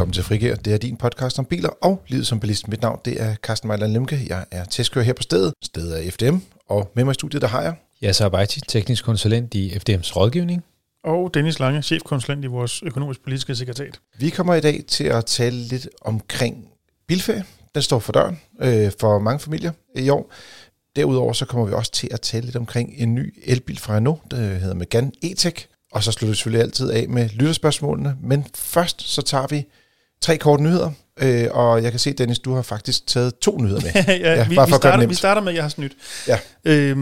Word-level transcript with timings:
Velkommen 0.00 0.14
til 0.14 0.24
Frigær. 0.24 0.54
Det 0.54 0.72
er 0.72 0.78
din 0.78 0.96
podcast 0.96 1.38
om 1.38 1.44
biler 1.44 1.68
og 1.68 2.02
livet 2.08 2.26
som 2.26 2.40
bilist. 2.40 2.68
Mit 2.68 2.82
navn 2.82 3.00
det 3.04 3.22
er 3.22 3.34
Carsten 3.34 3.66
Mejland 3.66 3.92
Lemke. 3.92 4.20
Jeg 4.28 4.44
er 4.50 4.64
testkører 4.64 5.04
her 5.04 5.12
på 5.12 5.22
stedet. 5.22 5.54
Stedet 5.62 6.06
er 6.06 6.10
FDM. 6.10 6.36
Og 6.68 6.90
med 6.94 7.04
mig 7.04 7.10
i 7.10 7.14
studiet, 7.14 7.42
der 7.42 7.48
har 7.48 7.62
jeg... 7.62 7.74
Jeg 8.02 8.08
er 8.08 8.24
Abajti, 8.24 8.60
teknisk 8.68 9.04
konsulent 9.04 9.54
i 9.54 9.70
FDM's 9.70 10.16
rådgivning. 10.16 10.64
Og 11.04 11.34
Dennis 11.34 11.58
Lange, 11.58 11.82
chefkonsulent 11.82 12.44
i 12.44 12.46
vores 12.46 12.82
økonomisk-politiske 12.82 13.54
sekretariat. 13.54 14.00
Vi 14.18 14.30
kommer 14.30 14.54
i 14.54 14.60
dag 14.60 14.84
til 14.88 15.04
at 15.04 15.26
tale 15.26 15.56
lidt 15.56 15.88
omkring 16.00 16.68
bilferie. 17.08 17.44
Den 17.74 17.82
står 17.82 17.98
for 17.98 18.12
døren 18.12 18.40
øh, 18.60 18.92
for 19.00 19.18
mange 19.18 19.40
familier 19.40 19.72
i 19.96 20.08
år. 20.08 20.32
Derudover 20.96 21.32
så 21.32 21.44
kommer 21.44 21.66
vi 21.66 21.72
også 21.72 21.92
til 21.92 22.08
at 22.10 22.20
tale 22.20 22.44
lidt 22.44 22.56
omkring 22.56 22.94
en 22.96 23.14
ny 23.14 23.34
elbil 23.44 23.78
fra 23.78 23.96
Renault, 23.96 24.20
der 24.30 24.36
hedder 24.36 24.74
Megane 24.74 25.12
E-Tech. 25.24 25.66
Og 25.92 26.02
så 26.02 26.12
slutter 26.12 26.30
vi 26.30 26.36
selvfølgelig 26.36 26.64
altid 26.64 26.90
af 26.90 27.08
med 27.08 27.28
lytterspørgsmålene. 27.28 28.16
Men 28.22 28.46
først 28.54 29.02
så 29.02 29.22
tager 29.22 29.46
vi 29.46 29.66
tre 30.22 30.38
korte 30.38 30.62
nyheder. 30.62 30.90
Øh, 31.22 31.48
og 31.50 31.82
jeg 31.82 31.90
kan 31.90 31.98
se, 31.98 32.12
Dennis, 32.12 32.38
du 32.38 32.54
har 32.54 32.62
faktisk 32.62 33.06
taget 33.06 33.38
to 33.38 33.58
nyheder 33.58 33.80
med. 33.80 33.90
ja, 34.06 34.34
ja, 34.34 34.44
vi, 34.44 34.48
vi, 34.48 34.54
starter, 34.54 35.06
vi 35.06 35.14
starter 35.14 35.42
med, 35.42 35.52
at 35.52 35.56
jeg 35.56 35.64
har 35.64 35.68
snydt. 35.68 35.92
Ja. 36.28 36.38
Øhm, 36.64 36.98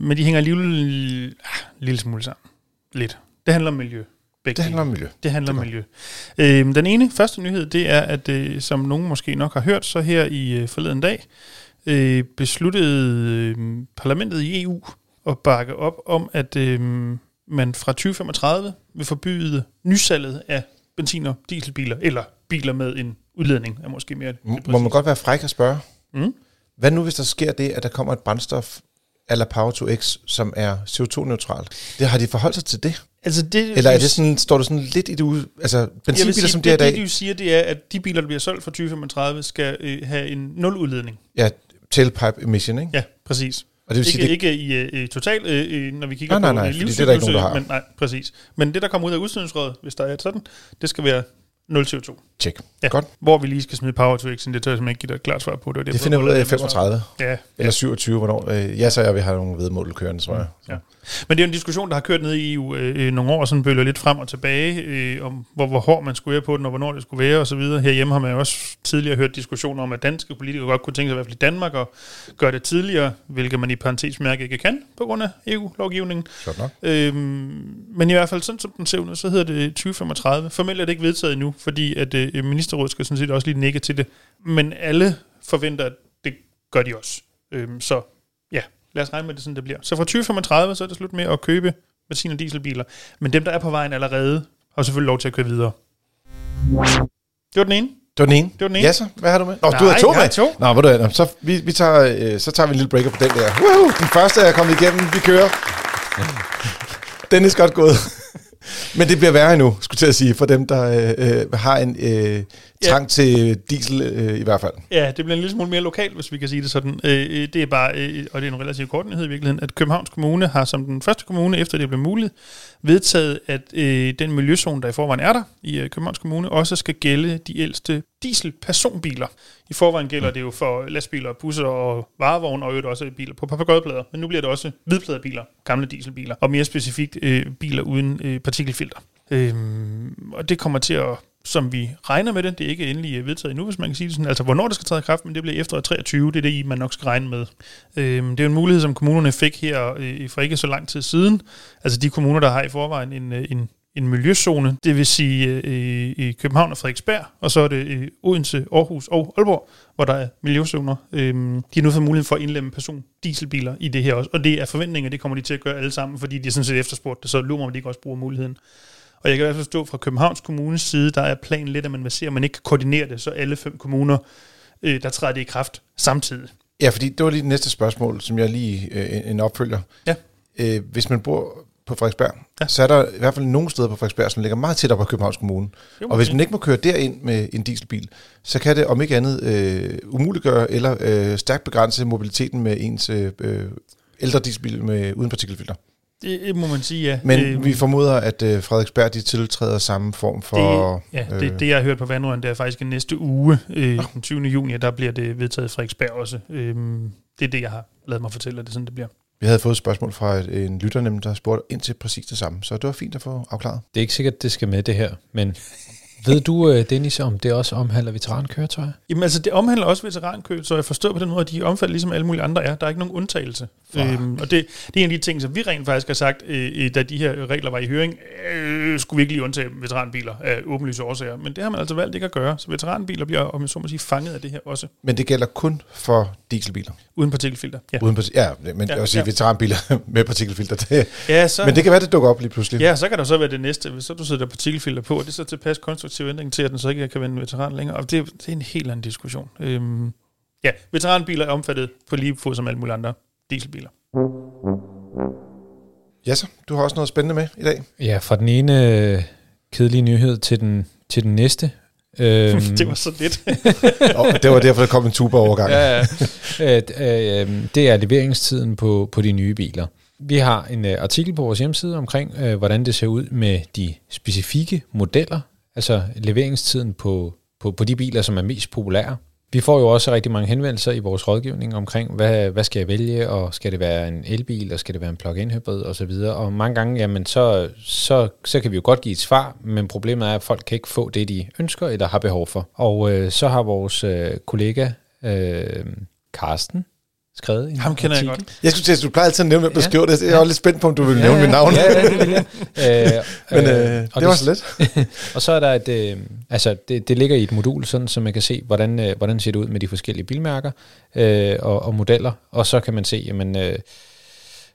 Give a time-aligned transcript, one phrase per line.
[0.00, 2.50] men de hænger alligevel en ah, lille smule sammen.
[2.92, 3.18] Lidt.
[3.46, 4.04] Det handler om miljø.
[4.44, 5.06] Begge det handler om miljø.
[5.22, 5.82] Det handler om miljø.
[6.38, 9.86] Øhm, den ene første nyhed, det er, at øh, som nogen måske nok har hørt,
[9.86, 11.26] så her i øh, forleden dag
[11.86, 14.82] øh, besluttede øh, parlamentet i EU
[15.26, 16.80] at bakke op om, at øh,
[17.48, 20.62] man fra 2035 vil forbyde nysalget af
[21.00, 25.06] benzin- og dieselbiler, eller biler med en udledning, er måske mere det Må man godt
[25.06, 25.78] være fræk at spørge?
[26.14, 26.34] Mm?
[26.78, 28.78] Hvad nu, hvis der sker det, at der kommer et brændstof
[29.30, 31.96] eller Power to X, som er CO2-neutralt?
[31.98, 33.02] Det, har de forholdt sig til det?
[33.22, 36.32] Altså det Eller er det sådan, står du sådan lidt i det ude, altså benzinbiler
[36.32, 37.00] sige, som det, det er i dag?
[37.00, 39.98] Det, de siger, det er, at de biler, der bliver solgt fra 2035, skal øh,
[40.04, 41.18] have en nul udledning.
[41.36, 41.48] Ja,
[41.90, 42.90] tailpipe emission, ikke?
[42.94, 43.66] Ja, præcis.
[43.90, 44.52] Og det vil sige, ikke, det...
[44.52, 47.12] ikke i, uh, total, uh, når vi kigger nej, på nej, nej, det er der
[47.12, 47.54] ikke nogen, der har.
[47.54, 48.32] Men, nej, præcis.
[48.56, 50.40] Men det, der kommer ud af udstødningsrødet, hvis der er sådan,
[50.80, 51.22] det skal være
[51.70, 52.36] 0 CO2.
[52.38, 52.60] Tjek.
[52.82, 52.88] Ja.
[52.88, 53.04] Godt.
[53.20, 55.14] Hvor vi lige skal smide power to x, det tør jeg simpelthen ikke give dig
[55.14, 55.72] et klart svar på.
[55.72, 57.02] Det, det, det finder ud af 35.
[57.20, 57.36] Ja.
[57.58, 58.50] Eller 27, hvornår.
[58.50, 60.46] Øh, ja, så jeg vil have nogle vedmål kørende, tror jeg.
[60.68, 60.76] Ja.
[61.28, 63.44] Men det er en diskussion, der har kørt ned i EU øh, øh, nogle år,
[63.44, 66.56] sådan bølger lidt frem og tilbage, øh, om hvor, hvor hård man skulle være på
[66.56, 67.58] den, og hvornår det skulle være osv.
[67.58, 71.14] Herhjemme har man også tidligere hørt diskussioner om, at danske politikere godt kunne tænke sig,
[71.14, 71.86] i hvert fald i Danmark, at
[72.36, 76.26] gøre det tidligere, hvilket man i parentes mærke ikke kan, på grund af EU-lovgivningen.
[76.82, 77.14] Øhm,
[77.88, 80.50] men i hvert fald sådan som den ser ud, så hedder det 2035.
[80.50, 83.60] Formelt er det ikke vedtaget endnu, fordi at øh, ministerrådet skal sådan set også lige
[83.60, 84.06] nikke til det.
[84.46, 85.16] Men alle
[85.48, 85.92] forventer, at
[86.24, 86.34] det
[86.70, 87.22] gør de også.
[87.52, 88.02] Øhm, så
[88.52, 88.62] ja,
[88.92, 89.78] lad os regne med det, sådan det bliver.
[89.82, 91.74] Så fra 2035, så er det slut med at købe
[92.08, 92.84] benzin- og dieselbiler.
[93.20, 95.70] Men dem, der er på vejen allerede, har selvfølgelig lov til at køre videre.
[97.54, 97.88] Det var den ene.
[97.88, 98.48] Det var den ene?
[98.52, 98.86] Det var den ene.
[98.86, 99.06] Ja, så.
[99.16, 99.56] Hvad har du med?
[99.62, 100.28] Nå, Nej, du har to med.
[100.28, 100.56] to.
[100.58, 103.16] Nå, hvor du Så, vi, vi tager, øh, så tager vi en lille breaker på
[103.20, 103.50] den der.
[103.60, 103.84] Woohoo!
[103.98, 105.00] Den første er kommet igennem.
[105.00, 105.48] Vi kører.
[107.30, 107.94] Den er godt gået.
[108.96, 111.96] Men det bliver værre nu, skulle jeg sige, for dem, der øh, øh, har en
[111.98, 112.42] øh,
[112.84, 113.08] trang ja.
[113.08, 114.72] til diesel øh, i hvert fald.
[114.90, 117.00] Ja, det bliver en lille smule mere lokalt, hvis vi kan sige det sådan.
[117.04, 119.62] Øh, øh, det er bare, øh, og det er en relativt kort nyhed i virkeligheden,
[119.62, 122.34] at Københavns Kommune har som den første kommune, efter det blev muligt,
[122.82, 126.76] vedtaget, at øh, den miljøzone, der i forvejen er der i øh, Københavns Kommune, også
[126.76, 129.26] skal gælde de ældste dieselpersonbiler.
[129.70, 130.34] I forvejen gælder mm.
[130.34, 134.02] det jo for lastbiler, busser og varevogne, og øvrigt også biler på papagøjplader.
[134.12, 138.40] Men nu bliver det også hvidpladebiler, gamle dieselbiler, og mere specifikt øh, biler uden øh,
[138.40, 138.98] partikelfilter.
[139.30, 142.58] Øhm, og det kommer til at som vi regner med det.
[142.58, 144.28] Det er ikke endelig øh, vedtaget endnu, hvis man kan sige det sådan.
[144.28, 146.26] Altså, hvornår det skal træde i kraft, men det bliver efter 23.
[146.32, 147.46] Det er det, man nok skal regne med.
[147.96, 151.02] Øhm, det er en mulighed, som kommunerne fik her øh, for ikke så lang tid
[151.02, 151.42] siden.
[151.84, 155.60] Altså de kommuner, der har i forvejen en, øh, en, en miljøzone, det vil sige
[155.64, 160.04] øh, i København og Frederiksberg, og så er det øh, Odense, Aarhus og Aalborg, hvor
[160.04, 160.96] der er miljøzoner.
[161.12, 164.30] Øhm, de har nu fået mulighed for at indlemme person dieselbiler i det her også,
[164.32, 166.52] og det er forventninger, det kommer de til at gøre alle sammen, fordi de er
[166.52, 168.56] sådan set efterspurgt det, så lurer man, om de ikke også bruger muligheden.
[169.24, 171.84] Og jeg kan i hvert fald forstå fra Københavns Kommunes side, der er planen lidt,
[171.84, 174.18] at man vil se, man ikke kan koordinere det, så alle fem kommuner,
[174.82, 176.48] øh, der træder det i kraft samtidig.
[176.80, 179.78] Ja, fordi det var lige det næste spørgsmål, som jeg lige øh, en opfølger.
[180.06, 180.14] Ja.
[180.58, 182.66] Øh, hvis man bor på Frederiksberg, ja.
[182.66, 185.04] så er der i hvert fald nogle steder på Frederiksberg, som ligger meget tættere på
[185.04, 185.68] Københavns Kommune.
[186.02, 188.08] Jo, og hvis man ikke må køre derind med en dieselbil,
[188.42, 193.10] så kan det om ikke andet øh, umuliggøre eller øh, stærkt begrænse mobiliteten med ens
[193.10, 193.64] øh, øh
[194.22, 195.74] ældre dieselbil med, uden partikelfilter.
[196.22, 197.20] Det må man sige, ja.
[197.24, 200.56] Men øh, vi formoder, at øh, Frederiksberg de tiltræder samme form for...
[200.94, 203.58] Det, ja, øh, det, det jeg har hørt på Vandrøren, det er faktisk næste uge,
[203.70, 204.04] øh, oh.
[204.14, 204.40] den 20.
[204.48, 206.38] juni, der bliver det vedtaget i Frederiksberg også.
[206.50, 206.74] Øh,
[207.38, 209.08] det er det, jeg har lavet mig fortælle, at det er sådan, det bliver.
[209.40, 212.38] Vi havde fået et spørgsmål fra en lytter, nemlig, der spurgte ind til præcis det
[212.38, 213.80] samme, så det var fint at få afklaret.
[213.94, 215.56] Det er ikke sikkert, det skal med det her, men
[216.26, 218.92] ved du, øh, Dennis, om det også omhandler veterankøretøjer?
[219.10, 220.78] Jamen altså, det omhandler også veterankøretøjer.
[220.78, 222.74] Jeg forstår på den måde, at de omfatter ligesom alle mulige andre er.
[222.74, 223.68] Der er ikke nogen undtagelse.
[223.96, 226.42] Øhm, og det, det er en af de ting, som vi rent faktisk har sagt,
[226.46, 228.14] øh, da de her regler var i høring,
[228.52, 231.36] øh, skulle vi ikke lige undtage veteranbiler af åbenlyse årsager.
[231.36, 232.58] Men det har man altså valgt ikke at gøre.
[232.58, 234.86] Så veteranbiler bliver, om jeg så må sige, fanget af det her også.
[235.02, 236.92] Men det gælder kun for dieselbiler?
[237.16, 237.98] Uden partikelfilter, ja.
[238.02, 239.24] Uden parti- ja, men ja, også ja.
[239.24, 239.76] veteranbiler
[240.14, 240.76] med partikelfilter.
[240.76, 242.80] Det, ja, så, men det kan være, det dukker op lige pludselig.
[242.80, 243.90] Ja, så kan der så være det næste.
[243.90, 246.70] Hvis så du sætter partikelfilter på, og det er så tilpas konstruktiv ændring til, at
[246.70, 247.96] den så ikke kan være en veteran længere.
[247.96, 249.48] Og det, det er en helt anden diskussion.
[249.60, 250.12] Øhm,
[250.64, 253.12] ja, veteranbiler er omfattet på lige fod som alle mulige andre
[253.50, 253.88] dieselbiler.
[256.26, 257.82] Ja så, du har også noget spændende med i dag.
[258.00, 259.22] Ja, fra den ene øh,
[259.72, 261.70] kedelige nyhed til den, til den næste.
[262.18, 263.42] Øhm, det var så lidt.
[264.20, 265.70] Og det var derfor, der kom en tuba-overgang.
[265.72, 266.06] ja,
[266.58, 266.76] ja.
[266.76, 269.86] Øh, øh, det er leveringstiden på, på de nye biler.
[270.20, 273.60] Vi har en øh, artikel på vores hjemmeside omkring, øh, hvordan det ser ud med
[273.76, 275.40] de specifikke modeller,
[275.76, 279.16] altså leveringstiden på, på, på de biler, som er mest populære.
[279.52, 282.88] Vi får jo også rigtig mange henvendelser i vores rådgivning omkring, hvad, hvad skal jeg
[282.88, 286.10] vælge, og skal det være en elbil, og skal det være en plug-in hybrid osv.
[286.10, 289.88] Og mange gange, jamen, så, så, så kan vi jo godt give et svar, men
[289.88, 292.68] problemet er, at folk kan ikke få det, de ønsker eller har behov for.
[292.74, 294.90] Og øh, så har vores øh, kollega
[295.24, 295.86] øh,
[296.34, 296.84] Karsten
[297.36, 298.44] skrevet en Ham kender jeg artikel.
[298.46, 298.58] godt.
[298.62, 299.88] Jeg skulle at du plejer altid at nævne, hvem der Ja.
[299.88, 300.22] skriver det.
[300.22, 301.74] Jeg er også lidt spændt på, om du vil nævne mit navn.
[301.74, 302.28] Ja, ja, det vil
[302.76, 303.24] jeg.
[303.50, 305.06] Øh, Men øh, og det var så let.
[305.34, 306.16] og så er der et, øh,
[306.50, 309.40] altså det, det ligger i et modul, sådan, så man kan se, hvordan, øh, hvordan
[309.40, 310.70] ser det ud med de forskellige bilmærker
[311.16, 313.78] øh, og, og modeller, og så kan man se, jamen, øh,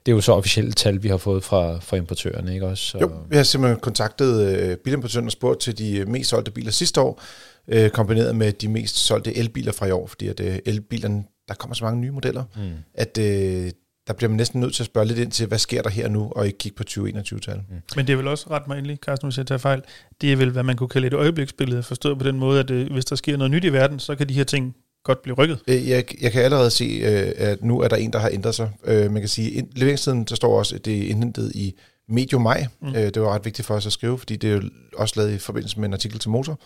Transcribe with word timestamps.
det 0.06 0.12
er 0.12 0.16
jo 0.16 0.20
så 0.20 0.32
officielle 0.32 0.72
tal, 0.72 1.02
vi 1.02 1.08
har 1.08 1.16
fået 1.16 1.44
fra, 1.44 1.78
fra 1.80 1.96
importørerne, 1.96 2.54
ikke 2.54 2.66
også? 2.66 2.84
Så, 2.84 2.98
Jo, 3.00 3.10
jeg 3.30 3.38
har 3.38 3.44
simpelthen 3.44 3.80
kontaktet 3.80 4.40
øh, 4.58 4.76
bilimportøren 4.76 5.26
og 5.26 5.32
spurgt 5.32 5.60
til 5.60 5.78
de 5.78 5.96
øh, 5.96 6.08
mest 6.08 6.30
solgte 6.30 6.50
biler 6.50 6.70
sidste 6.72 7.00
år, 7.00 7.22
øh, 7.68 7.90
kombineret 7.90 8.36
med 8.36 8.52
de 8.52 8.68
mest 8.68 8.96
solgte 8.96 9.36
elbiler 9.38 9.72
fra 9.72 9.86
i 9.86 9.90
år, 9.90 10.06
fordi 10.06 10.28
at 10.28 10.40
øh, 10.40 10.58
elbilerne, 10.66 11.24
der 11.48 11.54
kommer 11.54 11.74
så 11.74 11.84
mange 11.84 12.00
nye 12.00 12.10
modeller, 12.10 12.44
Mm. 12.56 12.70
at 12.94 13.18
øh, 13.18 13.70
der 14.06 14.12
bliver 14.12 14.28
man 14.28 14.36
næsten 14.36 14.60
nødt 14.60 14.74
til 14.74 14.82
at 14.82 14.86
spørge 14.86 15.06
lidt 15.06 15.18
ind 15.18 15.30
til, 15.30 15.46
hvad 15.46 15.58
sker 15.58 15.82
der 15.82 15.90
her 15.90 16.08
nu, 16.08 16.32
og 16.36 16.46
ikke 16.46 16.58
kigge 16.58 16.76
på 16.76 16.82
2021-tallet. 16.90 17.64
Men 17.96 18.06
det 18.06 18.12
er 18.12 18.16
vel 18.16 18.28
også 18.28 18.46
ret 18.50 18.68
mig 18.68 18.78
endelig, 18.78 18.98
Carsten, 18.98 19.28
hvis 19.28 19.38
jeg 19.38 19.46
tager 19.46 19.58
fejl. 19.58 19.82
Det 20.20 20.32
er 20.32 20.36
vel, 20.36 20.50
hvad 20.50 20.62
man 20.62 20.76
kunne 20.76 20.88
kalde 20.88 21.06
et 21.06 21.12
øjebliksbillede, 21.14 21.82
forstået 21.82 22.18
på 22.18 22.24
den 22.26 22.38
måde, 22.38 22.60
at 22.60 22.70
øh, 22.70 22.92
hvis 22.92 23.04
der 23.04 23.16
sker 23.16 23.36
noget 23.36 23.50
nyt 23.50 23.64
i 23.64 23.72
verden, 23.72 23.98
så 23.98 24.14
kan 24.14 24.28
de 24.28 24.34
her 24.34 24.44
ting 24.44 24.76
godt 25.04 25.22
blive 25.22 25.34
rykket. 25.34 25.58
Øh, 25.68 25.88
Jeg, 25.88 26.04
jeg 26.22 26.32
kan 26.32 26.42
allerede 26.42 26.70
se, 26.70 26.84
øh, 26.84 27.32
at 27.36 27.64
nu 27.64 27.80
er 27.80 27.88
der 27.88 27.96
en, 27.96 28.12
der 28.12 28.18
har 28.18 28.28
ændret 28.32 28.54
sig. 28.54 28.70
Øh, 28.84 29.10
Man 29.10 29.22
kan 29.22 29.28
sige, 29.28 29.50
ind- 29.50 29.68
leveringstiden, 29.76 30.24
der 30.24 30.34
står 30.34 30.58
også, 30.58 30.74
at 30.74 30.84
det 30.84 30.98
er 30.98 31.08
indhentet 31.10 31.52
i 31.54 31.74
medio 32.08 32.38
maj. 32.38 32.66
Mm. 32.80 32.86
Mm. 32.88 32.92
Det 32.94 33.22
var 33.22 33.34
ret 33.34 33.44
vigtigt 33.44 33.66
for 33.66 33.74
os 33.74 33.86
at 33.86 33.92
skrive, 33.92 34.18
fordi 34.18 34.36
det 34.36 34.50
er 34.50 34.54
jo 34.54 34.62
også 34.96 35.14
lavet 35.16 35.32
i 35.34 35.38
forbindelse 35.38 35.80
med 35.80 35.88
en 35.88 35.92
artikel 35.92 36.18
til 36.18 36.30
Motor, 36.30 36.60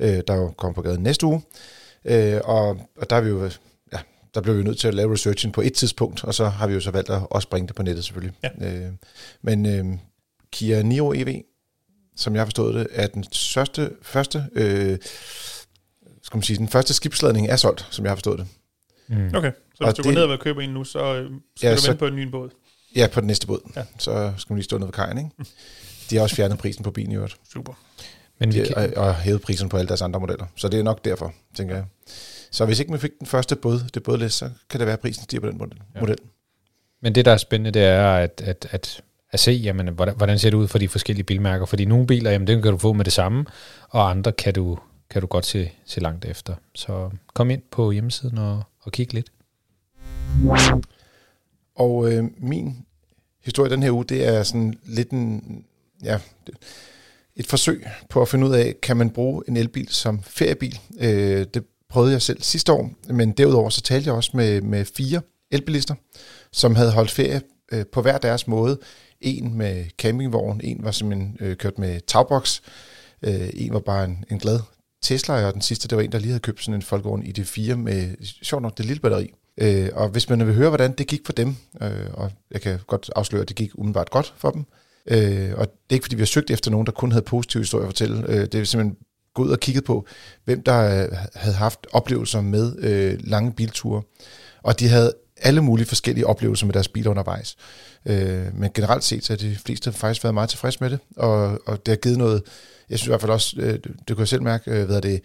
øh, 0.00 0.20
der 0.28 0.34
jo 0.34 0.50
kommer 0.50 0.74
på 0.74 0.82
gaden 0.82 1.02
næste 1.02 1.26
uge. 1.26 1.42
Øh, 2.04 2.40
Og, 2.44 2.68
og 2.96 3.10
der 3.10 3.16
er 3.16 3.20
vi 3.20 3.28
jo, 3.28 3.50
der 4.34 4.40
blev 4.40 4.58
vi 4.58 4.62
nødt 4.62 4.78
til 4.78 4.88
at 4.88 4.94
lave 4.94 5.12
researchen 5.12 5.52
på 5.52 5.60
et 5.60 5.72
tidspunkt, 5.72 6.24
og 6.24 6.34
så 6.34 6.48
har 6.48 6.66
vi 6.66 6.74
jo 6.74 6.80
så 6.80 6.90
valgt 6.90 7.10
at 7.10 7.22
også 7.30 7.48
bringe 7.48 7.66
det 7.68 7.76
på 7.76 7.82
nettet 7.82 8.04
selvfølgelig. 8.04 8.36
Ja. 8.60 8.72
Øh, 8.86 8.92
Men 9.42 9.66
øh, 9.66 9.98
Kia 10.52 10.82
Niro 10.82 11.12
EV, 11.12 11.40
som 12.16 12.34
jeg 12.34 12.40
har 12.40 12.46
forstået 12.46 12.74
det, 12.74 12.86
er 12.90 13.06
den 13.06 13.24
største, 13.32 13.90
første, 14.02 14.44
øh, 14.52 14.98
skal 16.22 16.36
man 16.36 16.42
sige, 16.42 16.56
den 16.56 16.68
første 16.68 16.94
skibsladning 16.94 17.46
er 17.48 17.56
solgt, 17.56 17.86
som 17.90 18.04
jeg 18.04 18.10
har 18.10 18.16
forstået 18.16 18.38
det. 18.38 18.46
Mm. 19.08 19.34
Okay, 19.34 19.52
så 19.74 19.84
Og 19.84 19.86
hvis 19.90 19.94
du 19.94 20.02
går 20.02 20.10
det- 20.10 20.14
ned 20.14 20.22
og 20.22 20.28
vil 20.30 20.38
købe 20.38 20.64
en 20.64 20.70
nu, 20.70 20.84
så 20.84 20.98
øh, 21.14 21.30
skal 21.56 21.68
Ja, 21.68 21.76
du 21.76 21.80
vente 21.86 21.98
på 21.98 22.06
en 22.06 22.16
ny 22.16 22.22
båd. 22.30 22.50
Ja, 22.96 23.06
på 23.12 23.20
den 23.20 23.26
næste 23.26 23.46
båd. 23.46 23.60
Ja. 23.76 23.82
Så 23.98 24.32
skal 24.38 24.52
man 24.52 24.56
lige 24.58 24.64
stå 24.64 24.78
nede 24.78 24.86
ved 24.86 24.92
kajen, 24.92 25.18
ikke? 25.18 25.30
De 26.10 26.16
har 26.16 26.22
også 26.22 26.36
fjernet 26.36 26.58
prisen 26.58 26.82
på 26.84 26.90
bilen 26.90 27.12
i 27.12 27.14
øvrigt. 27.14 27.36
Super. 27.52 27.72
Men 28.40 28.54
vi 28.54 28.64
kan, 28.64 28.76
og, 28.76 29.04
og 29.06 29.14
hævet 29.16 29.40
prisen 29.40 29.68
på 29.68 29.76
alle 29.76 29.88
deres 29.88 30.02
andre 30.02 30.20
modeller. 30.20 30.46
Så 30.56 30.68
det 30.68 30.78
er 30.78 30.82
nok 30.82 31.04
derfor, 31.04 31.34
tænker 31.54 31.74
jeg. 31.74 31.84
Så 32.54 32.64
hvis 32.64 32.80
ikke 32.80 32.90
man 32.90 33.00
fik 33.00 33.10
den 33.18 33.26
første 33.26 33.56
båd, 33.56 33.80
det 33.94 34.02
bådlæs, 34.02 34.34
så 34.34 34.50
kan 34.70 34.80
det 34.80 34.86
være, 34.86 34.92
at 34.92 35.00
prisen 35.00 35.24
stiger 35.24 35.40
på 35.40 35.46
den 35.46 35.58
model. 35.58 35.80
Ja. 35.94 36.00
Model. 36.00 36.18
Men 37.02 37.14
det, 37.14 37.24
der 37.24 37.32
er 37.32 37.36
spændende, 37.36 37.70
det 37.70 37.82
er 37.82 38.14
at, 38.14 38.42
at, 38.44 38.68
at, 38.70 39.02
at 39.30 39.40
se, 39.40 39.52
jamen, 39.52 39.88
hvordan, 39.88 40.16
hvordan 40.16 40.38
ser 40.38 40.50
det 40.50 40.56
ud 40.56 40.68
for 40.68 40.78
de 40.78 40.88
forskellige 40.88 41.24
bilmærker. 41.24 41.66
Fordi 41.66 41.84
nogle 41.84 42.06
biler, 42.06 42.30
jamen, 42.30 42.46
dem 42.46 42.62
kan 42.62 42.72
du 42.72 42.78
få 42.78 42.92
med 42.92 43.04
det 43.04 43.12
samme, 43.12 43.44
og 43.88 44.10
andre 44.10 44.32
kan 44.32 44.54
du, 44.54 44.78
kan 45.10 45.20
du 45.20 45.26
godt 45.26 45.46
se, 45.46 45.70
se 45.84 46.00
langt 46.00 46.24
efter. 46.24 46.54
Så 46.74 47.10
kom 47.34 47.50
ind 47.50 47.62
på 47.70 47.90
hjemmesiden 47.90 48.38
og, 48.38 48.62
og 48.80 48.92
kig 48.92 49.14
lidt. 49.14 49.32
Og 51.76 52.12
øh, 52.12 52.24
min 52.36 52.86
historie 53.44 53.70
den 53.70 53.82
her 53.82 53.90
uge, 53.90 54.04
det 54.04 54.28
er 54.28 54.42
sådan 54.42 54.74
lidt 54.84 55.10
en, 55.10 55.64
ja, 56.04 56.18
et 57.36 57.46
forsøg 57.46 57.86
på 58.10 58.22
at 58.22 58.28
finde 58.28 58.46
ud 58.46 58.54
af, 58.54 58.74
kan 58.82 58.96
man 58.96 59.10
bruge 59.10 59.42
en 59.48 59.56
elbil 59.56 59.88
som 59.88 60.22
feriebil? 60.22 60.78
Øh, 61.00 61.46
det 61.54 61.64
prøvede 61.94 62.12
jeg 62.12 62.22
selv 62.22 62.42
sidste 62.42 62.72
år, 62.72 62.90
men 63.08 63.32
derudover 63.32 63.70
så 63.70 63.80
talte 63.80 64.08
jeg 64.08 64.14
også 64.14 64.30
med, 64.34 64.60
med 64.60 64.84
fire 64.84 65.20
elbilister, 65.50 65.94
som 66.52 66.74
havde 66.74 66.92
holdt 66.92 67.10
ferie 67.10 67.40
øh, 67.72 67.84
på 67.92 68.02
hver 68.02 68.18
deres 68.18 68.46
måde. 68.46 68.78
En 69.20 69.58
med 69.58 69.84
campingvogn, 69.98 70.60
en 70.64 70.84
var 70.84 70.90
simpelthen 70.90 71.36
øh, 71.40 71.56
kørt 71.56 71.78
med 71.78 72.00
tagboks, 72.06 72.62
øh, 73.22 73.48
en 73.54 73.72
var 73.72 73.80
bare 73.80 74.04
en, 74.04 74.24
en 74.30 74.38
glad 74.38 74.60
Tesla, 75.02 75.46
og 75.46 75.54
den 75.54 75.62
sidste, 75.62 75.88
det 75.88 75.96
var 75.96 76.02
en, 76.02 76.12
der 76.12 76.18
lige 76.18 76.28
havde 76.28 76.40
købt 76.40 76.64
sådan 76.64 76.74
en 76.74 76.82
Folkevogn 76.82 77.22
ID4 77.22 77.74
med, 77.74 78.14
sjovt 78.42 78.62
nok, 78.62 78.78
det 78.78 78.86
lille 78.86 79.00
batteri. 79.00 79.30
Øh, 79.58 79.88
og 79.92 80.08
hvis 80.08 80.28
man 80.28 80.46
vil 80.46 80.54
høre, 80.54 80.68
hvordan 80.68 80.92
det 80.92 81.06
gik 81.06 81.20
for 81.26 81.32
dem, 81.32 81.56
øh, 81.82 82.06
og 82.12 82.30
jeg 82.50 82.60
kan 82.60 82.78
godt 82.86 83.10
afsløre, 83.16 83.42
at 83.42 83.48
det 83.48 83.56
gik 83.56 83.70
umiddelbart 83.74 84.10
godt 84.10 84.34
for 84.36 84.50
dem, 84.50 84.64
øh, 85.06 85.52
og 85.56 85.66
det 85.66 85.90
er 85.90 85.94
ikke, 85.94 86.04
fordi 86.04 86.16
vi 86.16 86.22
har 86.22 86.26
søgt 86.26 86.50
efter 86.50 86.70
nogen, 86.70 86.86
der 86.86 86.92
kun 86.92 87.12
havde 87.12 87.24
positive 87.24 87.60
historier 87.60 87.86
at 87.86 87.88
fortælle. 87.88 88.28
Øh, 88.28 88.46
det 88.46 88.54
er 88.54 88.64
simpelthen 88.64 88.96
gået 89.34 89.46
ud 89.46 89.52
og 89.52 89.60
kigget 89.60 89.84
på, 89.84 90.06
hvem 90.44 90.62
der 90.62 91.02
øh, 91.02 91.08
havde 91.34 91.56
haft 91.56 91.86
oplevelser 91.92 92.40
med 92.40 92.76
øh, 92.78 93.18
lange 93.20 93.52
bilture. 93.52 94.02
Og 94.62 94.80
de 94.80 94.88
havde 94.88 95.12
alle 95.36 95.60
mulige 95.60 95.86
forskellige 95.86 96.26
oplevelser 96.26 96.66
med 96.66 96.72
deres 96.74 96.88
biler 96.88 97.10
undervejs. 97.10 97.56
Øh, 98.06 98.54
men 98.54 98.70
generelt 98.74 99.04
set, 99.04 99.24
så 99.24 99.32
har 99.32 99.38
de 99.38 99.56
fleste 99.56 99.92
faktisk 99.92 100.24
været 100.24 100.34
meget 100.34 100.48
tilfredse 100.50 100.78
med 100.80 100.90
det, 100.90 100.98
og, 101.16 101.60
og 101.66 101.86
det 101.86 101.92
har 101.92 101.96
givet 101.96 102.18
noget, 102.18 102.42
jeg 102.90 102.98
synes 102.98 103.06
i 103.06 103.10
hvert 103.10 103.20
fald 103.20 103.32
også, 103.32 103.56
øh, 103.58 103.72
det 103.74 104.06
kan 104.06 104.18
jeg 104.18 104.28
selv 104.28 104.42
mærke, 104.42 104.70
øh, 104.70 104.86
hvad 104.86 105.02
det, 105.02 105.20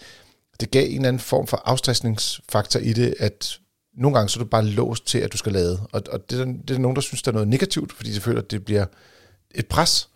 det 0.60 0.72
gav 0.72 0.86
en 0.86 0.96
eller 0.96 1.08
anden 1.08 1.20
form 1.20 1.48
for 1.48 1.62
afstressningsfaktor 1.66 2.80
i 2.80 2.94
det, 2.94 3.16
at 3.20 3.60
nogle 3.98 4.18
gange 4.18 4.30
så 4.30 4.40
er 4.40 4.44
du 4.44 4.50
bare 4.50 4.66
låst 4.66 5.08
til, 5.08 5.18
at 5.18 5.34
du 5.34 5.38
skal 5.38 5.52
lade. 5.52 5.80
Og, 5.92 6.02
og 6.12 6.30
det, 6.30 6.40
er, 6.40 6.46
det 6.46 6.76
er 6.76 6.80
nogen, 6.80 6.96
der 6.96 7.02
synes, 7.02 7.22
der 7.22 7.32
er 7.32 7.34
noget 7.34 7.48
negativt, 7.48 7.94
fordi 7.94 8.14
de 8.14 8.22
føler, 8.22 8.42
at 8.42 8.52
det 8.52 8.66
bliver 8.66 8.86
et 9.56 9.68
pres. 9.68 10.10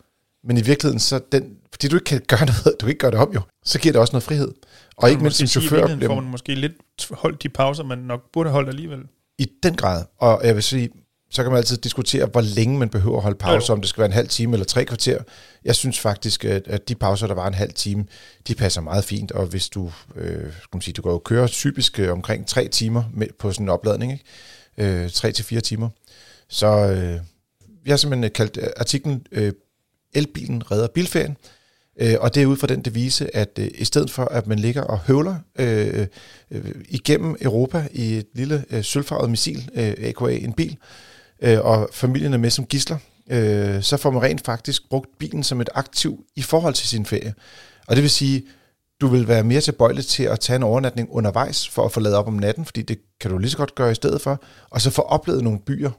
Men 0.44 0.58
i 0.58 0.62
virkeligheden, 0.62 1.00
så 1.00 1.20
den, 1.32 1.58
fordi 1.72 1.88
du 1.88 1.96
ikke 1.96 2.06
kan 2.06 2.22
gøre 2.28 2.46
noget, 2.52 2.66
du 2.66 2.86
kan 2.86 2.90
ikke 2.90 3.00
gøre 3.00 3.12
det 3.12 3.20
om 3.20 3.34
jo, 3.34 3.42
så 3.66 3.80
giver 3.80 3.92
det 3.92 4.02
også 4.02 4.14
noget 4.14 4.24
frihed. 4.24 4.52
Og 4.98 5.10
ikke 5.10 5.22
mindst 5.22 5.38
som 5.38 5.48
chauffør 5.48 5.96
bliver 5.96 6.10
får 6.10 6.22
man 6.22 6.32
måske 6.32 6.56
lidt 6.56 6.74
holdt 7.12 7.44
de 7.44 7.50
pauser, 7.50 7.84
man 7.84 7.98
nok 7.98 8.22
burde 8.34 8.50
have 8.50 8.54
holdt 8.54 8.70
alligevel. 8.70 9.00
i 9.38 9.48
den 9.64 9.76
grad. 9.76 10.06
Og 10.18 10.42
jeg 10.44 10.56
vil 10.56 10.64
sige, 10.64 10.90
så 11.34 11.44
kan 11.44 11.52
man 11.52 11.58
altid 11.58 11.78
diskutere, 11.78 12.26
hvor 12.26 12.42
længe 12.42 12.78
man 12.80 12.90
behøver 12.90 13.18
at 13.18 13.24
holde 13.24 13.38
pause, 13.38 13.70
Jo, 13.70 13.74
om 13.74 13.82
det 13.82 13.90
skal 13.90 14.02
være 14.02 14.06
en 14.06 14.14
halv 14.14 14.28
time 14.28 14.54
eller 14.54 14.66
tre 14.66 14.86
kvarter. 14.86 15.18
Jeg 15.66 15.76
synes 15.76 16.00
faktisk, 16.00 16.46
at, 16.46 16.90
de 16.90 16.96
pauser, 16.96 17.28
der 17.28 17.34
var 17.34 17.48
en 17.48 17.54
halv 17.54 17.74
time, 17.74 18.06
de 18.48 18.56
passer 18.56 18.82
meget 18.82 19.04
fint. 19.04 19.32
Og 19.32 19.46
hvis 19.46 19.70
du, 19.70 19.92
øh, 20.16 20.54
skal 20.54 20.70
man 20.74 20.82
sige, 20.82 20.94
du 20.94 21.02
går 21.02 21.12
jo 21.12 21.18
køre 21.18 21.48
typisk 21.48 22.00
øh, 22.00 22.12
omkring 22.12 22.48
tre 22.48 22.68
timer 22.68 23.04
med, 23.14 23.28
på 23.40 23.52
sådan 23.52 23.66
en 23.66 23.70
opladning, 23.70 24.12
ikke? 24.12 25.04
Øh, 25.04 25.10
tre 25.10 25.32
til 25.32 25.46
fire 25.46 25.62
timer. 25.62 25.90
Så 26.50 26.68
øh, 26.68 27.20
vi 27.84 27.90
har 27.90 27.98
simpelthen 27.98 28.32
kaldt 28.32 28.58
øh, 28.58 28.68
artiklen 28.78 29.28
øh, 29.32 29.54
Elbilen 30.16 30.72
redder 30.72 30.88
bilferien. 30.88 31.38
Øh, 32.02 32.16
og 32.20 32.36
det 32.36 32.44
er 32.44 32.48
ud 32.48 32.58
fra 32.58 32.68
den 32.68 32.82
devise, 32.82 33.36
at 33.36 33.60
øh, 33.60 33.68
i 33.76 33.86
stedet 33.86 34.12
for, 34.12 34.26
at 34.26 34.48
man 34.48 34.60
ligger 34.60 34.82
og 34.82 35.00
høvler 35.00 35.36
øh, 35.60 36.08
øh, 36.52 36.72
igennem 36.90 37.36
Europa 37.42 37.88
i 37.92 38.14
et 38.14 38.28
lille 38.36 38.66
øh, 38.70 38.84
sølvfarvet 38.84 39.30
missil, 39.30 39.70
øh, 39.76 39.94
AKA 39.98 40.36
en 40.38 40.54
bil, 40.54 40.78
øh, 41.42 41.60
og 41.62 41.90
familien 41.92 42.34
er 42.34 42.38
med 42.38 42.50
som 42.50 42.66
gisler, 42.66 42.98
øh, 43.30 43.82
så 43.82 43.98
får 43.98 44.12
man 44.12 44.22
rent 44.22 44.46
faktisk 44.46 44.90
brugt 44.90 45.10
bilen 45.20 45.44
som 45.44 45.62
et 45.62 45.70
aktiv 45.76 46.26
i 46.36 46.42
forhold 46.42 46.74
til 46.74 46.88
sin 46.88 47.06
ferie. 47.06 47.34
Og 47.88 47.96
det 47.96 48.04
vil 48.04 48.12
sige, 48.12 48.44
du 49.02 49.08
vil 49.08 49.28
være 49.28 49.44
mere 49.44 49.62
tilbøjelig 49.62 50.06
til 50.06 50.24
at 50.24 50.40
tage 50.40 50.56
en 50.56 50.64
overnatning 50.64 51.08
undervejs 51.12 51.70
for 51.70 51.86
at 51.86 51.92
få 51.92 52.00
lavet 52.00 52.18
op 52.18 52.28
om 52.28 52.34
natten, 52.34 52.66
fordi 52.66 52.82
det 52.82 52.98
kan 53.20 53.32
du 53.32 53.38
lige 53.38 53.52
så 53.52 53.58
godt 53.58 53.76
gøre 53.76 53.92
i 53.92 53.96
stedet 53.96 54.22
for, 54.22 54.44
og 54.70 54.82
så 54.82 54.90
få 54.90 55.02
oplevet 55.02 55.44
nogle 55.44 55.60
byer, 55.60 55.92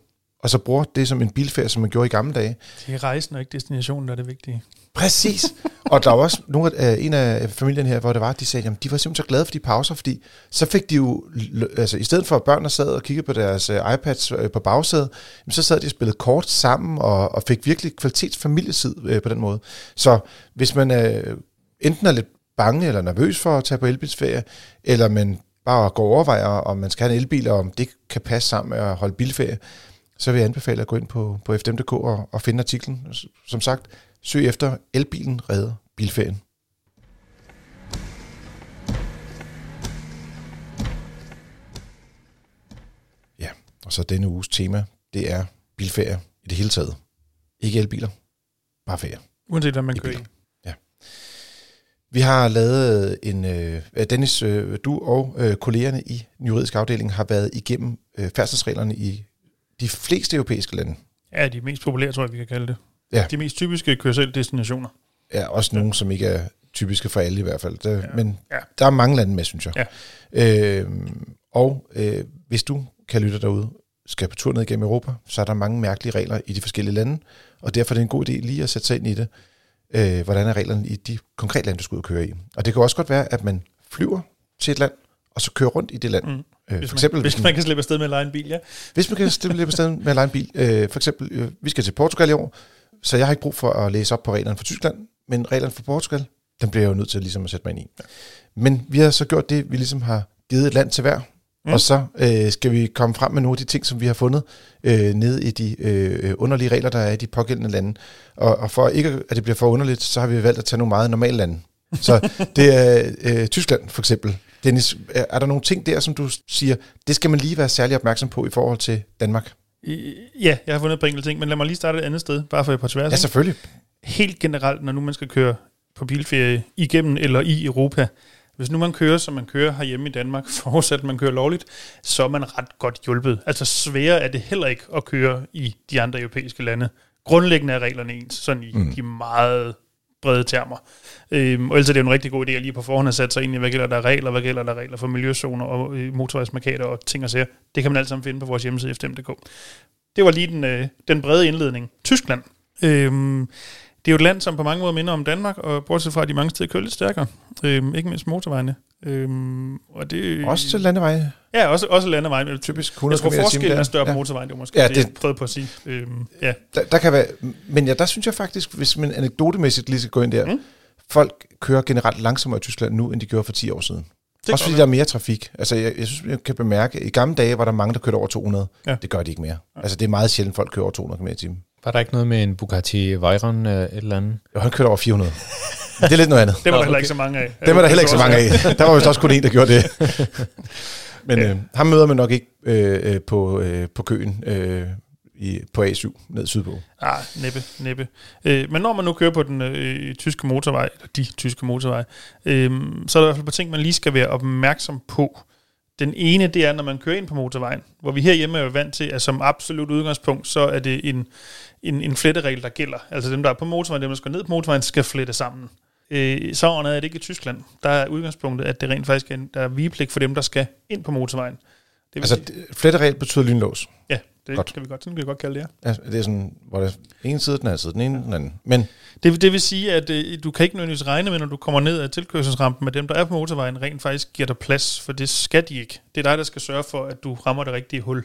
og 0.44 0.50
så 0.50 0.58
bruger 0.58 0.84
det 0.84 1.08
som 1.08 1.22
en 1.22 1.30
bilferie, 1.30 1.68
som 1.68 1.82
man 1.82 1.90
gjorde 1.90 2.06
i 2.06 2.08
gamle 2.08 2.32
dage. 2.32 2.56
Det 2.86 2.94
er 2.94 3.04
rejsen 3.04 3.34
og 3.34 3.40
ikke 3.40 3.52
destinationen, 3.52 4.08
der 4.08 4.12
er 4.12 4.16
det 4.16 4.26
vigtige. 4.26 4.62
Præcis. 4.94 5.54
og 5.84 6.04
der 6.04 6.10
var 6.10 6.22
også 6.22 6.42
nogle 6.48 6.76
af, 6.76 6.96
en 7.00 7.12
af 7.12 7.50
familien 7.50 7.86
her, 7.86 8.00
hvor 8.00 8.12
det 8.12 8.20
var, 8.20 8.32
de 8.32 8.46
sagde, 8.46 8.68
at 8.68 8.82
de 8.82 8.90
var 8.90 8.96
simpelthen 8.96 9.24
så 9.24 9.28
glade 9.28 9.44
for 9.44 9.52
de 9.52 9.60
pauser, 9.60 9.94
fordi 9.94 10.22
så 10.50 10.66
fik 10.66 10.90
de 10.90 10.94
jo, 10.94 11.24
altså 11.76 11.96
i 11.96 12.04
stedet 12.04 12.26
for 12.26 12.36
at 12.36 12.42
børnene 12.42 12.70
sad 12.70 12.86
og 12.86 13.02
kiggede 13.02 13.26
på 13.26 13.32
deres 13.32 13.70
uh, 13.70 13.76
iPads 13.94 14.32
uh, 14.32 14.50
på 14.52 14.60
bagsædet, 14.60 15.08
så 15.50 15.62
sad 15.62 15.80
de 15.80 15.86
og 15.86 15.90
spillede 15.90 16.16
kort 16.16 16.50
sammen 16.50 16.98
og, 16.98 17.34
og 17.34 17.42
fik 17.48 17.66
virkelig 17.66 17.96
kvalitetsfamiliesid 17.96 19.20
på 19.20 19.28
den 19.28 19.40
måde. 19.40 19.60
Så 19.96 20.18
hvis 20.54 20.74
man 20.74 20.90
enten 21.80 22.06
er 22.06 22.12
lidt 22.12 22.28
bange 22.56 22.86
eller 22.86 23.02
nervøs 23.02 23.38
for 23.38 23.58
at 23.58 23.64
tage 23.64 23.78
på 23.78 23.86
elbilsferie, 23.86 24.42
eller 24.84 25.08
man 25.08 25.38
bare 25.64 25.90
går 25.90 26.04
og 26.04 26.10
overvejer, 26.10 26.46
om 26.46 26.76
man 26.76 26.90
skal 26.90 27.04
have 27.04 27.16
en 27.16 27.20
elbil, 27.20 27.48
og 27.48 27.58
om 27.58 27.70
det 27.70 27.88
kan 28.10 28.20
passe 28.20 28.48
sammen 28.48 28.70
med 28.70 28.78
at 28.78 28.96
holde 28.96 29.14
bilferie, 29.14 29.58
så 30.18 30.32
vil 30.32 30.38
jeg 30.38 30.46
anbefale 30.46 30.80
at 30.80 30.86
gå 30.86 30.96
ind 30.96 31.06
på, 31.06 31.38
på 31.44 31.58
fdm.dk 31.58 31.92
og, 31.92 32.28
og 32.32 32.42
finde 32.42 32.60
artiklen. 32.60 33.06
Som 33.46 33.60
sagt, 33.60 33.86
søg 34.22 34.46
efter 34.46 34.76
Elbilen 34.92 35.50
redder 35.50 35.74
bilferien. 35.96 36.40
Ja, 43.38 43.48
og 43.86 43.92
så 43.92 44.02
denne 44.02 44.28
uges 44.28 44.48
tema, 44.48 44.84
det 45.14 45.32
er 45.32 45.44
bilferie 45.76 46.20
i 46.44 46.48
det 46.48 46.56
hele 46.58 46.68
taget. 46.68 46.96
Ikke 47.60 47.78
elbiler, 47.78 48.08
bare 48.86 48.98
ferie. 48.98 49.18
Uanset 49.48 49.72
hvad 49.72 49.82
man 49.82 49.96
kører 49.96 50.20
Ja. 50.64 50.72
Vi 52.10 52.20
har 52.20 52.48
lavet 52.48 53.18
en... 53.22 53.44
Øh, 53.44 53.82
øh, 53.96 54.06
Dennis, 54.10 54.42
øh, 54.42 54.78
du 54.84 54.98
og 54.98 55.34
øh, 55.38 55.56
kollegerne 55.56 56.02
i 56.02 56.26
den 56.38 56.46
juridiske 56.46 56.78
afdeling 56.78 57.12
har 57.12 57.24
været 57.24 57.50
igennem 57.52 57.98
øh, 58.18 58.30
færdselsreglerne 58.36 58.94
i 58.94 59.24
de 59.80 59.88
fleste 59.88 60.36
europæiske 60.36 60.76
lande. 60.76 60.94
Ja, 61.32 61.48
de 61.48 61.60
mest 61.60 61.82
populære, 61.82 62.12
tror 62.12 62.22
jeg, 62.22 62.32
vi 62.32 62.36
kan 62.36 62.46
kalde 62.46 62.66
det. 62.66 62.76
Ja. 63.12 63.26
De 63.30 63.36
mest 63.36 63.56
typiske 63.56 63.96
kørsel-destinationer. 63.96 64.88
Ja, 65.34 65.48
også 65.48 65.76
nogle, 65.76 65.94
som 65.94 66.10
ikke 66.10 66.26
er 66.26 66.48
typiske 66.72 67.08
for 67.08 67.20
alle 67.20 67.38
i 67.38 67.42
hvert 67.42 67.60
fald. 67.60 67.78
Det, 67.78 68.02
ja. 68.02 68.06
Men 68.16 68.38
Ja. 68.52 68.58
der 68.78 68.86
er 68.86 68.90
mange 68.90 69.16
lande 69.16 69.34
med, 69.34 69.44
synes 69.44 69.66
jeg. 69.66 69.86
Ja. 70.32 70.80
Øh, 70.80 70.90
og 71.52 71.86
øh, 71.94 72.24
hvis 72.48 72.62
du 72.62 72.84
kan 73.08 73.22
lytte 73.22 73.40
derude, 73.40 73.68
skal 74.06 74.28
på 74.28 74.36
tur 74.36 74.52
ned 74.52 74.62
igennem 74.62 74.82
Europa, 74.82 75.12
så 75.26 75.40
er 75.40 75.44
der 75.44 75.54
mange 75.54 75.80
mærkelige 75.80 76.14
regler 76.18 76.40
i 76.46 76.52
de 76.52 76.60
forskellige 76.60 76.94
lande, 76.94 77.18
og 77.62 77.74
derfor 77.74 77.94
er 77.94 77.96
det 77.96 78.02
en 78.02 78.08
god 78.08 78.28
idé 78.28 78.32
lige 78.32 78.62
at 78.62 78.70
sætte 78.70 78.86
sig 78.88 78.96
ind 78.96 79.06
i 79.06 79.14
det. 79.14 79.28
Øh, 79.94 80.24
hvordan 80.24 80.46
er 80.46 80.52
reglerne 80.56 80.86
i 80.86 80.96
de 80.96 81.18
konkrete 81.36 81.66
lande, 81.66 81.78
du 81.78 81.84
skal 81.84 81.94
ud 81.96 82.00
og 82.00 82.04
køre 82.04 82.26
i? 82.28 82.32
Og 82.56 82.64
det 82.64 82.72
kan 82.74 82.82
også 82.82 82.96
godt 82.96 83.10
være, 83.10 83.32
at 83.32 83.44
man 83.44 83.62
flyver 83.90 84.20
til 84.60 84.72
et 84.72 84.78
land, 84.78 84.92
og 85.34 85.40
så 85.40 85.50
kører 85.50 85.70
rundt 85.70 85.90
i 85.94 85.96
det 85.96 86.10
land. 86.10 86.24
Mm. 86.24 86.44
Øh, 86.70 86.78
Hvis, 86.78 86.90
for 86.90 86.96
eksempel, 86.96 87.18
man, 87.18 87.22
hvis 87.22 87.42
man 87.42 87.54
kan 87.54 87.62
slippe 87.62 87.80
afsted 87.80 87.98
med 87.98 88.04
at 88.04 88.10
lege 88.10 88.24
en 88.24 88.32
bil, 88.32 88.48
ja. 88.48 88.58
hvis 88.94 89.10
man 89.10 89.16
kan 89.16 89.30
stille 89.30 89.66
på 89.66 89.72
stedet 89.72 89.98
med 89.98 90.06
at 90.06 90.14
lege 90.14 90.24
en 90.24 90.30
bil. 90.30 90.50
Øh, 90.54 90.88
for 90.88 90.98
eksempel, 90.98 91.28
øh, 91.30 91.48
vi 91.62 91.70
skal 91.70 91.84
til 91.84 91.92
Portugal 91.92 92.28
i 92.28 92.32
år, 92.32 92.56
så 93.02 93.16
jeg 93.16 93.26
har 93.26 93.32
ikke 93.32 93.42
brug 93.42 93.54
for 93.54 93.70
at 93.70 93.92
læse 93.92 94.14
op 94.14 94.22
på 94.22 94.34
reglerne 94.34 94.56
for 94.56 94.64
Tyskland, 94.64 94.94
men 95.28 95.52
reglerne 95.52 95.72
for 95.72 95.82
Portugal, 95.82 96.24
dem 96.60 96.70
bliver 96.70 96.82
jeg 96.82 96.88
jo 96.88 96.94
nødt 96.94 97.08
til 97.08 97.20
ligesom 97.20 97.44
at 97.44 97.50
sætte 97.50 97.68
mig 97.68 97.70
ind 97.70 97.80
i. 97.80 98.02
Men 98.56 98.86
vi 98.88 98.98
har 98.98 99.10
så 99.10 99.24
gjort 99.24 99.50
det, 99.50 99.70
vi 99.70 99.76
ligesom 99.76 100.02
har 100.02 100.22
givet 100.50 100.66
et 100.66 100.74
land 100.74 100.90
til 100.90 101.02
hver, 101.02 101.20
mm. 101.64 101.72
og 101.72 101.80
så 101.80 102.06
øh, 102.18 102.52
skal 102.52 102.70
vi 102.70 102.86
komme 102.86 103.14
frem 103.14 103.32
med 103.32 103.42
nogle 103.42 103.54
af 103.54 103.58
de 103.58 103.64
ting, 103.64 103.86
som 103.86 104.00
vi 104.00 104.06
har 104.06 104.14
fundet 104.14 104.42
øh, 104.84 105.14
nede 105.14 105.44
i 105.44 105.50
de 105.50 105.76
øh, 105.82 106.34
underlige 106.38 106.68
regler, 106.68 106.90
der 106.90 106.98
er 106.98 107.12
i 107.12 107.16
de 107.16 107.26
pågældende 107.26 107.70
lande. 107.70 107.94
Og, 108.36 108.56
og 108.56 108.70
for 108.70 108.88
ikke 108.88 109.08
at 109.30 109.36
det 109.36 109.42
bliver 109.42 109.56
for 109.56 109.68
underligt, 109.68 110.02
så 110.02 110.20
har 110.20 110.26
vi 110.26 110.42
valgt 110.42 110.58
at 110.58 110.64
tage 110.64 110.78
nogle 110.78 110.88
meget 110.88 111.10
normale 111.10 111.36
lande. 111.36 111.60
Så 112.00 112.28
det 112.56 112.74
er 112.74 113.12
øh, 113.22 113.46
Tyskland 113.46 113.88
for 113.88 114.02
eksempel. 114.02 114.36
Dennis, 114.64 114.96
er, 115.14 115.24
er 115.30 115.38
der 115.38 115.46
nogle 115.46 115.62
ting 115.62 115.86
der, 115.86 116.00
som 116.00 116.14
du 116.14 116.28
siger, 116.48 116.76
det 117.06 117.16
skal 117.16 117.30
man 117.30 117.40
lige 117.40 117.56
være 117.56 117.68
særlig 117.68 117.96
opmærksom 117.96 118.28
på 118.28 118.46
i 118.46 118.50
forhold 118.50 118.78
til 118.78 119.02
Danmark? 119.20 119.52
Ja, 120.40 120.58
jeg 120.66 120.74
har 120.74 120.78
fundet 120.78 120.94
et 120.94 121.00
par 121.00 121.06
enkelte 121.06 121.28
ting, 121.28 121.38
men 121.38 121.48
lad 121.48 121.56
mig 121.56 121.66
lige 121.66 121.76
starte 121.76 121.98
et 121.98 122.02
andet 122.02 122.20
sted, 122.20 122.42
bare 122.42 122.64
for 122.64 122.72
et 122.72 122.80
par 122.80 122.88
tværs. 122.88 123.12
Ja, 123.12 123.16
selvfølgelig. 123.16 123.54
Helt 124.04 124.38
generelt, 124.38 124.84
når 124.84 124.92
nu 124.92 125.00
man 125.00 125.14
skal 125.14 125.28
køre 125.28 125.54
på 125.94 126.04
bilferie 126.04 126.62
igennem 126.76 127.16
eller 127.16 127.40
i 127.40 127.64
Europa, 127.64 128.06
hvis 128.56 128.70
nu 128.70 128.78
man 128.78 128.92
kører, 128.92 129.18
som 129.18 129.34
man 129.34 129.46
kører 129.46 129.72
herhjemme 129.72 130.08
i 130.08 130.12
Danmark, 130.12 130.48
forudsat 130.62 130.98
at 130.98 131.04
man 131.04 131.18
kører 131.18 131.30
lovligt, 131.30 131.64
så 132.02 132.24
er 132.24 132.28
man 132.28 132.58
ret 132.58 132.78
godt 132.78 133.00
hjulpet. 133.04 133.40
Altså 133.46 133.64
sværere 133.64 134.20
er 134.20 134.28
det 134.28 134.40
heller 134.40 134.66
ikke 134.66 134.82
at 134.96 135.04
køre 135.04 135.46
i 135.52 135.76
de 135.90 136.00
andre 136.00 136.20
europæiske 136.20 136.62
lande. 136.62 136.88
Grundlæggende 137.24 137.74
er 137.74 137.78
reglerne 137.78 138.12
ens, 138.12 138.34
sådan 138.34 138.62
i 138.62 138.72
mm. 138.72 138.94
de 138.94 139.02
meget 139.02 139.74
brede 140.24 140.44
termer. 140.44 140.76
Øhm, 141.30 141.70
og 141.70 141.76
ellers 141.76 141.88
er 141.88 141.92
det 141.92 142.00
jo 142.00 142.06
en 142.06 142.12
rigtig 142.12 142.30
god 142.30 142.48
idé 142.48 142.52
at 142.52 142.62
lige 142.62 142.72
på 142.72 142.82
forhånd 142.82 143.06
have 143.06 143.12
sat 143.12 143.32
sig 143.32 143.42
ind 143.42 143.54
i, 143.54 143.58
hvad 143.58 143.70
gælder 143.70 143.86
der 143.86 144.04
regler, 144.04 144.30
hvad 144.30 144.42
gælder 144.42 144.62
der 144.62 144.74
regler 144.74 144.96
for 144.96 145.06
miljøzoner 145.06 145.64
og 145.64 145.96
øh, 145.96 146.14
motorvejsmarkader 146.14 146.84
og 146.84 147.06
ting 147.06 147.24
og 147.24 147.30
sager. 147.30 147.46
Det 147.74 147.82
kan 147.82 147.92
man 147.92 147.98
alt 147.98 148.08
sammen 148.08 148.24
finde 148.24 148.40
på 148.40 148.46
vores 148.46 148.62
hjemmeside 148.62 148.94
fdm.dk. 148.94 149.30
Det 150.16 150.24
var 150.24 150.30
lige 150.30 150.46
den, 150.46 150.64
øh, 150.64 150.86
den 151.08 151.22
brede 151.22 151.48
indledning. 151.48 151.90
Tyskland. 152.04 152.42
Øhm, 152.82 153.48
det 154.04 154.10
er 154.10 154.12
jo 154.12 154.14
et 154.16 154.20
land, 154.20 154.40
som 154.40 154.56
på 154.56 154.62
mange 154.62 154.80
måder 154.80 154.92
minder 154.92 155.12
om 155.12 155.24
Danmark, 155.24 155.58
og 155.58 155.84
bortset 155.84 156.12
fra, 156.12 156.22
at 156.22 156.28
de 156.28 156.34
mange 156.34 156.50
steder 156.50 156.68
kører 156.68 156.82
lidt 156.82 156.94
stærkere. 156.94 157.26
Øhm, 157.64 157.94
ikke 157.94 158.08
mindst 158.08 158.26
motorvejene. 158.26 158.74
Øhm, 159.06 159.74
og 159.74 160.10
det, 160.10 160.44
Også 160.44 160.68
til 160.70 160.80
landeveje. 160.80 161.32
Ja, 161.54 161.66
også, 161.66 161.86
også 161.90 162.08
landeveje. 162.08 162.44
men 162.44 162.58
Typisk 162.58 162.92
Jeg 162.92 162.96
100 162.98 163.22
tror, 163.22 163.30
forskellen 163.42 163.78
er 163.78 163.82
større 163.82 164.04
på 164.04 164.10
Ja. 164.10 164.16
motorvejen, 164.16 164.48
det 164.48 164.54
var 164.54 164.58
måske 164.58 164.78
Ja, 164.78 164.82
ja, 164.82 164.88
det, 164.88 164.96
det- 164.96 165.04
jeg 165.04 165.12
prøvede 165.20 165.38
på 165.38 165.44
at 165.44 165.50
sige. 165.50 165.68
Øhm, 165.86 166.26
ja. 166.42 166.52
Der, 166.74 166.84
der 166.84 166.98
kan 166.98 167.12
være, 167.12 167.26
men 167.68 167.86
ja, 167.86 167.94
der 167.94 168.06
synes 168.06 168.26
jeg 168.26 168.34
faktisk, 168.34 168.74
hvis 168.74 168.96
man 168.96 169.12
anekdotemæssigt 169.12 169.88
lige 169.88 170.00
skal 170.00 170.10
gå 170.10 170.22
ind 170.22 170.32
der, 170.32 170.46
Mm. 170.46 170.60
folk 171.10 171.46
kører 171.60 171.82
generelt 171.82 172.20
langsommere 172.20 172.58
i 172.58 172.60
Tyskland 172.60 172.94
nu, 172.94 173.10
end 173.12 173.20
de 173.20 173.26
gjorde 173.26 173.44
for 173.44 173.52
10 173.52 173.70
år 173.70 173.80
siden. 173.80 174.06
Det 174.46 174.52
Også 174.52 174.64
fordi 174.64 174.76
der 174.76 174.82
er 174.82 174.86
mere 174.86 175.04
trafik. 175.04 175.50
Altså, 175.58 175.76
jeg, 175.76 175.92
jeg 175.98 176.06
synes, 176.06 176.30
jeg 176.30 176.42
kan 176.42 176.54
bemærke, 176.54 176.98
at 177.00 177.06
i 177.06 177.10
gamle 177.10 177.34
dage 177.34 177.58
var 177.58 177.64
der 177.64 177.72
mange, 177.72 177.94
der 177.94 177.98
kørte 178.00 178.14
over 178.16 178.26
200. 178.26 178.66
Ja. 178.86 178.96
Det 179.02 179.10
gør 179.10 179.22
de 179.22 179.30
ikke 179.30 179.42
mere. 179.42 179.56
Altså, 179.76 179.96
det 179.96 180.04
er 180.04 180.08
meget 180.08 180.30
sjældent, 180.30 180.56
folk 180.56 180.70
kører 180.72 180.82
over 180.84 180.92
200 180.92 181.18
km 181.20 181.26
i 181.26 181.34
timen. 181.34 181.58
Var 181.84 181.90
der 181.92 181.98
ikke 181.98 182.12
noget 182.12 182.26
med 182.26 182.42
en 182.42 182.56
Bugatti 182.56 183.14
Veyron 183.14 183.66
øh, 183.66 183.82
et 183.82 183.88
eller 183.92 184.16
andet? 184.16 184.38
Jo, 184.54 184.60
han 184.60 184.70
kørte 184.70 184.88
over 184.88 184.96
400. 184.96 185.32
Men 186.00 186.08
det 186.08 186.12
er 186.12 186.16
lidt 186.16 186.28
noget 186.28 186.42
andet. 186.42 186.56
Det 186.64 186.72
var 186.72 186.78
der 186.78 186.84
heller 186.84 186.98
ikke 186.98 187.08
så 187.08 187.14
mange 187.14 187.38
af. 187.38 187.56
Dem 187.66 187.76
er 187.76 187.80
der 187.80 187.88
heller 187.88 188.00
ikke 188.00 188.10
så 188.10 188.18
mange 188.18 188.36
af. 188.36 188.76
Der 188.76 188.84
var 188.84 188.94
vist 188.94 189.06
også 189.06 189.20
kun 189.20 189.30
en, 189.30 189.42
der 189.42 189.48
gjorde 189.48 189.74
det. 189.74 189.84
Men 191.28 191.38
øh, 191.38 191.56
ham 191.74 191.86
møder 191.86 192.06
man 192.06 192.16
nok 192.16 192.30
ikke 192.30 192.46
øh, 192.66 193.14
øh, 193.14 193.20
på, 193.20 193.60
øh, 193.60 193.88
på 193.94 194.02
køen 194.02 194.44
øh, 194.46 194.86
i, 195.34 195.60
på 195.74 195.84
A7 195.84 196.26
ned 196.28 196.46
sydpå. 196.46 196.78
Ah, 197.00 197.18
næppe, 197.42 197.62
næppe. 197.80 198.08
Øh, 198.44 198.72
men 198.72 198.82
når 198.82 198.92
man 198.92 199.04
nu 199.04 199.12
kører 199.12 199.30
på 199.30 199.42
den 199.42 199.62
øh, 199.62 200.14
tyske 200.14 200.46
motorvej, 200.46 200.88
eller 200.94 201.06
de 201.16 201.24
tyske 201.24 201.66
motorveje, 201.66 202.04
øh, 202.44 202.70
så 203.06 203.18
er 203.18 203.22
der 203.22 203.28
i 203.28 203.32
hvert 203.32 203.36
fald 203.36 203.42
et 203.42 203.46
par 203.46 203.50
ting, 203.50 203.70
man 203.70 203.80
lige 203.80 203.92
skal 203.92 204.14
være 204.14 204.28
opmærksom 204.28 205.00
på. 205.08 205.38
Den 205.98 206.14
ene, 206.16 206.46
det 206.46 206.66
er, 206.66 206.72
når 206.72 206.84
man 206.84 206.98
kører 206.98 207.16
ind 207.16 207.26
på 207.26 207.34
motorvejen, 207.34 207.80
hvor 208.00 208.12
vi 208.12 208.20
herhjemme 208.20 208.58
er 208.58 208.62
jo 208.62 208.68
vant 208.68 208.94
til, 208.94 209.04
at 209.04 209.22
som 209.22 209.42
absolut 209.42 209.90
udgangspunkt, 209.90 210.46
så 210.46 210.60
er 210.60 210.78
det 210.78 211.08
en, 211.08 211.26
en, 211.84 212.02
en 212.02 212.16
fletteregel, 212.16 212.62
der 212.62 212.68
gælder. 212.68 212.98
Altså 213.10 213.30
dem, 213.30 213.42
der 213.42 213.50
er 213.50 213.54
på 213.54 213.64
motorvejen, 213.64 214.02
dem, 214.02 214.10
der 214.10 214.16
skal 214.16 214.30
ned 214.32 214.42
på 214.44 214.48
motorvejen, 214.50 214.82
skal 214.82 215.04
flette 215.04 215.32
sammen. 215.32 215.68
Øh, 216.10 216.54
så 216.54 216.66
er 216.66 216.82
det 216.82 217.04
ikke 217.04 217.16
i 217.16 217.20
Tyskland. 217.20 217.62
Der 217.82 217.88
er 217.88 218.06
udgangspunktet, 218.06 218.66
at 218.66 218.80
det 218.80 218.90
rent 218.90 219.06
faktisk 219.06 219.30
er, 219.30 219.34
en, 219.34 219.50
der 219.54 219.60
er 219.60 219.68
vigepligt 219.68 220.12
for 220.12 220.20
dem, 220.20 220.34
der 220.34 220.42
skal 220.42 220.66
ind 220.90 221.04
på 221.04 221.10
motorvejen. 221.10 221.54
Det 222.14 222.20
Altså, 222.20 222.34
sige, 222.34 222.46
det- 222.46 222.76
fletteregel 222.76 223.14
betyder 223.14 223.44
lynlås. 223.44 223.88
ja, 224.10 224.18
det 224.46 224.56
godt. 224.56 224.72
kan 224.72 224.82
vi 224.82 224.88
godt, 224.88 225.04
sådan 225.04 225.16
kan 225.16 225.22
vi 225.22 225.26
godt 225.26 225.38
kalde 225.38 225.54
det, 225.54 225.60
ja. 225.84 225.88
Altså, 225.88 226.02
det 226.10 226.14
er 226.18 226.22
sådan, 226.22 226.54
hvor 226.68 226.80
der 226.80 226.86
er 226.86 226.90
en 227.24 227.38
side, 227.38 227.58
den 227.58 227.66
anden 227.66 227.78
side, 227.78 227.92
den 227.92 228.00
ene, 228.00 228.22
den 228.22 228.32
anden. 228.32 228.52
Men 228.64 228.84
Det, 229.22 229.42
det 229.42 229.52
vil 229.52 229.60
sige, 229.60 229.92
at 229.92 230.10
øh, 230.10 230.38
du 230.44 230.50
kan 230.50 230.64
ikke 230.64 230.76
nødvendigvis 230.76 231.06
regne 231.06 231.30
med, 231.30 231.38
når 231.38 231.46
du 231.46 231.56
kommer 231.56 231.80
ned 231.80 232.00
af 232.00 232.10
tilkørselsrampen, 232.10 232.88
at 232.88 232.94
dem, 232.94 233.08
der 233.08 233.14
er 233.14 233.24
på 233.24 233.34
motorvejen, 233.34 233.82
rent 233.82 234.02
faktisk 234.02 234.32
giver 234.32 234.46
dig 234.46 234.58
plads, 234.58 235.00
for 235.00 235.12
det 235.12 235.28
skal 235.28 235.64
de 235.68 235.74
ikke. 235.80 236.00
Det 236.14 236.26
er 236.26 236.30
dig, 236.30 236.38
der 236.38 236.44
skal 236.44 236.62
sørge 236.62 236.84
for, 236.90 237.04
at 237.06 237.24
du 237.24 237.34
rammer 237.34 237.64
det 237.64 237.72
rigtige 237.72 238.00
hul. 238.02 238.24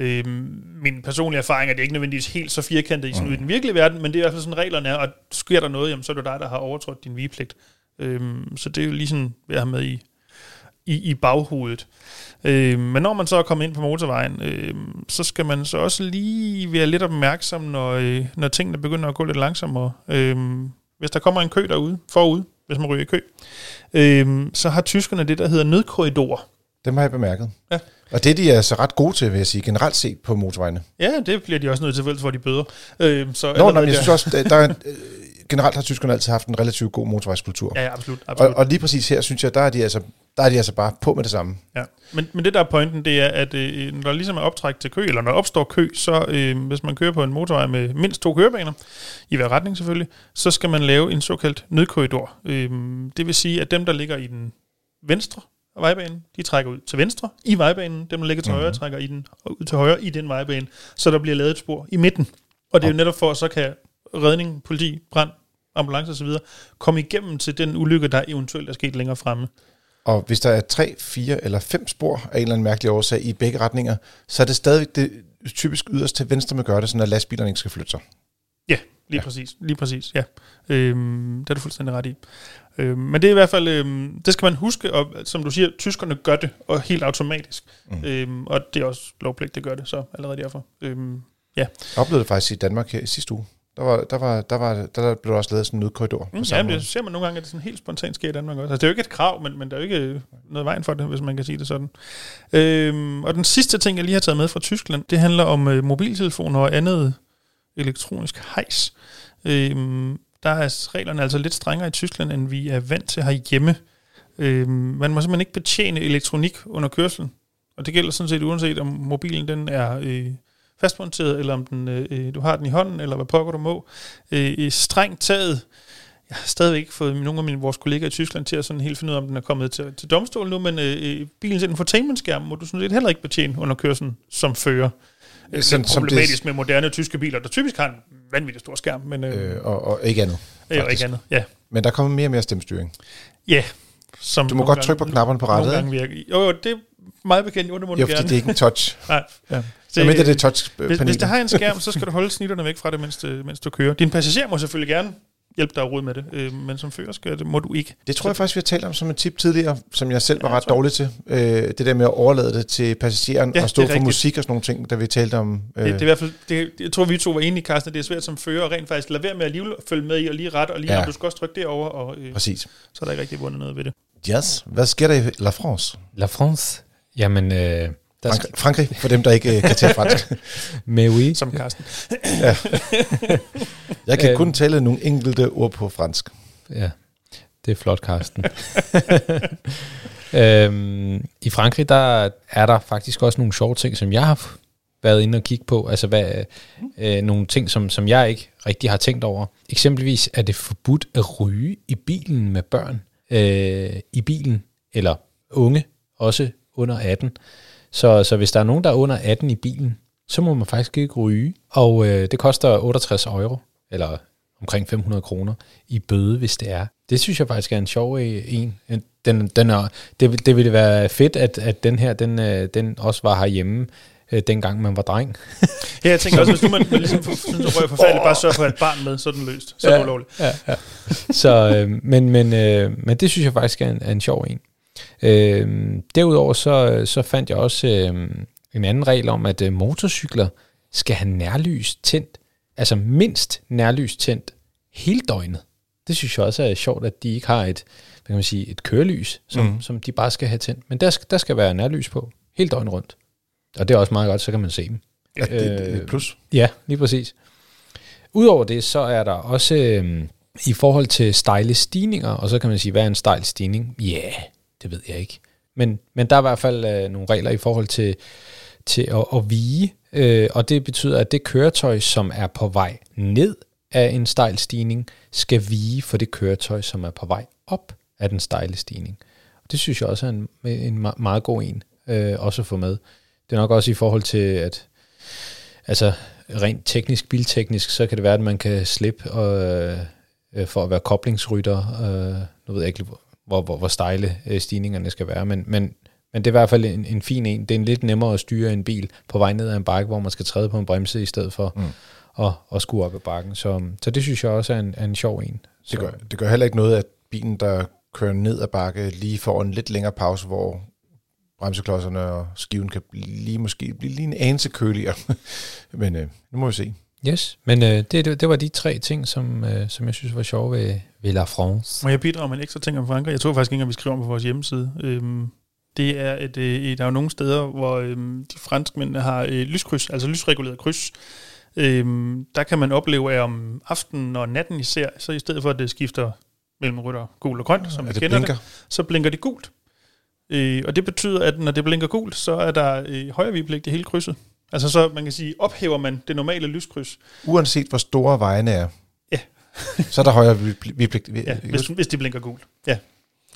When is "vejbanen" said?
55.96-56.24, 57.58-58.06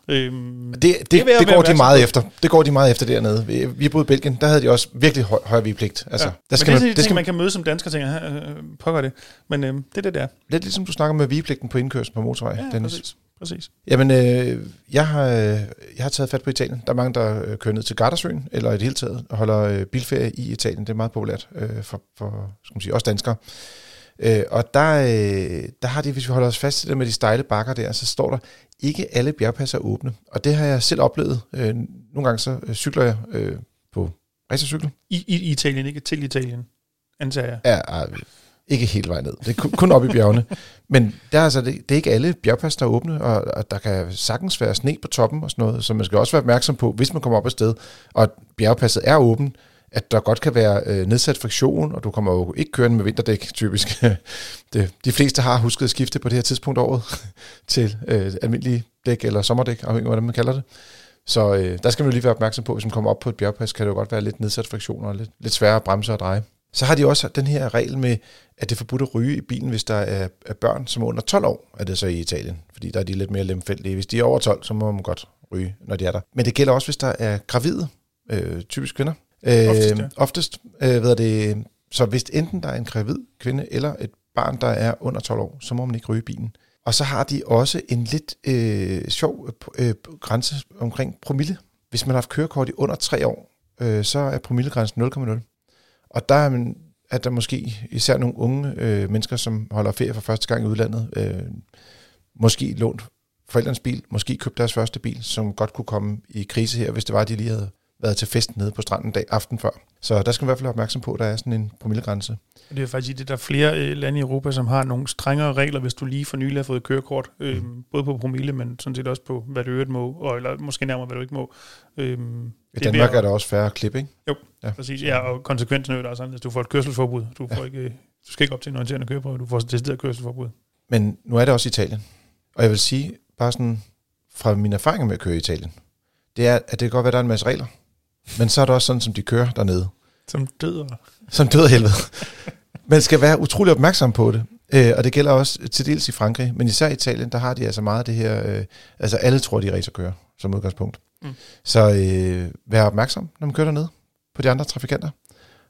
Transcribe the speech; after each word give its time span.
Øhm, 0.09 0.72
Det, 0.72 0.83
det, 0.83 0.98
Det 1.00 1.11
det, 1.11 1.18
jeg 1.18 1.27
det 1.40 1.48
går 1.48 1.62
de 1.62 1.74
meget 1.74 2.03
efter. 2.03 2.22
Det 2.42 2.50
går 2.50 2.62
de 2.62 2.70
meget 2.70 2.90
efter 2.90 3.07
dernede. 3.07 3.46
Vi, 3.46 3.66
vi 3.66 3.88
boede 3.88 4.05
i 4.05 4.07
Belgien, 4.07 4.38
der 4.40 4.46
havde 4.46 4.62
de 4.62 4.70
også 4.70 4.88
virkelig 4.92 5.24
høj, 5.24 5.38
høj 5.44 5.61
vigepligt. 5.61 6.05
Altså, 6.11 6.27
ja. 6.27 6.33
der 6.33 6.38
Men 6.50 6.57
skal 6.59 6.74
det 6.74 6.81
er 6.81 6.87
man, 6.87 6.96
det 6.96 7.05
skal 7.05 7.14
man 7.14 7.24
kan 7.24 7.35
møde 7.35 7.50
som 7.50 7.64
dansker 7.64 7.90
tænker, 7.90 8.24
øh, 8.24 8.57
pokker 8.79 9.00
det. 9.00 9.12
Men 9.48 9.64
øh, 9.64 9.74
det 9.74 9.83
er 9.96 10.00
det 10.00 10.14
der. 10.14 10.27
Lidt 10.50 10.64
ligesom 10.64 10.87
du 10.87 10.92
snakker 10.92 11.12
med 11.14 11.27
vigepligten 11.27 11.68
på 11.68 11.79
indkørsel 11.79 12.14
på 12.14 12.20
motorvej, 12.20 12.55
Ja, 12.59 12.64
Dennis. 12.72 12.92
præcis. 12.92 13.16
Præcis. 13.44 13.70
Jamen, 13.87 14.11
øh, 14.11 14.66
jeg, 14.92 15.07
har, 15.07 15.28
øh, 15.28 15.61
jeg 15.96 16.04
har 16.04 16.09
taget 16.09 16.30
fat 16.30 16.42
på 16.42 16.50
Italien. 16.50 16.83
Der 16.87 16.92
er 16.92 16.96
mange, 16.96 17.14
der 17.14 17.42
øh, 17.44 17.59
kører 17.59 17.74
ned 17.74 17.83
til 17.83 17.96
Gardasøen, 17.96 18.48
eller 18.52 18.70
i 18.70 18.72
det 18.72 18.83
hele 18.83 18.94
taget, 18.94 19.24
og 19.28 19.37
holder 19.37 19.59
øh, 19.59 19.87
bilferie 19.87 20.30
i 20.30 20.52
Italien. 20.52 20.80
Det 20.80 20.88
er 20.88 20.94
meget 20.94 21.12
populært 21.12 21.48
øh, 21.54 21.83
for, 21.83 22.02
for 22.18 22.50
skal 22.64 22.74
man 22.74 22.80
sige, 22.80 22.94
os 22.94 23.02
danskere. 23.02 23.37
Øh, 24.18 24.42
og 24.50 24.74
der, 24.74 25.02
øh, 25.02 25.68
der 25.83 25.88
har 25.88 26.02
de, 26.02 26.12
hvis 26.12 26.28
vi 26.28 26.33
holder 26.33 26.48
os 26.48 26.59
fast 26.59 26.80
til 26.80 26.88
det 26.88 26.98
med 26.98 27.07
de 27.07 27.12
stejle 27.12 27.42
bakker 27.42 27.74
der, 27.74 27.92
så 27.92 28.07
står 28.07 28.30
der, 28.30 28.38
ikke 28.80 29.14
alle 29.16 29.33
bjergpasser 29.33 29.78
er 29.78 29.83
åbne. 29.83 30.14
Og 30.33 30.44
det 30.44 30.54
har 30.54 30.66
jeg 30.66 30.83
selv 30.83 31.00
oplevet. 31.00 31.40
Øh, 31.52 31.74
nogle 32.14 32.24
gange 32.24 32.38
så 32.38 32.59
øh, 32.62 32.74
cykler 32.74 33.04
jeg 33.04 33.16
øh, 33.28 33.57
på 33.92 34.11
racercykel. 34.52 34.90
I, 35.11 35.24
I, 35.26 35.50
Italien, 35.50 35.87
ikke 35.87 36.00
til 36.00 36.22
Italien, 36.22 36.66
antager 37.20 37.48
jeg. 37.48 37.61
Ja, 37.64 37.80
ah, 37.88 38.09
ikke 38.68 38.87
helt 38.87 39.09
vej 39.09 39.20
ned. 39.20 39.33
Det 39.40 39.48
er 39.48 39.62
kun, 39.62 39.70
kun 39.70 39.92
op 39.92 40.05
i 40.05 40.09
bjergene. 40.09 40.44
Men 40.88 41.14
der 41.33 41.38
er 41.38 41.44
altså, 41.44 41.61
det, 41.61 41.88
det 41.88 41.94
er 41.94 41.96
ikke 41.96 42.11
alle 42.11 42.35
bjergpas, 42.42 42.77
der 42.77 42.87
er 42.87 42.90
åbne, 42.90 43.22
og, 43.22 43.44
og 43.57 43.70
der 43.70 43.79
kan 43.79 44.07
sagtens 44.11 44.61
være 44.61 44.74
sne 44.74 44.96
på 45.03 45.09
toppen 45.09 45.44
og 45.44 45.50
sådan 45.50 45.64
noget, 45.64 45.85
så 45.85 45.94
man 45.94 46.05
skal 46.05 46.18
også 46.18 46.33
være 46.33 46.42
opmærksom 46.42 46.77
på, 46.77 46.92
hvis 46.92 47.12
man 47.12 47.22
kommer 47.22 47.38
op 47.38 47.46
et 47.46 47.53
sted, 47.53 47.74
og 48.14 48.33
bjergpasset 48.57 49.03
er 49.07 49.16
åben, 49.16 49.57
at 49.92 50.11
der 50.11 50.20
godt 50.20 50.40
kan 50.40 50.55
være 50.55 50.83
øh, 50.87 51.07
nedsat 51.07 51.38
friktion, 51.38 51.94
og 51.94 52.05
du 52.05 52.11
kommer 52.11 52.33
jo 52.33 52.55
ikke 52.57 52.72
kørende 52.72 52.96
med 52.96 53.05
vinterdæk, 53.05 53.50
typisk. 53.55 54.05
det, 54.72 54.90
de 55.05 55.12
fleste 55.12 55.42
har 55.42 55.59
husket 55.59 55.85
at 55.85 55.90
skifte 55.90 56.18
på 56.18 56.29
det 56.29 56.37
her 56.37 56.42
tidspunkt 56.42 56.79
af 56.79 56.83
året 56.83 57.03
til 57.66 57.96
øh, 58.09 58.33
almindelige 58.42 58.85
dæk 59.07 59.24
eller 59.24 59.42
sommerdæk, 59.42 59.83
afhængig 59.83 60.07
af, 60.07 60.09
hvordan 60.09 60.24
man 60.24 60.35
kalder 60.35 60.53
det. 60.53 60.62
Så 61.27 61.55
øh, 61.55 61.79
der 61.83 61.90
skal 61.90 62.03
man 62.03 62.11
jo 62.11 62.14
lige 62.14 62.24
være 62.24 62.35
opmærksom 62.35 62.64
på, 62.64 62.74
hvis 62.74 62.85
man 62.85 62.90
kommer 62.90 63.11
op 63.11 63.18
på 63.18 63.29
et 63.29 63.37
bjergpas, 63.37 63.72
kan 63.72 63.87
det 63.87 63.90
jo 63.90 63.94
godt 63.94 64.12
være 64.12 64.20
lidt 64.20 64.40
nedsat 64.40 64.66
friktion 64.66 65.05
og 65.05 65.14
lidt, 65.14 65.31
lidt 65.40 65.53
sværere 65.53 65.77
at 65.77 65.85
bremse 65.85 66.12
og 66.12 66.18
dreje. 66.18 66.42
Så 66.74 66.84
har 66.84 66.94
de 66.94 67.06
også 67.06 67.28
den 67.28 67.46
her 67.46 67.74
regel 67.74 67.98
med, 67.98 68.16
at 68.58 68.70
det 68.70 68.76
er 68.76 68.78
forbudt 68.78 69.02
at 69.02 69.14
ryge 69.14 69.37
i 69.37 69.40
bilen, 69.40 69.68
hvis 69.68 69.84
der 69.84 69.94
er, 69.94 70.28
er 70.46 70.54
børn, 70.54 70.87
som 70.87 71.02
er 71.02 71.06
under 71.06 71.22
12 71.22 71.44
år, 71.44 71.70
er 71.78 71.84
det 71.84 71.98
så 71.98 72.06
i 72.06 72.20
Italien. 72.20 72.58
Fordi 72.72 72.90
der 72.90 73.00
er 73.00 73.04
de 73.04 73.12
lidt 73.12 73.30
mere 73.30 73.44
lemfældige. 73.44 73.94
Hvis 73.94 74.06
de 74.06 74.18
er 74.18 74.24
over 74.24 74.38
12, 74.38 74.62
så 74.62 74.74
må 74.74 74.92
man 74.92 75.02
godt 75.02 75.28
ryge, 75.52 75.76
når 75.80 75.96
de 75.96 76.06
er 76.06 76.12
der. 76.12 76.20
Men 76.34 76.44
det 76.44 76.54
gælder 76.54 76.72
også, 76.72 76.87
hvis 76.87 76.96
der 76.96 77.12
er 77.18 77.38
gravide, 77.46 77.88
øh, 78.30 78.62
typisk 78.62 78.96
kvinder. 78.96 79.12
Øh, 79.46 79.68
Oftest, 79.68 79.98
ja. 79.98 80.08
oftest 80.16 80.58
øh, 80.82 81.02
ved 81.02 81.16
det, 81.16 81.64
så 81.92 82.04
hvis 82.04 82.22
enten 82.22 82.62
der 82.62 82.68
er 82.68 82.76
en 82.76 82.84
gravid 82.84 83.16
kvinde 83.40 83.66
eller 83.70 83.94
et 84.00 84.10
barn, 84.34 84.58
der 84.60 84.66
er 84.66 84.94
under 85.00 85.20
12 85.20 85.40
år, 85.40 85.58
så 85.60 85.74
må 85.74 85.84
man 85.84 85.94
ikke 85.94 86.06
ryge 86.06 86.18
i 86.18 86.22
bilen. 86.22 86.56
Og 86.87 86.94
så 86.94 87.04
har 87.04 87.24
de 87.24 87.42
også 87.46 87.80
en 87.88 88.04
lidt 88.04 88.34
øh, 88.46 89.08
sjov 89.08 89.48
øh, 89.78 89.94
grænse 90.20 90.54
omkring 90.78 91.16
promille. 91.22 91.56
Hvis 91.90 92.06
man 92.06 92.10
har 92.10 92.16
haft 92.16 92.28
kørekort 92.28 92.68
i 92.68 92.72
under 92.76 92.94
3 92.94 93.26
år, 93.26 93.50
øh, 93.80 94.04
så 94.04 94.18
er 94.18 94.38
promillegrænsen 94.38 95.02
0,0. 95.02 95.53
Og 96.14 96.29
der 96.29 96.35
er, 96.35 96.48
man, 96.48 96.77
er 97.11 97.18
der 97.18 97.31
måske 97.31 97.88
især 97.90 98.18
nogle 98.18 98.37
unge 98.37 98.74
øh, 98.77 99.11
mennesker, 99.11 99.37
som 99.37 99.66
holder 99.70 99.92
ferie 99.92 100.14
for 100.14 100.20
første 100.20 100.46
gang 100.46 100.64
i 100.64 100.66
udlandet, 100.66 101.11
øh, 101.16 101.42
måske 102.40 102.72
lånt 102.72 103.05
forældrens 103.48 103.81
bil, 103.81 104.03
måske 104.11 104.37
købt 104.37 104.59
deres 104.59 104.72
første 104.72 105.00
bil, 105.00 105.18
som 105.22 105.53
godt 105.53 105.72
kunne 105.72 105.85
komme 105.85 106.18
i 106.29 106.42
krise 106.42 106.79
her, 106.79 106.90
hvis 106.90 107.05
det 107.05 107.14
var, 107.14 107.20
at 107.20 107.29
de 107.29 107.37
lige 107.37 107.48
havde 107.48 107.70
været 108.04 108.16
til 108.16 108.28
fest 108.28 108.56
nede 108.56 108.70
på 108.70 108.82
stranden 108.82 109.10
dag 109.10 109.24
aften 109.30 109.58
før. 109.58 109.70
Så 110.00 110.22
der 110.22 110.32
skal 110.32 110.44
man 110.44 110.46
i 110.46 110.48
hvert 110.48 110.58
fald 110.58 110.64
være 110.64 110.72
opmærksom 110.72 111.00
på, 111.00 111.12
at 111.12 111.18
der 111.18 111.26
er 111.26 111.36
sådan 111.36 111.52
en 111.52 111.72
promillegrænse. 111.80 112.36
Det 112.70 112.78
er 112.78 112.86
faktisk 112.86 113.18
det, 113.18 113.28
der 113.28 113.34
er 113.34 113.38
flere 113.38 113.80
øh, 113.80 113.96
lande 113.96 114.18
i 114.18 114.22
Europa, 114.22 114.52
som 114.52 114.66
har 114.66 114.84
nogle 114.84 115.08
strengere 115.08 115.52
regler, 115.52 115.80
hvis 115.80 115.94
du 115.94 116.04
lige 116.04 116.24
for 116.24 116.36
nylig 116.36 116.56
har 116.56 116.62
fået 116.62 116.82
kørekort. 116.82 117.30
Øh, 117.40 117.62
mm. 117.62 117.84
Både 117.92 118.04
på 118.04 118.16
promille, 118.16 118.52
men 118.52 118.78
sådan 118.78 118.94
set 118.94 119.08
også 119.08 119.22
på, 119.22 119.44
hvad 119.48 119.64
du 119.64 119.70
øvrigt 119.70 119.90
må, 119.90 120.12
og, 120.12 120.36
eller 120.36 120.58
måske 120.58 120.86
nærmere, 120.86 121.06
hvad 121.06 121.14
du 121.14 121.20
ikke 121.20 121.34
må. 121.34 121.52
Øh, 121.96 122.18
I 122.74 122.78
Danmark 122.78 123.14
er 123.14 123.20
der 123.20 123.28
også 123.28 123.48
færre 123.48 123.70
klip, 123.70 123.94
ikke? 123.94 124.08
Jo, 124.28 124.34
ja. 124.62 124.70
præcis. 124.70 125.02
Ja, 125.02 125.18
og 125.18 125.42
konsekvensen 125.42 125.94
er 125.94 125.98
jo 125.98 126.10
også 126.10 126.22
anderledes. 126.22 126.40
Du 126.40 126.50
får 126.50 126.60
et 126.60 126.68
kørselsforbud. 126.68 127.24
Du, 127.38 127.48
får 127.54 127.60
ja. 127.60 127.64
ikke, 127.64 127.88
du 128.28 128.32
skal 128.32 128.44
ikke 128.44 128.54
op 128.54 128.60
til 128.60 128.70
en 128.70 128.76
orienterende 128.76 129.06
køreprøve. 129.06 129.38
Du 129.38 129.46
får 129.46 129.56
et 129.56 129.70
decideret 129.70 129.98
kørselsforbud. 129.98 130.48
Men 130.90 131.18
nu 131.24 131.36
er 131.36 131.44
det 131.44 131.54
også 131.54 131.68
Italien. 131.68 132.04
Og 132.54 132.62
jeg 132.62 132.70
vil 132.70 132.78
sige, 132.78 133.12
bare 133.38 133.52
sådan 133.52 133.82
fra 134.34 134.54
mine 134.54 134.74
erfaringer 134.74 135.06
med 135.06 135.14
at 135.14 135.20
køre 135.20 135.34
i 135.34 135.38
Italien, 135.38 135.72
det 136.36 136.46
er, 136.46 136.54
at 136.54 136.70
det 136.70 136.78
kan 136.78 136.90
godt 136.90 137.04
være, 137.04 137.08
at 137.08 137.12
der 137.12 137.18
er 137.18 137.22
en 137.22 137.28
masse 137.28 137.46
regler. 137.46 137.66
Men 138.38 138.48
så 138.48 138.60
er 138.60 138.64
det 138.64 138.74
også 138.74 138.87
sådan, 138.87 139.00
som 139.00 139.12
de 139.12 139.22
kører 139.22 139.50
dernede. 139.50 139.88
Som 140.28 140.46
døder. 140.46 140.87
Som 141.30 141.48
døder 141.48 141.68
helvede. 141.68 141.92
Man 142.87 143.02
skal 143.02 143.20
være 143.20 143.40
utrolig 143.40 143.72
opmærksom 143.72 144.12
på 144.12 144.32
det. 144.32 144.44
Øh, 144.74 144.92
og 144.96 145.04
det 145.04 145.12
gælder 145.12 145.32
også 145.32 145.68
til 145.68 145.87
dels 145.87 146.08
i 146.08 146.12
Frankrig, 146.12 146.52
men 146.56 146.66
især 146.66 146.88
i 146.88 146.92
Italien, 146.92 147.28
der 147.28 147.38
har 147.38 147.54
de 147.54 147.66
altså 147.66 147.82
meget 147.82 147.98
af 147.98 148.04
det 148.04 148.14
her, 148.14 148.56
øh, 148.56 148.64
altså 148.98 149.16
alle 149.16 149.38
tror, 149.38 149.60
de 149.60 149.72
racerkører 149.72 150.12
som 150.38 150.54
udgangspunkt. 150.54 151.00
Mm. 151.22 151.34
Så 151.64 151.90
øh, 151.90 152.50
vær 152.66 152.82
opmærksom, 152.82 153.28
når 153.40 153.46
man 153.46 153.54
kører 153.54 153.64
dernede 153.64 153.88
på 154.34 154.42
de 154.42 154.50
andre 154.50 154.64
trafikanter. 154.64 155.10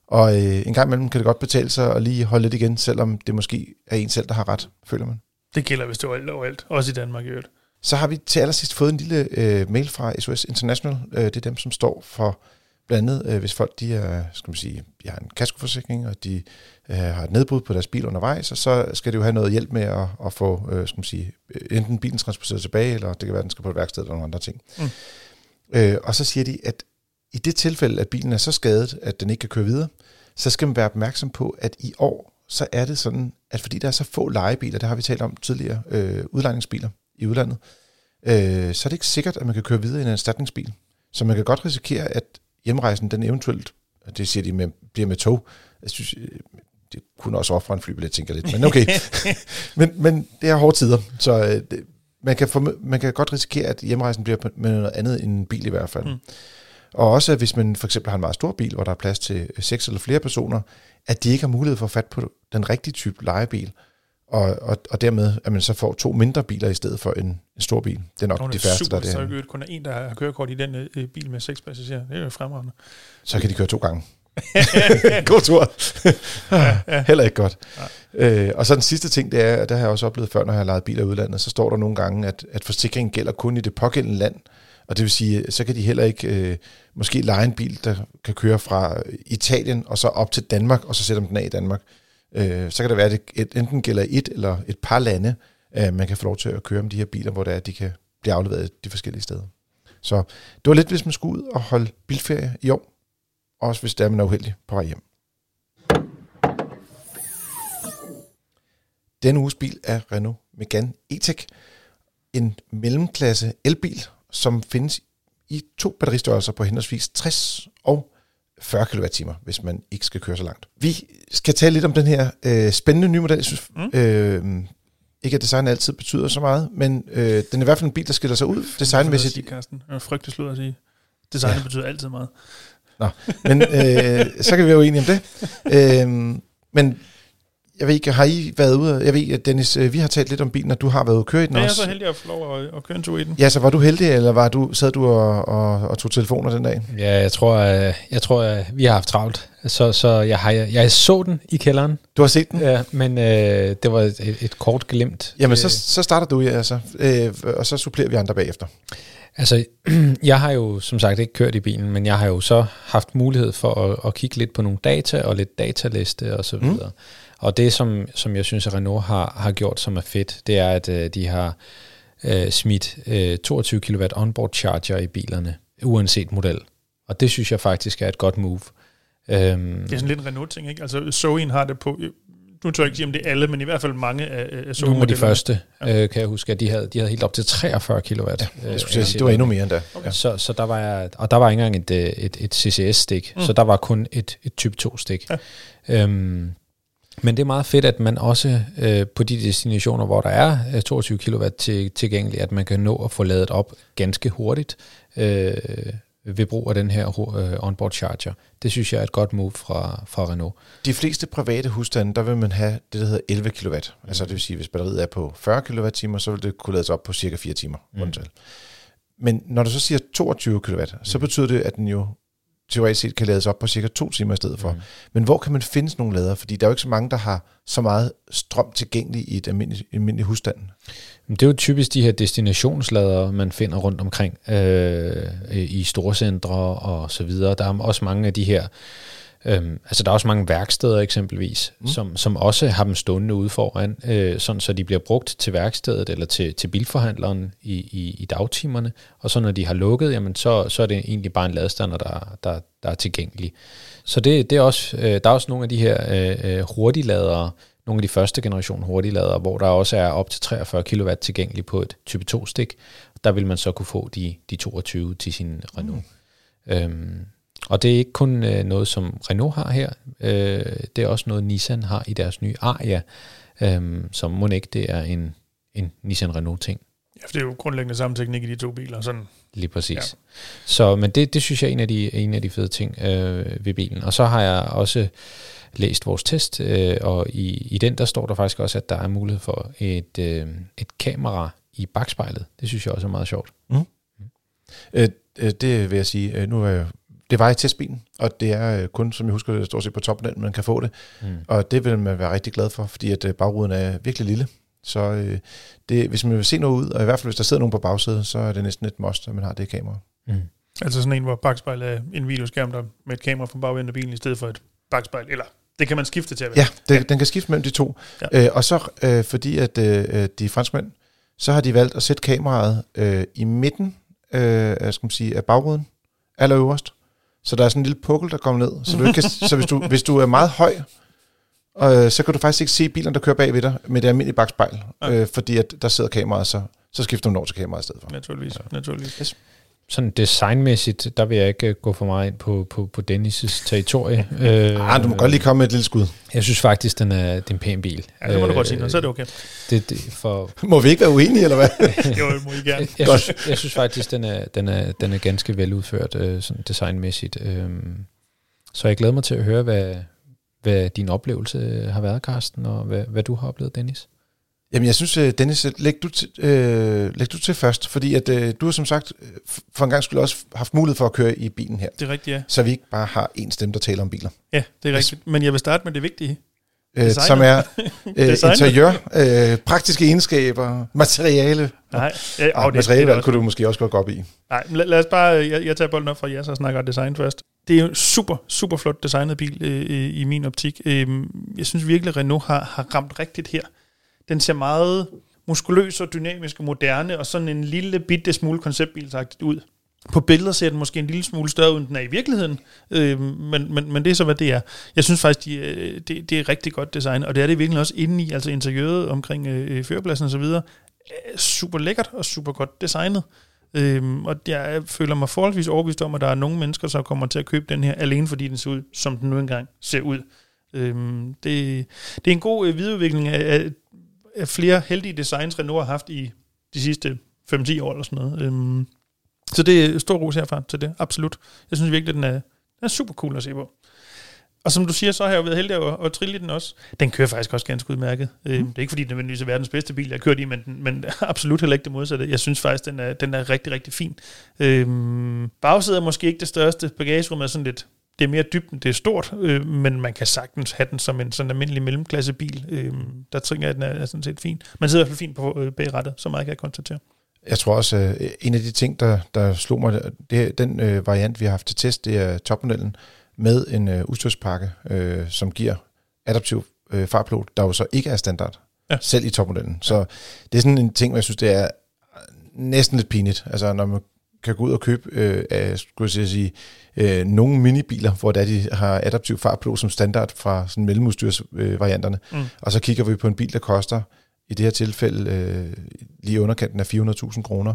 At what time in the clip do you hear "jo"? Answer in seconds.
19.17-19.23, 72.23-72.31, 160.51-160.81, 162.27-162.41, 221.89-222.07, 226.69-226.73, 231.47-231.53, 277.45-277.55, 352.19-352.31, 387.81-387.87, 435.39-435.43, 467.63-467.73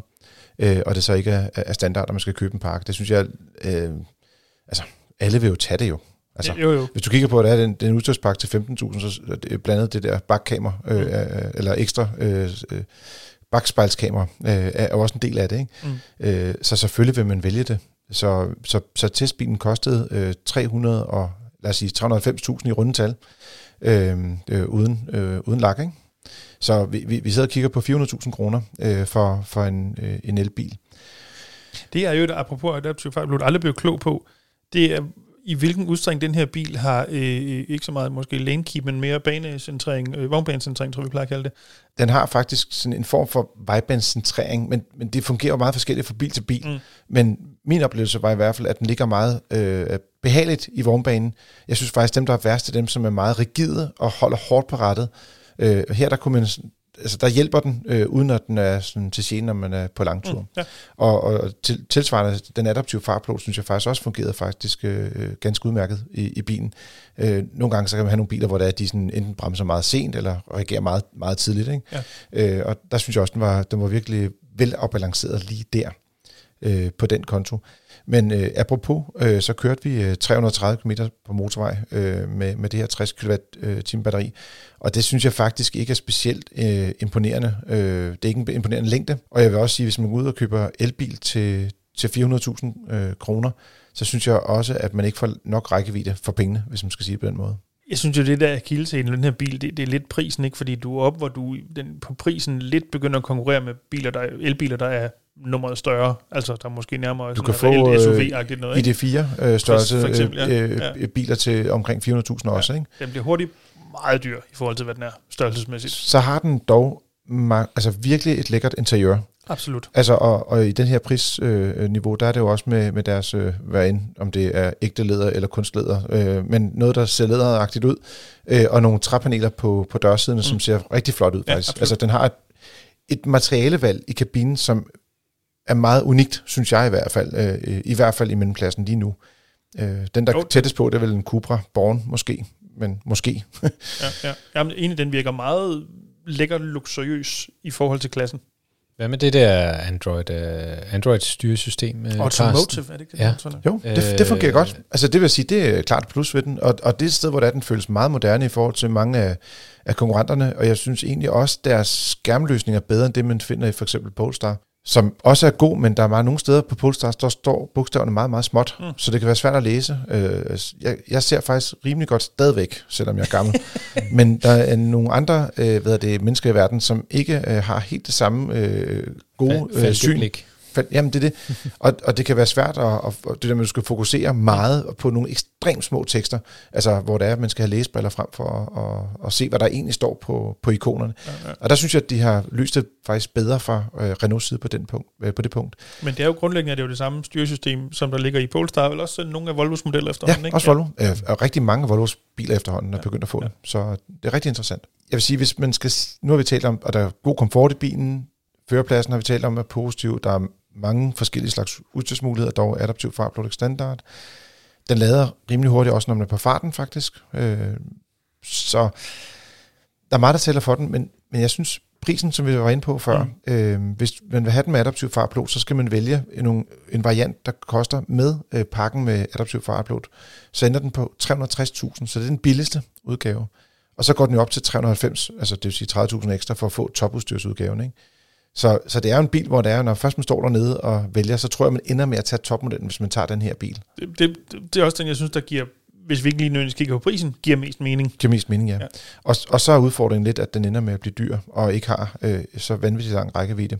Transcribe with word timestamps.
øh, 0.59 0.81
og 0.85 0.95
det 0.95 1.03
så 1.03 1.13
ikke 1.13 1.31
er, 1.31 1.49
er 1.55 1.73
standard, 1.73 2.05
at 2.07 2.13
man 2.13 2.19
skal 2.19 2.33
købe 2.33 2.53
en 2.53 2.59
pakke. 2.59 2.87
Det 2.87 2.95
synes 2.95 3.11
jeg, 3.11 3.25
øh, 3.63 3.89
altså 4.67 4.83
alle 5.19 5.41
vil 5.41 5.49
jo 5.49 5.55
tage 5.55 5.77
det 5.77 5.89
jo. 5.89 5.99
Altså, 6.35 6.53
jo, 6.53 6.71
jo. 6.71 6.87
Hvis 6.91 7.01
du 7.01 7.09
kigger 7.09 7.27
på, 7.27 7.39
at 7.39 7.45
det 7.45 7.51
er 7.51 7.57
den, 7.57 7.73
den 7.73 7.93
udstyrspakke 7.93 8.39
til 8.39 8.57
15.000, 8.57 8.99
så 8.99 9.21
er 9.31 9.35
det 9.35 9.63
blandet 9.63 9.93
det 9.93 10.03
der 10.03 10.19
bakkamera, 10.19 10.73
øh, 10.87 11.01
mm. 11.01 11.51
eller 11.53 11.75
ekstra 11.77 12.07
øh, 12.17 12.49
øh, 12.71 12.83
bagspejlskamera, 13.51 14.27
øh, 14.45 14.71
er 14.73 14.95
også 14.95 15.15
en 15.15 15.21
del 15.21 15.37
af 15.37 15.49
det. 15.49 15.59
Ikke? 15.59 15.71
Mm. 16.19 16.27
Øh, 16.27 16.55
så 16.61 16.75
selvfølgelig 16.75 17.17
vil 17.17 17.25
man 17.25 17.43
vælge 17.43 17.63
det. 17.63 17.79
Så, 18.11 18.49
så, 18.65 18.79
så 18.95 19.07
testbilen 19.07 19.57
kostede 19.57 20.07
øh, 20.11 20.33
300 20.45 21.05
og, 21.05 21.31
lad 21.63 21.69
os 21.69 21.77
sige, 21.77 21.91
390.000 21.97 22.57
i 22.65 22.71
rundetal, 22.71 23.15
øh, 23.81 24.17
øh, 24.49 24.65
uden, 24.65 25.09
øh, 25.13 25.39
uden 25.45 25.59
lak, 25.59 25.79
ikke? 25.79 25.91
Så 26.59 26.85
vi, 26.85 27.03
vi, 27.07 27.19
vi 27.19 27.31
sidder 27.31 27.47
og 27.47 27.51
kigger 27.51 27.69
på 27.69 27.79
400.000 27.79 28.31
kroner 28.31 28.61
øh, 28.81 29.05
for, 29.05 29.43
for 29.45 29.63
en, 29.63 29.97
øh, 30.01 30.19
en 30.23 30.37
elbil. 30.37 30.77
Det 31.93 32.05
er 32.05 32.11
jo 32.11 32.23
et 32.23 32.31
apropos 32.31 32.77
adaptiv 32.77 33.11
fart, 33.11 33.27
blev 33.27 33.39
aldrig 33.43 33.61
blevet 33.61 33.77
klog 33.77 33.99
på. 33.99 34.25
Det 34.73 34.95
er, 34.95 35.01
i 35.49 35.53
hvilken 35.53 35.87
udstrækning 35.87 36.21
den 36.21 36.35
her 36.35 36.45
bil 36.45 36.77
har 36.77 37.05
øh, 37.09 37.65
ikke 37.67 37.85
så 37.85 37.91
meget 37.91 38.11
måske 38.11 38.37
lane 38.37 38.63
keep, 38.63 38.85
men 38.85 39.01
mere 39.01 39.19
banecentrering, 39.19 40.15
øh, 40.15 40.31
vognbanecentrering, 40.31 40.93
tror 40.93 41.03
vi 41.03 41.09
plejer 41.09 41.21
at 41.21 41.29
kalde 41.29 41.43
det. 41.43 41.51
Den 41.97 42.09
har 42.09 42.25
faktisk 42.25 42.67
sådan 42.71 42.93
en 42.93 43.03
form 43.03 43.27
for 43.27 43.49
vejbanecentrering, 43.65 44.69
men, 44.69 44.81
men 44.97 45.07
det 45.07 45.23
fungerer 45.23 45.57
meget 45.57 45.75
forskelligt 45.75 46.07
fra 46.07 46.13
bil 46.13 46.29
til 46.29 46.41
bil. 46.41 46.67
Mm. 46.67 46.77
Men 47.09 47.37
min 47.65 47.81
oplevelse 47.81 48.21
var 48.21 48.31
i 48.31 48.35
hvert 48.35 48.55
fald, 48.55 48.67
at 48.67 48.79
den 48.79 48.87
ligger 48.87 49.05
meget 49.05 49.41
øh, 49.53 49.99
behageligt 50.23 50.69
i 50.73 50.81
vognbanen. 50.81 51.33
Jeg 51.67 51.77
synes 51.77 51.91
faktisk, 51.91 52.15
dem, 52.15 52.25
der 52.25 52.33
er 52.33 52.39
værst, 52.43 52.69
er 52.69 52.73
dem, 52.73 52.87
som 52.87 53.05
er 53.05 53.09
meget 53.09 53.39
rigide 53.39 53.91
og 53.99 54.11
holder 54.11 54.37
hårdt 54.49 54.67
på 54.67 54.75
rettet. 54.75 55.09
Øh, 55.59 55.83
her 55.91 56.09
der 56.09 56.15
kunne 56.15 56.33
man 56.33 56.47
altså 57.01 57.17
der 57.17 57.27
hjælper 57.27 57.59
den, 57.59 57.83
øh, 57.85 58.07
uden 58.07 58.29
at 58.29 58.47
den 58.47 58.57
er 58.57 58.79
sådan 58.79 59.11
til 59.11 59.23
scene, 59.23 59.47
når 59.47 59.53
man 59.53 59.73
er 59.73 59.87
på 59.95 60.03
langtur. 60.03 60.39
Mm, 60.39 60.47
ja. 60.57 60.63
Og, 60.97 61.23
og 61.23 61.61
til, 61.63 61.85
tilsvarende, 61.89 62.39
den 62.55 62.67
adaptive 62.67 63.01
farplot, 63.01 63.41
synes 63.41 63.57
jeg 63.57 63.65
faktisk 63.65 63.87
også 63.87 64.03
fungerede 64.03 64.33
faktisk 64.33 64.79
øh, 64.83 65.33
ganske 65.41 65.65
udmærket 65.65 66.05
i, 66.11 66.27
i 66.27 66.41
bilen. 66.41 66.73
Øh, 67.17 67.43
nogle 67.53 67.75
gange 67.75 67.87
så 67.87 67.95
kan 67.95 68.05
man 68.05 68.09
have 68.09 68.17
nogle 68.17 68.27
biler, 68.27 68.47
hvor 68.47 68.57
der 68.57 68.67
er, 68.67 68.71
de 68.71 68.87
sådan 68.87 69.09
enten 69.13 69.35
bremser 69.35 69.63
meget 69.63 69.85
sent, 69.85 70.15
eller 70.15 70.35
reagerer 70.55 70.81
meget, 70.81 71.03
meget 71.17 71.37
tidligt. 71.37 71.67
Ikke? 71.67 72.03
Ja. 72.33 72.57
Øh, 72.59 72.65
og 72.65 72.75
der 72.91 72.97
synes 72.97 73.15
jeg 73.15 73.21
også, 73.21 73.33
den 73.33 73.41
var, 73.41 73.63
den 73.63 73.81
var 73.81 73.87
virkelig 73.87 74.29
vel 74.57 74.73
afbalanceret 74.73 75.49
lige 75.49 75.65
der 75.73 75.89
øh, 76.61 76.89
på 76.97 77.05
den 77.05 77.23
konto. 77.23 77.59
Men 78.11 78.31
øh, 78.31 78.49
apropos, 78.55 79.03
øh, 79.21 79.41
så 79.41 79.53
kørte 79.53 79.83
vi 79.83 80.03
øh, 80.03 80.15
330 80.15 80.77
km 80.77 80.91
på 81.25 81.33
motorvej 81.33 81.77
øh, 81.91 82.29
med, 82.29 82.55
med 82.55 82.69
det 82.69 82.79
her 82.79 82.87
60 82.87 83.11
kWh 83.11 83.35
øh, 83.61 84.03
batteri, 84.03 84.33
og 84.79 84.95
det 84.95 85.03
synes 85.03 85.25
jeg 85.25 85.33
faktisk 85.33 85.75
ikke 85.75 85.91
er 85.91 85.95
specielt 85.95 86.49
øh, 86.57 86.91
imponerende. 86.99 87.55
Øh, 87.67 87.77
det 88.11 88.25
er 88.25 88.27
ikke 88.27 88.39
en 88.39 88.49
imponerende 88.49 88.89
længde, 88.89 89.17
og 89.31 89.41
jeg 89.41 89.51
vil 89.51 89.59
også 89.59 89.75
sige, 89.75 89.85
hvis 89.85 89.99
man 89.99 90.09
går 90.09 90.15
ud 90.15 90.25
og 90.25 90.35
køber 90.35 90.69
elbil 90.79 91.17
til, 91.17 91.73
til 91.97 92.07
400.000 92.07 92.93
øh, 92.93 93.13
kroner, 93.19 93.51
så 93.93 94.05
synes 94.05 94.27
jeg 94.27 94.39
også, 94.39 94.77
at 94.79 94.93
man 94.93 95.05
ikke 95.05 95.17
får 95.17 95.29
nok 95.45 95.71
rækkevidde 95.71 96.15
for 96.23 96.31
pengene, 96.31 96.63
hvis 96.67 96.83
man 96.83 96.91
skal 96.91 97.05
sige 97.05 97.13
det 97.13 97.19
på 97.19 97.27
den 97.27 97.37
måde. 97.37 97.57
Jeg 97.89 97.97
synes 97.97 98.17
jo, 98.17 98.23
det 98.23 98.39
der 98.39 98.55
i 98.97 99.01
den 99.01 99.23
her 99.23 99.31
bil, 99.31 99.61
det, 99.61 99.77
det 99.77 99.83
er 99.83 99.87
lidt 99.87 100.09
prisen, 100.09 100.45
ikke? 100.45 100.57
fordi 100.57 100.75
du 100.75 100.97
er 100.97 101.03
op, 101.03 101.17
hvor 101.17 101.27
du 101.27 101.57
den, 101.75 101.99
på 102.01 102.13
prisen 102.13 102.59
lidt 102.59 102.91
begynder 102.91 103.17
at 103.17 103.23
konkurrere 103.23 103.61
med 103.61 103.73
biler, 103.89 104.11
der, 104.11 104.21
elbiler, 104.39 104.77
der 104.77 104.85
er 104.85 105.09
nummeret 105.35 105.77
større. 105.77 106.15
Altså, 106.31 106.55
der 106.61 106.69
er 106.69 106.73
måske 106.73 106.97
nærmere 106.97 107.33
du 107.33 107.41
kan 107.41 107.53
få 107.53 107.97
SUV-agtigt 107.97 108.61
noget. 108.61 108.87
ID4 108.87 109.45
øh, 109.45 109.59
størrelse 109.59 110.07
eksempel, 110.07 110.39
ja. 110.39 110.61
øh, 110.61 110.81
ja. 111.01 111.07
biler 111.07 111.35
til 111.35 111.71
omkring 111.71 112.03
400.000 112.07 112.35
ja. 112.45 112.49
også. 112.49 112.73
Ikke? 112.73 112.85
Den 112.99 113.09
bliver 113.09 113.23
hurtigt 113.23 113.51
meget 113.91 114.23
dyr 114.23 114.37
i 114.37 114.55
forhold 114.55 114.75
til, 114.75 114.83
hvad 114.83 114.95
den 114.95 115.03
er 115.03 115.11
størrelsesmæssigt. 115.29 115.93
Så 115.93 116.19
har 116.19 116.39
den 116.39 116.59
dog 116.67 117.03
altså 117.75 117.91
virkelig 117.91 118.39
et 118.39 118.49
lækkert 118.49 118.75
interiør. 118.77 119.17
Absolut. 119.49 119.89
Altså, 119.93 120.13
og, 120.13 120.49
og 120.49 120.67
i 120.67 120.71
den 120.71 120.87
her 120.87 120.99
prisniveau, 120.99 122.13
øh, 122.13 122.19
der 122.19 122.27
er 122.27 122.31
det 122.31 122.39
jo 122.39 122.47
også 122.47 122.63
med, 122.67 122.91
med 122.91 123.03
deres, 123.03 123.33
øh, 123.33 123.53
hvad 123.63 123.89
end, 123.89 124.01
om 124.19 124.31
det 124.31 124.51
er 124.57 124.73
ægte 124.81 125.03
læder 125.03 125.29
eller 125.29 125.47
kunstleder, 125.47 126.01
øh, 126.09 126.49
men 126.49 126.71
noget, 126.73 126.95
der 126.95 127.05
ser 127.05 127.27
læderagtigt 127.27 127.85
ud, 127.85 127.95
øh, 128.47 128.65
og 128.69 128.81
nogle 128.81 128.99
træpaneler 128.99 129.49
på, 129.49 129.87
på 129.89 129.97
dørsiden, 129.97 130.37
mm. 130.37 130.43
som 130.43 130.59
ser 130.59 130.93
rigtig 130.93 131.13
flot 131.13 131.35
ud, 131.35 131.43
faktisk. 131.47 131.77
Ja, 131.77 131.81
altså, 131.81 131.95
den 131.95 132.09
har 132.09 132.25
et, 132.25 132.31
et 133.09 133.25
materialevalg 133.25 134.03
i 134.07 134.11
kabinen, 134.11 134.57
som 134.57 134.89
er 135.67 135.73
meget 135.73 136.03
unikt, 136.03 136.43
synes 136.45 136.71
jeg 136.71 136.87
i 136.87 136.89
hvert 136.89 137.11
fald, 137.11 137.33
øh, 137.67 137.81
i 137.85 137.95
hvert 137.95 138.15
fald 138.15 138.31
i 138.31 138.35
mellemklassen 138.35 138.85
lige 138.85 138.95
nu. 138.95 139.15
Øh, 139.79 140.07
den, 140.15 140.27
der 140.27 140.33
jo. 140.33 140.43
tættest 140.43 140.75
på, 140.75 140.89
det 140.89 140.95
er 140.95 140.99
vel 140.99 141.11
en 141.11 141.23
Cupra 141.23 141.59
Born, 141.73 142.03
måske, 142.05 142.45
men 142.77 143.01
måske. 143.05 143.43
ja, 143.63 143.69
ja. 144.23 144.33
Jamen, 144.55 144.73
egentlig, 144.77 144.97
den 144.97 145.11
virker 145.11 145.31
meget 145.31 145.87
lækker 146.27 146.57
luksuriøs 146.57 147.49
i 147.63 147.71
forhold 147.71 147.99
til 147.99 148.09
klassen. 148.09 148.39
Hvad 148.99 149.07
med 149.07 149.17
det 149.17 149.33
der 149.33 149.71
Android, 149.71 150.29
uh, 150.29 150.93
Android 150.93 151.19
styresystem? 151.19 152.05
Uh, 152.05 152.19
Automotive, 152.19 152.85
er 152.89 152.97
det 152.97 153.01
ikke 153.01 153.11
det? 153.11 153.19
Ja. 153.19 153.33
Jo, 153.65 153.79
det, 153.83 154.15
det 154.17 154.27
fungerer 154.27 154.49
øh, 154.49 154.53
godt. 154.53 154.79
Altså 154.91 155.07
det 155.07 155.21
vil 155.21 155.29
sige, 155.29 155.45
det 155.45 155.77
er 155.77 155.81
klart 155.81 156.07
plus 156.07 156.35
ved 156.35 156.41
den, 156.41 156.59
og, 156.61 156.75
og 156.83 156.99
det 156.99 157.05
er 157.05 157.09
et 157.09 157.13
sted, 157.13 157.29
hvor 157.29 157.39
der 157.39 157.51
den 157.51 157.61
føles 157.61 157.89
meget 157.89 158.11
moderne 158.11 158.45
i 158.45 158.47
forhold 158.47 158.73
til 158.73 158.89
mange 158.89 159.19
af, 159.19 159.37
af 159.85 159.95
konkurrenterne, 159.95 160.57
og 160.57 160.67
jeg 160.67 160.77
synes 160.77 161.03
egentlig 161.03 161.29
også, 161.29 161.59
deres 161.63 161.87
skærmløsning 161.87 162.75
er 162.75 162.79
bedre 162.79 163.05
end 163.05 163.13
det, 163.13 163.25
man 163.25 163.41
finder 163.41 163.67
i 163.67 163.71
for 163.71 163.85
eksempel 163.85 164.11
Polestar 164.11 164.57
som 164.85 165.13
også 165.23 165.47
er 165.47 165.51
god, 165.51 165.77
men 165.77 165.93
der 165.93 166.03
er 166.03 166.07
meget 166.07 166.25
nogle 166.25 166.39
steder 166.39 166.61
på 166.61 166.75
Polestar, 166.75 167.11
der 167.11 167.29
står 167.29 167.71
bogstaverne 167.75 168.11
meget, 168.11 168.29
meget 168.29 168.45
småt, 168.45 168.75
mm. 168.79 168.85
så 168.97 169.11
det 169.11 169.19
kan 169.19 169.25
være 169.25 169.35
svært 169.35 169.55
at 169.55 169.63
læse. 169.63 169.97
Øh, 170.09 170.59
jeg, 170.81 170.97
jeg 171.09 171.23
ser 171.23 171.41
faktisk 171.41 171.73
rimelig 171.85 172.07
godt 172.07 172.23
stadigvæk, 172.23 172.81
selvom 172.89 173.17
jeg 173.17 173.23
er 173.23 173.29
gammel. 173.29 173.55
men 174.17 174.37
der 174.37 174.49
er 174.49 174.75
nogle 174.75 175.11
andre 175.11 175.49
øh, 175.57 175.81
hvad 175.81 175.93
er 175.93 175.97
det, 175.97 176.21
mennesker 176.21 176.49
i 176.49 176.53
verden, 176.53 176.81
som 176.81 177.05
ikke 177.11 177.43
øh, 177.47 177.63
har 177.63 177.79
helt 177.79 178.05
det 178.05 178.13
samme 178.13 178.55
øh, 178.55 179.07
gode 179.37 179.67
øh, 179.73 179.93
syn. 179.93 180.17
Blik. 180.17 180.45
Jamen, 180.91 181.13
det 181.13 181.23
er 181.23 181.29
det. 181.29 181.55
Og, 181.79 181.93
og 182.03 182.17
det 182.17 182.25
kan 182.25 182.37
være 182.37 182.45
svært, 182.45 182.77
at, 182.77 182.99
at, 183.07 183.13
det 183.41 183.49
der 183.49 183.53
med, 183.55 183.61
at 183.61 183.65
du 183.65 183.69
skal 183.69 183.83
fokusere 183.83 184.33
meget 184.33 184.85
på 184.97 185.09
nogle 185.09 185.29
ekstremt 185.29 185.83
små 185.83 186.03
tekster, 186.03 186.39
altså 186.73 186.99
hvor 186.99 187.17
det 187.17 187.27
er, 187.27 187.31
at 187.31 187.39
man 187.39 187.49
skal 187.49 187.63
have 187.63 187.69
læsebriller 187.69 188.09
frem 188.09 188.27
for 188.33 188.43
at, 188.43 188.83
at, 188.83 189.27
at 189.27 189.33
se, 189.33 189.49
hvad 189.49 189.59
der 189.59 189.65
egentlig 189.65 189.93
står 189.93 190.17
på, 190.21 190.57
på 190.63 190.71
ikonerne. 190.71 191.13
Ja, 191.27 191.31
ja. 191.49 191.53
Og 191.59 191.69
der 191.69 191.75
synes 191.75 191.93
jeg, 191.93 192.03
at 192.03 192.09
de 192.09 192.19
har 192.19 192.45
løst 192.51 192.75
det 192.75 192.85
faktisk 193.05 193.33
bedre 193.33 193.59
fra 193.59 193.83
uh, 193.93 193.99
Renaults 194.01 194.47
side 194.47 194.59
på, 194.59 194.67
den 194.67 194.85
punkt, 194.85 195.07
uh, 195.25 195.33
på 195.33 195.41
det 195.41 195.51
punkt. 195.51 195.75
Men 196.03 196.13
det 196.13 196.19
er 196.19 196.25
jo 196.25 196.31
grundlæggende, 196.31 196.71
at 196.71 196.77
det 196.77 196.83
er 196.83 196.85
jo 196.85 196.89
det 196.89 196.97
samme 196.97 197.23
styresystem, 197.23 197.93
som 197.93 198.11
der 198.11 198.17
ligger 198.17 198.39
i 198.39 198.47
Polestar, 198.47 198.89
eller 198.89 199.01
også 199.01 199.23
nogle 199.23 199.49
af 199.49 199.57
Volvos 199.57 199.85
modeller 199.85 200.09
efterhånden. 200.09 200.43
Ja, 200.43 200.47
ikke? 200.47 200.55
også 200.55 200.67
Volvo. 200.67 200.85
Ja. 200.99 201.13
Og 201.27 201.41
rigtig 201.41 201.63
mange 201.63 201.83
af 201.83 201.89
Volvos 201.89 202.17
biler 202.37 202.55
efterhånden 202.55 202.93
er 202.93 202.97
ja. 202.97 203.01
begyndt 203.01 203.23
at 203.23 203.29
få 203.29 203.39
ja. 203.41 203.47
det. 203.47 203.55
Så 203.63 203.95
det 204.23 204.29
er 204.29 204.33
rigtig 204.33 204.49
interessant. 204.49 204.83
Jeg 205.11 205.15
vil 205.15 205.21
sige, 205.21 205.37
hvis 205.37 205.59
man 205.59 205.73
skal, 205.73 205.91
nu 206.21 206.33
har 206.33 206.37
vi 206.37 206.43
talt 206.43 206.65
om, 206.65 206.81
at 206.85 206.93
der 206.93 206.99
er 206.99 207.09
god 207.23 207.35
komfort 207.35 207.71
i 207.71 207.75
bilen, 207.75 208.25
Førerpladsen 208.69 209.11
har 209.11 209.17
vi 209.17 209.23
talt 209.23 209.45
om 209.45 209.57
er 209.57 209.63
positiv. 209.63 210.19
Der 210.19 210.31
er 210.31 210.39
mange 210.81 211.13
forskellige 211.15 211.51
slags 211.51 211.81
udstyrsmuligheder, 211.93 212.51
dog 212.51 212.81
adaptiv 212.81 213.11
fartblok 213.13 213.53
standard. 213.53 213.99
Den 214.89 214.97
lader 214.97 215.35
rimelig 215.51 215.71
hurtigt, 215.71 215.93
også 215.93 216.11
når 216.11 216.15
man 216.15 216.21
er 216.21 216.27
på 216.27 216.37
farten 216.37 216.73
faktisk. 216.73 217.13
Øh, 217.33 217.77
så 218.43 218.89
der 220.09 220.15
er 220.15 220.19
meget, 220.19 220.33
der 220.33 220.39
tæller 220.39 220.61
for 220.61 220.75
den, 220.75 220.91
men, 220.91 221.09
men 221.31 221.41
jeg 221.41 221.49
synes, 221.49 221.79
prisen, 222.01 222.31
som 222.31 222.45
vi 222.45 222.59
var 222.59 222.69
inde 222.69 222.81
på 222.81 222.97
før, 222.97 223.23
mm. 223.23 223.53
øh, 223.53 223.81
hvis 223.97 224.13
man 224.31 224.43
vil 224.43 224.51
have 224.51 224.63
den 224.63 224.71
med 224.71 224.79
adaptiv 224.79 225.09
fartblok, 225.09 225.49
så 225.49 225.59
skal 225.59 225.75
man 225.75 225.91
vælge 225.91 226.23
en, 226.33 226.65
en 226.91 227.03
variant, 227.03 227.45
der 227.45 227.51
koster 227.51 228.01
med 228.07 228.35
øh, 228.51 228.65
pakken 228.65 229.05
med 229.05 229.25
adaptiv 229.33 229.61
fartblok. 229.61 230.07
Så 230.51 230.65
ender 230.65 230.79
den 230.79 230.91
på 230.91 231.13
360.000, 231.23 231.27
så 232.05 232.19
det 232.19 232.25
er 232.25 232.29
den 232.29 232.37
billigste 232.37 232.81
udgave. 233.03 233.47
Og 233.97 234.05
så 234.05 234.13
går 234.13 234.25
den 234.25 234.35
jo 234.35 234.41
op 234.41 234.51
til 234.51 234.61
390, 234.61 235.31
altså 235.39 235.55
det 235.55 235.65
vil 235.65 235.73
sige 235.73 235.87
30.000 235.91 236.31
ekstra 236.31 236.53
for 236.53 236.65
at 236.65 236.71
få 236.71 236.91
topudstyrsudgaven. 236.91 237.81
Ikke? 237.81 237.93
Så, 238.55 238.79
så 238.87 238.99
det 238.99 239.11
er 239.11 239.15
jo 239.15 239.21
en 239.21 239.27
bil, 239.27 239.47
hvor 239.47 239.61
det 239.61 239.71
er, 239.71 239.81
når 239.81 239.93
først 239.93 240.17
man 240.17 240.23
står 240.23 240.41
dernede 240.41 240.81
og 240.81 241.05
vælger, 241.13 241.37
så 241.37 241.47
tror 241.47 241.65
jeg, 241.65 241.73
man 241.73 241.81
ender 241.85 242.05
med 242.05 242.17
at 242.17 242.25
tage 242.25 242.39
topmodellen, 242.43 242.87
hvis 242.87 242.99
man 242.99 243.09
tager 243.09 243.27
den 243.27 243.41
her 243.41 243.53
bil. 243.53 243.79
Det, 243.99 244.19
det, 244.19 244.37
det 244.73 244.81
er 244.81 244.85
også 244.85 244.97
den, 244.97 245.07
jeg 245.07 245.15
synes, 245.15 245.31
der 245.31 245.39
giver, 245.39 245.65
hvis 246.05 246.23
vi 246.23 246.29
ikke 246.29 246.37
lige 246.37 246.49
nødvendigvis 246.49 246.73
kigger 246.73 246.95
på 246.95 246.99
prisen, 246.99 247.35
giver 247.43 247.57
mest 247.57 247.81
mening. 247.81 248.11
Giver 248.19 248.31
mest 248.31 248.49
mening, 248.49 248.69
ja. 248.69 248.77
ja. 248.81 248.87
Og, 249.23 249.35
og 249.49 249.61
så 249.61 249.71
er 249.71 249.77
udfordringen 249.77 250.23
lidt, 250.23 250.39
at 250.39 250.53
den 250.53 250.65
ender 250.65 250.81
med 250.81 250.93
at 250.93 250.99
blive 250.99 251.13
dyr, 251.13 251.37
og 251.47 251.73
ikke 251.73 251.87
har 251.87 252.17
øh, 252.21 252.39
så 252.57 252.75
vanvittigt 252.75 253.15
lang 253.15 253.35
rækkevidde. 253.35 253.77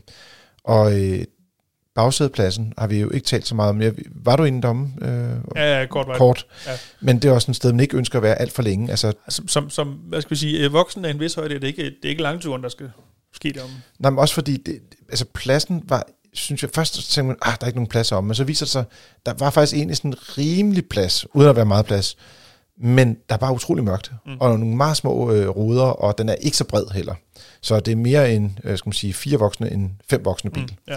Og 0.64 1.00
øh, 1.00 1.24
bagsædepladsen 1.94 2.72
har 2.78 2.86
vi 2.86 3.00
jo 3.00 3.10
ikke 3.10 3.24
talt 3.24 3.46
så 3.46 3.54
meget 3.54 3.70
om. 3.70 3.96
Var 4.14 4.36
du 4.36 4.44
inde 4.44 4.62
domme? 4.62 4.88
Øh, 5.02 5.08
ja, 5.56 5.80
ja, 5.80 5.86
kort. 5.86 6.06
kort. 6.16 6.46
Ja. 6.66 6.72
Men 7.00 7.18
det 7.18 7.28
er 7.28 7.32
også 7.32 7.50
en 7.50 7.54
sted, 7.54 7.72
man 7.72 7.80
ikke 7.80 7.96
ønsker 7.96 8.18
at 8.18 8.22
være 8.22 8.40
alt 8.40 8.52
for 8.52 8.62
længe. 8.62 8.90
Altså, 8.90 9.12
som, 9.28 9.48
som, 9.48 9.70
som 9.70 9.88
hvad 9.88 10.22
skal 10.22 10.30
vi 10.30 10.36
sige, 10.36 10.64
øh, 10.64 10.72
voksen 10.72 11.04
af 11.04 11.10
en 11.10 11.20
vis 11.20 11.34
højde, 11.34 11.54
det 11.54 11.62
er 11.62 11.68
ikke, 11.68 11.84
det 11.84 12.04
er 12.04 12.08
ikke 12.08 12.22
langturen, 12.22 12.62
der 12.62 12.68
skal 12.68 12.90
om. 13.62 13.70
Nej, 13.98 14.10
men 14.10 14.18
også 14.18 14.34
fordi, 14.34 14.56
det, 14.56 14.80
altså 15.08 15.24
pladsen 15.34 15.82
var, 15.88 16.06
synes 16.32 16.62
jeg, 16.62 16.70
først 16.74 16.94
tænkte 16.94 17.22
man, 17.22 17.36
ah, 17.42 17.52
der 17.52 17.64
er 17.64 17.66
ikke 17.66 17.78
nogen 17.78 17.88
plads 17.88 18.12
om, 18.12 18.24
men 18.24 18.34
så 18.34 18.44
viser 18.44 18.66
det 18.66 18.70
sig, 18.70 18.84
der 19.26 19.32
var 19.38 19.50
faktisk 19.50 19.76
egentlig 19.76 19.96
sådan 19.96 20.10
en 20.10 20.18
rimelig 20.38 20.88
plads, 20.88 21.34
uden 21.34 21.48
at 21.48 21.56
være 21.56 21.66
meget 21.66 21.86
plads, 21.86 22.16
men 22.82 23.16
der 23.28 23.34
er 23.34 23.38
bare 23.38 23.54
utrolig 23.54 23.84
mørkt, 23.84 24.12
mm. 24.26 24.36
og 24.40 24.58
nogle 24.58 24.76
meget 24.76 24.96
små 24.96 25.32
øh, 25.32 25.48
ruder, 25.48 25.82
og 25.82 26.18
den 26.18 26.28
er 26.28 26.34
ikke 26.34 26.56
så 26.56 26.64
bred 26.64 26.84
heller. 26.94 27.14
Så 27.60 27.80
det 27.80 27.92
er 27.92 27.96
mere 27.96 28.34
en, 28.34 28.58
øh, 28.64 28.78
skal 28.78 28.88
man 28.88 28.92
sige, 28.92 29.14
fire 29.14 29.38
voksne 29.38 29.72
end 29.72 29.90
fem 30.10 30.24
voksne 30.24 30.50
bil. 30.50 30.62
Mm, 30.62 30.68
ja. 30.88 30.96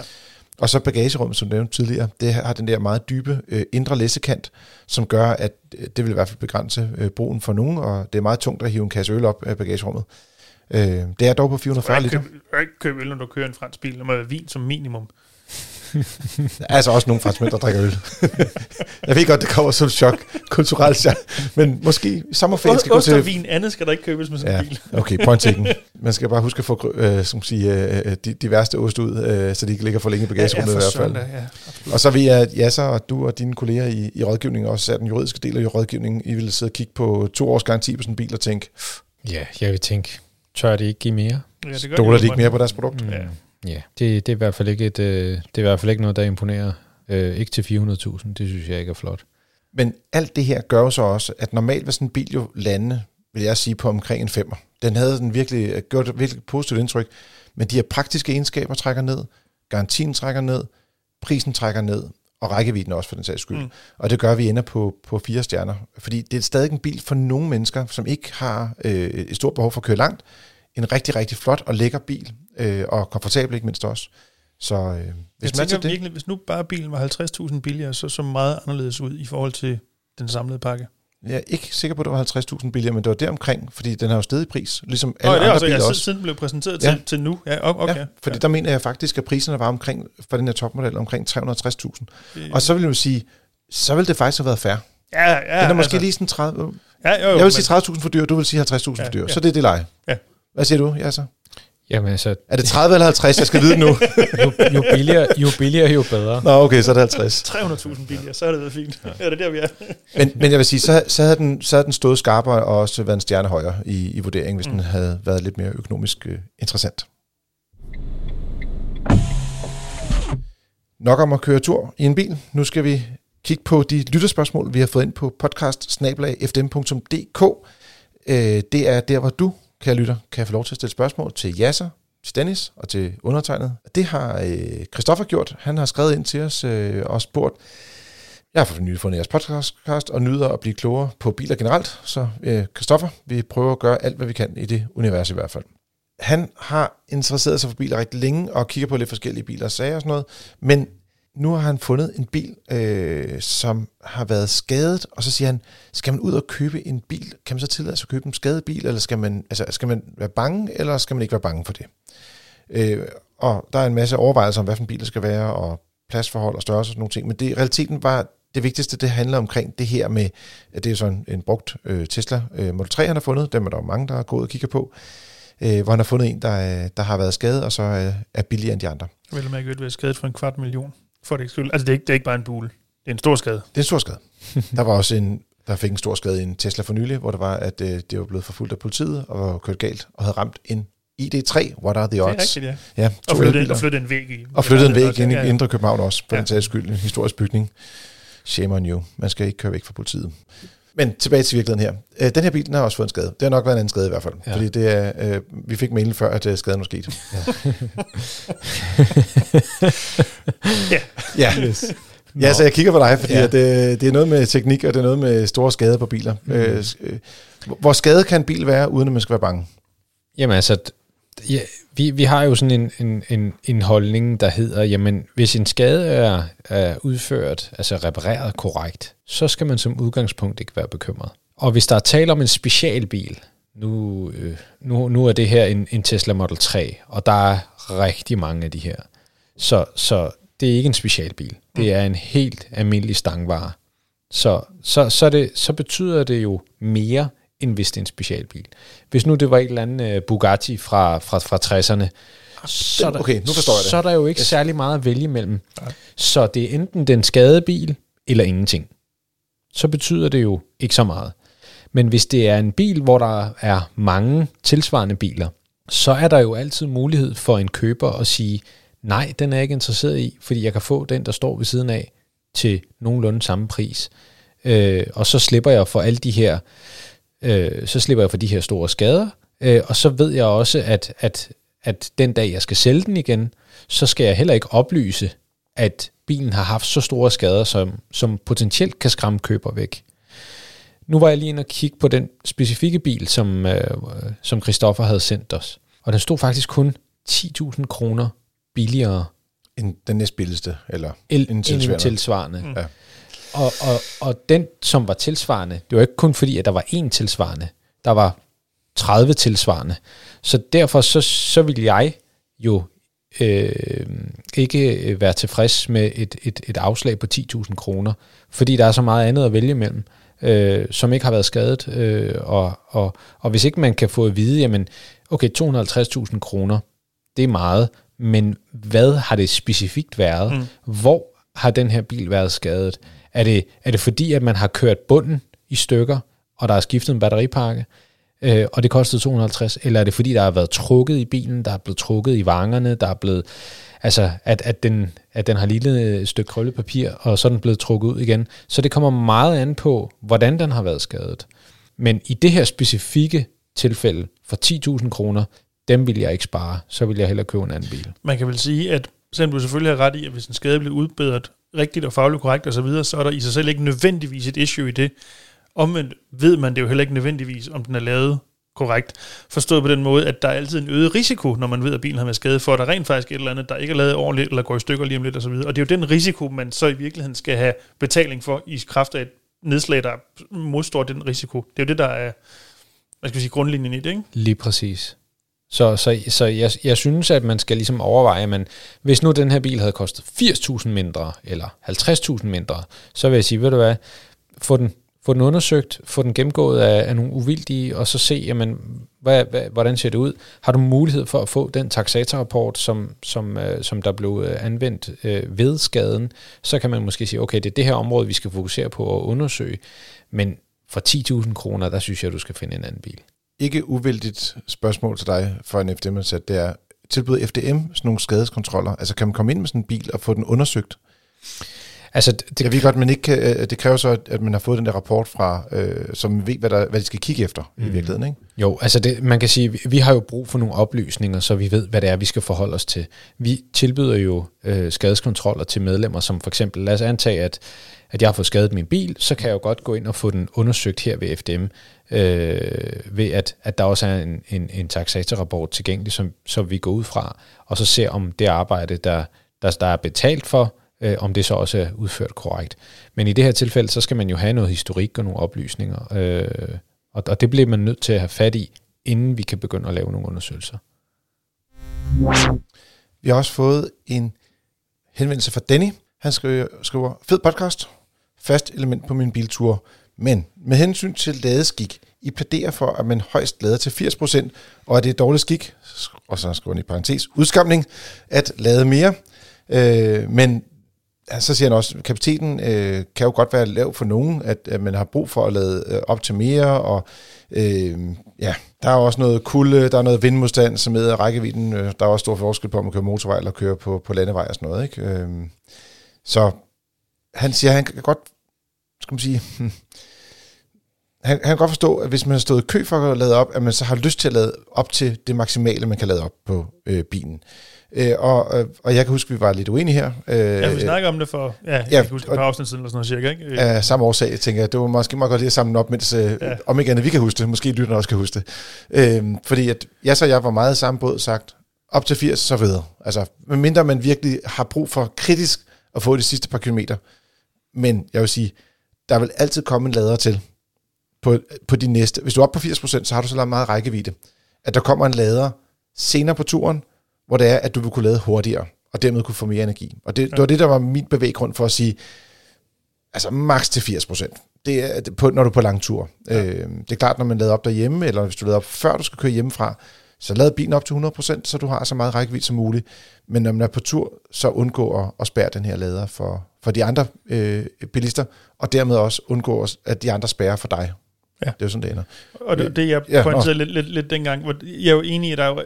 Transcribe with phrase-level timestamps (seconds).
[0.58, 3.98] Og så bagagerummet, som du nævnte tidligere, det har den der meget dybe øh, indre
[3.98, 4.52] læssekant,
[4.86, 8.12] som gør, at øh, det vil i hvert fald begrænse øh, brugen for nogen, og
[8.12, 10.04] det er meget tungt at hive en kasse øl op af bagagerummet.
[10.70, 10.80] Øh,
[11.20, 12.18] det er dog på 440 liter.
[12.18, 13.98] Du kan ikke købe øl, når du kører en fransk bil.
[13.98, 15.08] Det må være vin som minimum.
[15.94, 16.02] Der
[16.68, 17.96] er altså også nogle franskmænd, der drikker øl.
[19.08, 20.18] jeg ved godt, det kommer som chok,
[20.50, 21.16] kulturelt chok,
[21.54, 23.26] men måske sommerferien skal gå Ost til...
[23.26, 24.80] vin andet skal der ikke købes med sådan en bil.
[25.00, 25.68] okay, point taken.
[25.94, 29.24] Man skal bare huske at få øh, som sige, øh, de, de værste ost ud,
[29.24, 31.16] øh, så de ikke ligger for længe i bagagerummet ja, i hvert fald.
[31.86, 34.70] Ja, og så ved jeg, at Jasser og du og dine kolleger i, i rådgivningen,
[34.70, 37.62] også er den juridiske del af rådgivningen, I vil sidde og kigge på to års
[37.62, 38.70] garanti på sådan en bil og tænke...
[39.30, 40.18] Ja, jeg vil tænke,
[40.54, 41.40] tør det ikke give mere?
[41.64, 43.04] Ja, det gør Stoler de ikke mere på deres produkt?
[43.04, 43.10] Mm.
[43.10, 43.26] Ja.
[43.66, 45.90] Ja, det, det, er i hvert fald ikke et, øh, det er i hvert fald
[45.90, 46.72] ikke noget, der imponerer.
[47.08, 49.24] Øh, ikke til 400.000, det synes jeg ikke er flot.
[49.72, 52.50] Men alt det her gør jo så også, at normalt vil sådan en bil jo
[52.54, 53.02] lande,
[53.34, 54.56] vil jeg sige, på omkring en femmer.
[54.82, 57.08] Den havde den virkelig, øh, gjort et virkelig positivt indtryk,
[57.54, 59.18] men de her praktiske egenskaber trækker ned,
[59.68, 60.64] garantien trækker ned,
[61.22, 62.04] prisen trækker ned,
[62.40, 63.58] og rækkevidden også for den sags skyld.
[63.58, 63.70] Mm.
[63.98, 65.74] Og det gør, at vi ender på, på fire stjerner.
[65.98, 69.54] Fordi det er stadig en bil for nogle mennesker, som ikke har øh, et stort
[69.54, 70.22] behov for at køre langt.
[70.74, 74.08] En rigtig, rigtig flot og lækker bil, øh, og komfortabel ikke mindst også.
[74.60, 75.12] Så øh, hvis jeg
[75.42, 77.08] man tænker det, virkelig, hvis nu bare bilen var
[77.50, 79.78] 50.000 billigere, så så meget anderledes ud i forhold til
[80.18, 80.86] den samlede pakke.
[81.26, 83.94] Jeg er ikke sikker på, at det var 50.000 billigere, men det var deromkring, fordi
[83.94, 85.88] den har jo stedet i pris, ligesom alle Nå, det er andre altså, biler ja,
[85.88, 86.00] også.
[86.00, 86.90] siden den blev præsenteret Ja.
[86.90, 87.38] til, til nu.
[87.46, 87.96] Ja, okay.
[87.96, 88.38] Ja, fordi ja.
[88.38, 92.04] der mener jeg faktisk, at priserne var omkring, for den her topmodel, omkring 360.000.
[92.34, 93.24] Det- Og så vil jeg sige,
[93.70, 94.76] så vil det faktisk have været fair.
[95.12, 95.62] Ja, ja.
[95.62, 96.72] Den er måske altså, lige sådan 30...
[97.04, 99.08] Ja, jo, jo, Jeg vil sige 30.000 for dyr, du vil sige 50.000 for Ja,
[99.08, 99.20] dyr.
[99.28, 99.32] ja.
[99.32, 99.86] Så det er det leje.
[100.08, 100.16] Ja.
[100.54, 101.22] Hvad siger du, ja, så?
[101.90, 103.38] Jamen altså, Er det 30 eller 50?
[103.38, 103.86] Jeg skal vide nu.
[104.44, 106.42] jo, jo, billigere, jo billigere, jo bedre.
[106.44, 107.42] Nå, okay, så er det 50.
[107.48, 109.00] 300.000 billigere, så er det været fint.
[109.04, 109.10] Ja.
[109.20, 109.68] ja, det er der, vi er.
[110.18, 112.78] Men, men jeg vil sige, så, så, havde den, så havde den stået skarpere og
[112.78, 114.72] også været en stjerne højere i, i vurderingen, hvis mm.
[114.72, 117.06] den havde været lidt mere økonomisk øh, interessant.
[121.00, 122.36] Nok om at køre tur i en bil.
[122.52, 123.06] Nu skal vi
[123.44, 126.00] kigge på de lytterspørgsmål, vi har fået ind på podcast
[128.26, 129.52] Øh, det er der, hvor du,
[129.84, 131.88] kære lytter, kan jeg få lov til at stille spørgsmål til Jasser,
[132.24, 133.76] til Dennis og til undertegnet.
[133.94, 135.56] Det har øh, Christoffer gjort.
[135.58, 137.56] Han har skrevet ind til os øh, og spurgt,
[138.54, 142.00] jeg har for nylig fundet jeres podcast og nyder at blive klogere på biler generelt.
[142.04, 145.34] Så øh, Christoffer, vi prøver at gøre alt, hvad vi kan i det univers i
[145.34, 145.64] hvert fald.
[146.20, 149.70] Han har interesseret sig for biler rigtig længe og kigger på lidt forskellige biler og
[149.70, 150.24] sager og sådan noget.
[150.60, 150.88] Men
[151.36, 155.60] nu har han fundet en bil, øh, som har været skadet, og så siger han,
[155.92, 157.34] skal man ud og købe en bil?
[157.46, 159.88] Kan man så tillade sig at købe en skadet bil, eller skal man, altså, skal
[159.88, 161.86] man være bange, eller skal man ikke være bange for det?
[162.70, 163.06] Øh,
[163.38, 165.84] og der er en masse overvejelser om, hvad for en bil der skal være, og
[166.10, 167.26] pladsforhold og størrelse og sådan nogle ting.
[167.26, 170.30] Men det, i realiteten var det vigtigste, det handler omkring det her med,
[170.72, 173.52] at det er sådan en brugt øh, Tesla øh, Model 3, han har fundet.
[173.52, 174.92] Dem er der jo mange, der er gået og kigger på.
[175.60, 178.14] Øh, hvor han har fundet en, der, øh, der har været skadet, og så øh,
[178.34, 179.08] er billigere end de andre.
[179.32, 180.92] Jeg vil mærke, at skadet for en kvart million.
[181.24, 181.70] For det skyld.
[181.72, 182.68] Altså, det er, ikke, det er ikke bare en bule.
[183.04, 183.56] Det er en stor skade.
[183.56, 184.18] Det er en stor skade.
[184.76, 187.30] der var også en, der fik en stor skade i en Tesla for nylig, hvor
[187.30, 190.24] der var, at øh, det var blevet forfulgt af politiet og var kørt galt og
[190.24, 190.86] havde ramt en
[191.22, 191.74] ID3.
[191.84, 192.56] What are the Det er odds?
[192.56, 192.76] rigtigt, ja.
[193.02, 193.74] Ja, Og to flytte, elbiler.
[193.74, 194.44] og flytte en væg i.
[194.54, 195.42] Og flyttede en væg Ja, ind i ja.
[195.44, 196.36] Indre København også, Ja.
[196.36, 196.40] ja.
[196.40, 196.88] den sags skyld.
[196.88, 197.70] En historisk bygning.
[198.44, 199.02] Shame on you.
[199.16, 200.32] Man skal ikke køre væk fra politiet.
[200.96, 202.26] Men tilbage til virkeligheden her.
[202.26, 203.26] Øh, Den her bil, den har også fået en skade.
[203.26, 204.34] Det har nok været en anden skade i hvert fald.
[204.46, 204.50] Ja.
[204.50, 204.56] Ja.
[204.56, 207.08] Fordi det er, øh, vi fik mailen før, at øh, skaden var sket.
[210.90, 210.98] Ja.
[211.38, 211.52] ja.
[211.68, 211.84] Yes.
[212.40, 213.40] Ja, så jeg kigger på dig, fordi Ja.
[213.40, 213.46] ja.
[213.46, 216.34] det, det er noget med teknik, og det er noget med store skader på biler.
[216.44, 216.52] Mm.
[216.52, 217.18] Øh, øh,
[217.80, 219.66] hvor skade kan en bil være, uden at man skal være bange?
[220.38, 220.76] Jamen altså,
[221.50, 221.60] ja,
[221.96, 225.66] vi, vi har jo sådan en, en, en, en holdning, der hedder, jamen hvis en
[225.66, 231.30] skade er, er udført, altså repareret korrekt, så skal man som udgangspunkt ikke være bekymret.
[231.56, 233.38] Og hvis der er tale om en specialbil,
[233.74, 237.58] nu, øh, nu, nu er det her en, en Tesla Model 3, og der er
[237.90, 238.96] rigtig mange af de her.
[239.56, 240.30] Så, så
[240.60, 241.56] det er ikke en specialbil.
[241.76, 243.70] Det er en helt almindelig stangvare.
[244.30, 247.28] Så, så, så, det, så betyder det jo mere,
[247.64, 248.64] end hvis det er en specialbil.
[249.10, 252.08] Hvis nu det var et eller andet uh, Bugatti fra, fra, fra 60'erne,
[252.66, 253.90] så er, der, okay, nu forstår jeg det.
[253.90, 255.60] så er der jo ikke særlig meget at vælge mellem.
[256.16, 257.96] Så det er enten den skadede bil,
[258.26, 258.88] eller ingenting.
[259.74, 261.32] Så betyder det jo ikke så meget.
[261.92, 265.48] Men hvis det er en bil, hvor der er mange tilsvarende biler,
[265.88, 268.60] så er der jo altid mulighed for en køber at sige,
[269.02, 271.64] nej, den er jeg ikke interesseret i, fordi jeg kan få den, der står ved
[271.64, 272.12] siden af,
[272.54, 274.10] til nogenlunde samme pris.
[274.64, 276.58] Øh, og så slipper jeg for alle de her,
[277.44, 279.28] øh, så slipper jeg for de her store skader,
[279.60, 281.48] øh, og så ved jeg også, at, at,
[281.82, 283.54] at den dag, jeg skal sælge den igen,
[283.88, 285.30] så skal jeg heller ikke oplyse,
[285.76, 290.04] at bilen har haft så store skader, som, som potentielt kan skræmme køber væk.
[291.06, 293.80] Nu var jeg lige inde og kigge på den specifikke bil, som, øh,
[294.42, 295.78] som Christoffer havde sendt os.
[296.02, 296.96] Og den stod faktisk kun
[297.30, 298.28] 10.000 kroner
[298.74, 299.24] billigere
[299.76, 302.02] En, den næstbilligste, eller el, en en tilsvarende.
[302.02, 302.62] tilsvarende.
[302.64, 302.72] Mm.
[302.76, 302.84] Ja.
[303.54, 306.84] Og, og, og den, som var tilsvarende, det var ikke kun fordi, at der var
[306.86, 307.68] én tilsvarende.
[308.04, 308.38] Der var
[308.96, 309.96] 30 tilsvarende.
[310.42, 312.14] Så derfor så, så vil jeg
[312.58, 312.82] jo
[313.40, 313.96] øh,
[314.56, 318.12] ikke være tilfreds med et, et, et afslag på 10.000 kroner,
[318.50, 320.04] fordi der er så meget andet at vælge imellem,
[320.42, 321.88] øh, som ikke har været skadet.
[321.88, 324.88] Øh, og, og, og hvis ikke man kan få at vide, jamen,
[325.30, 326.78] okay, 250.000 kroner,
[327.36, 327.88] det er meget,
[328.18, 330.52] men hvad har det specifikt været?
[330.52, 330.92] Mm.
[331.00, 331.24] Hvor
[331.56, 332.98] har den her bil været skadet?
[333.34, 336.18] Er det, er det fordi, at man har kørt bunden i stykker,
[336.58, 337.86] og der er skiftet en batteripakke,
[338.42, 341.62] øh, og det kostede 250, eller er det fordi, der har været trukket i bilen,
[341.62, 343.46] der er blevet trukket i vangerne, der er blevet,
[344.02, 347.60] altså at, at, den, at den har lille et stykke krøllepapir, og så er den
[347.60, 348.48] blevet trukket ud igen.
[348.68, 351.46] Så det kommer meget an på, hvordan den har været skadet.
[351.96, 355.44] Men i det her specifikke tilfælde, for 10.000 kroner,
[355.88, 358.12] dem vil jeg ikke spare, så vil jeg hellere købe en anden bil.
[358.22, 360.78] Man kan vel sige, at selvom du selvfølgelig har ret i, at hvis en skade
[360.78, 363.68] bliver udbedret rigtigt og fagligt korrekt osv., så, videre, så er der i sig selv
[363.68, 365.10] ikke nødvendigvis et issue i det.
[365.74, 368.38] Omvendt ved man det jo heller ikke nødvendigvis, om den er lavet
[368.76, 369.12] korrekt.
[369.50, 372.00] Forstået på den måde, at der er altid en øget risiko, når man ved, at
[372.00, 373.96] bilen har været skadet, for at der rent faktisk et eller andet, der ikke er
[373.96, 375.52] lavet ordentligt, eller går i stykker lige om lidt osv.
[375.52, 378.82] Og det er jo den risiko, man så i virkeligheden skal have betaling for, i
[378.88, 379.30] kraft af et
[379.62, 380.12] nedslag, der
[380.50, 381.64] modstår den risiko.
[381.76, 382.32] Det er jo det, der er
[383.24, 384.22] hvad skal vi sige, grundlinjen i det, ikke?
[384.32, 385.16] Lige præcis.
[385.70, 388.66] Så, så, så jeg, jeg synes, at man skal ligesom overveje, at man,
[389.02, 392.82] hvis nu den her bil havde kostet 80.000 mindre, eller 50.000 mindre,
[393.14, 393.96] så vil jeg sige, ved du hvad,
[394.58, 394.92] få den,
[395.24, 398.78] få den undersøgt, få den gennemgået af, af nogle uvildige, og så se, jamen,
[399.20, 400.32] hvad, hvad, hvordan ser det ud?
[400.60, 404.64] Har du mulighed for at få den taxatorrapport, som, som, øh, som der blev øh,
[404.64, 408.26] anvendt øh, ved skaden, så kan man måske sige, okay, det er det her område,
[408.26, 409.78] vi skal fokusere på at undersøge,
[410.30, 410.56] men
[410.88, 411.00] for
[411.44, 413.20] 10.000 kroner, der synes jeg, du skal finde en anden bil.
[413.58, 416.74] Ikke uvildigt spørgsmål til dig for en FDM-ansat, det er,
[417.10, 418.96] tilbyder FDM sådan nogle skadeskontroller?
[418.96, 420.98] Altså kan man komme ind med sådan en bil og få den undersøgt?
[422.14, 424.52] Altså, det, Jeg ved godt, men ikke kan, øh, det kræver så, at- at man
[424.52, 427.44] har fået den der rapport fra, øh, som ved, hvad, der, hvad de skal kigge
[427.44, 427.82] efter mm.
[427.84, 428.22] i virkeligheden.
[428.22, 428.36] Ikke?
[428.58, 431.54] Jo, altså det, man kan sige, vi, vi har jo brug for nogle oplysninger, så
[431.54, 433.06] vi ved, hvad det er, vi skal forholde os til.
[433.38, 437.58] Vi tilbyder jo øh, skadeskontroller til medlemmer, som for eksempel, lad os antage, at,
[438.10, 440.14] at jeg har fået skadet min bil, så kan jeg jo godt gå ind og
[440.14, 441.64] få den undersøgt her ved FDM,
[442.10, 442.60] øh,
[443.16, 446.90] ved at, at der også er en, en, en taxatorrapport tilgængelig, som, som vi går
[446.90, 449.24] ud fra, og så ser om det arbejde, der,
[449.62, 450.74] der, der er betalt for,
[451.04, 452.76] øh, om det så også er udført korrekt.
[453.14, 456.12] Men i det her tilfælde, så skal man jo have noget historik og nogle oplysninger,
[456.12, 456.78] øh,
[457.14, 458.70] og, og det bliver man nødt til at have fat i,
[459.04, 460.78] inden vi kan begynde at lave nogle undersøgelser.
[463.22, 464.32] Vi har også fået en
[465.14, 465.92] henvendelse fra Danny.
[466.20, 467.88] Han skriver, skriver fed podcast,
[468.40, 469.84] fast element på min biltur,
[470.16, 474.48] men med hensyn til ladeskik, I plæderer for, at man højst lader til 80%,
[474.86, 475.74] og at det er dårlig skik,
[476.28, 477.86] og så skriver han i parentes, udskamning,
[478.28, 479.14] at lade mere.
[479.68, 480.64] Øh, men
[481.38, 484.68] så siger han også, at kapaciteten øh, kan jo godt være lav for nogen, at,
[484.70, 487.04] at man har brug for at lade øh, op til mere, og
[487.50, 487.98] øh,
[488.38, 492.06] ja, der er også noget kulde, der er noget vindmodstand, som med rækkevidden, øh, der
[492.06, 494.54] er også stor forskel på, om man kører motorvej eller kører på, på landevej og
[494.54, 494.82] sådan noget.
[494.82, 495.02] Ikke?
[495.02, 495.28] Øh,
[496.24, 496.50] så
[497.34, 498.18] han siger, at han kan godt,
[499.02, 499.40] skal man sige,
[501.24, 503.34] han, han kan godt forstå, at hvis man har stået i kø for at lade
[503.36, 506.08] op, at man så har lyst til at lade op til det maksimale, man kan
[506.08, 507.40] lade op på øh, bilen.
[507.96, 510.10] Øh, og, øh, og jeg kan huske, at vi var lidt uenige her.
[510.28, 512.68] Øh, Ja, vi snakker om det for, ja, jeg ja, kan huske et par afsnit
[512.68, 513.60] siden, eller sådan noget cirka, ikke?
[513.60, 516.12] af samme årsag, jeg tænker, det var måske meget godt lige at samle op, mens
[516.12, 516.48] øh, Ja.
[516.48, 516.56] ja.
[516.66, 518.48] om ikke andet vi kan huske det, måske lytterne også kan huske det.
[518.90, 521.54] Øh, fordi at jeg så jeg var meget i samme båd sagt,
[521.92, 522.82] op til 80, så videre.
[523.04, 525.60] Altså, medmindre man virkelig har brug for kritisk
[525.94, 526.96] at få de sidste par kilometer.
[527.80, 528.52] Men jeg vil sige,
[529.08, 530.40] der vil altid komme en lader til
[531.24, 532.22] på, på de næste.
[532.22, 534.12] Hvis du er oppe på 80%, så har du så meget rækkevidde.
[534.64, 535.50] At der kommer en lader
[535.96, 536.84] senere på turen,
[537.26, 539.94] hvor det er, at du vil kunne lade hurtigere, og dermed kunne få mere energi.
[540.04, 540.26] Og det, ja.
[540.26, 541.96] det var det, der var min bevæggrund for at sige,
[543.12, 544.60] altså maks til 80%.
[544.66, 546.08] Det er på, når du er på lang tur.
[546.28, 546.44] Ja.
[546.44, 548.96] Øh, det er klart, når man lader op derhjemme, eller hvis du lader op før
[548.96, 549.78] du skal køre hjemmefra,
[550.20, 552.86] så lad bilen op til 100%, så du har så meget rækkevidde som muligt.
[553.28, 556.46] Men når man er på tur, så undgå at, at spærre den her lader for,
[556.62, 558.24] for de andre øh, bilister,
[558.58, 560.92] og dermed også undgå, at de andre spærrer for dig.
[561.46, 561.52] Ja.
[561.58, 562.02] Det er sådan, det ender.
[562.40, 565.28] Og det, det jeg Ja, pointerede lidt, lidt, lidt dengang, hvor jeg er jo enig
[565.28, 565.62] i, at der er,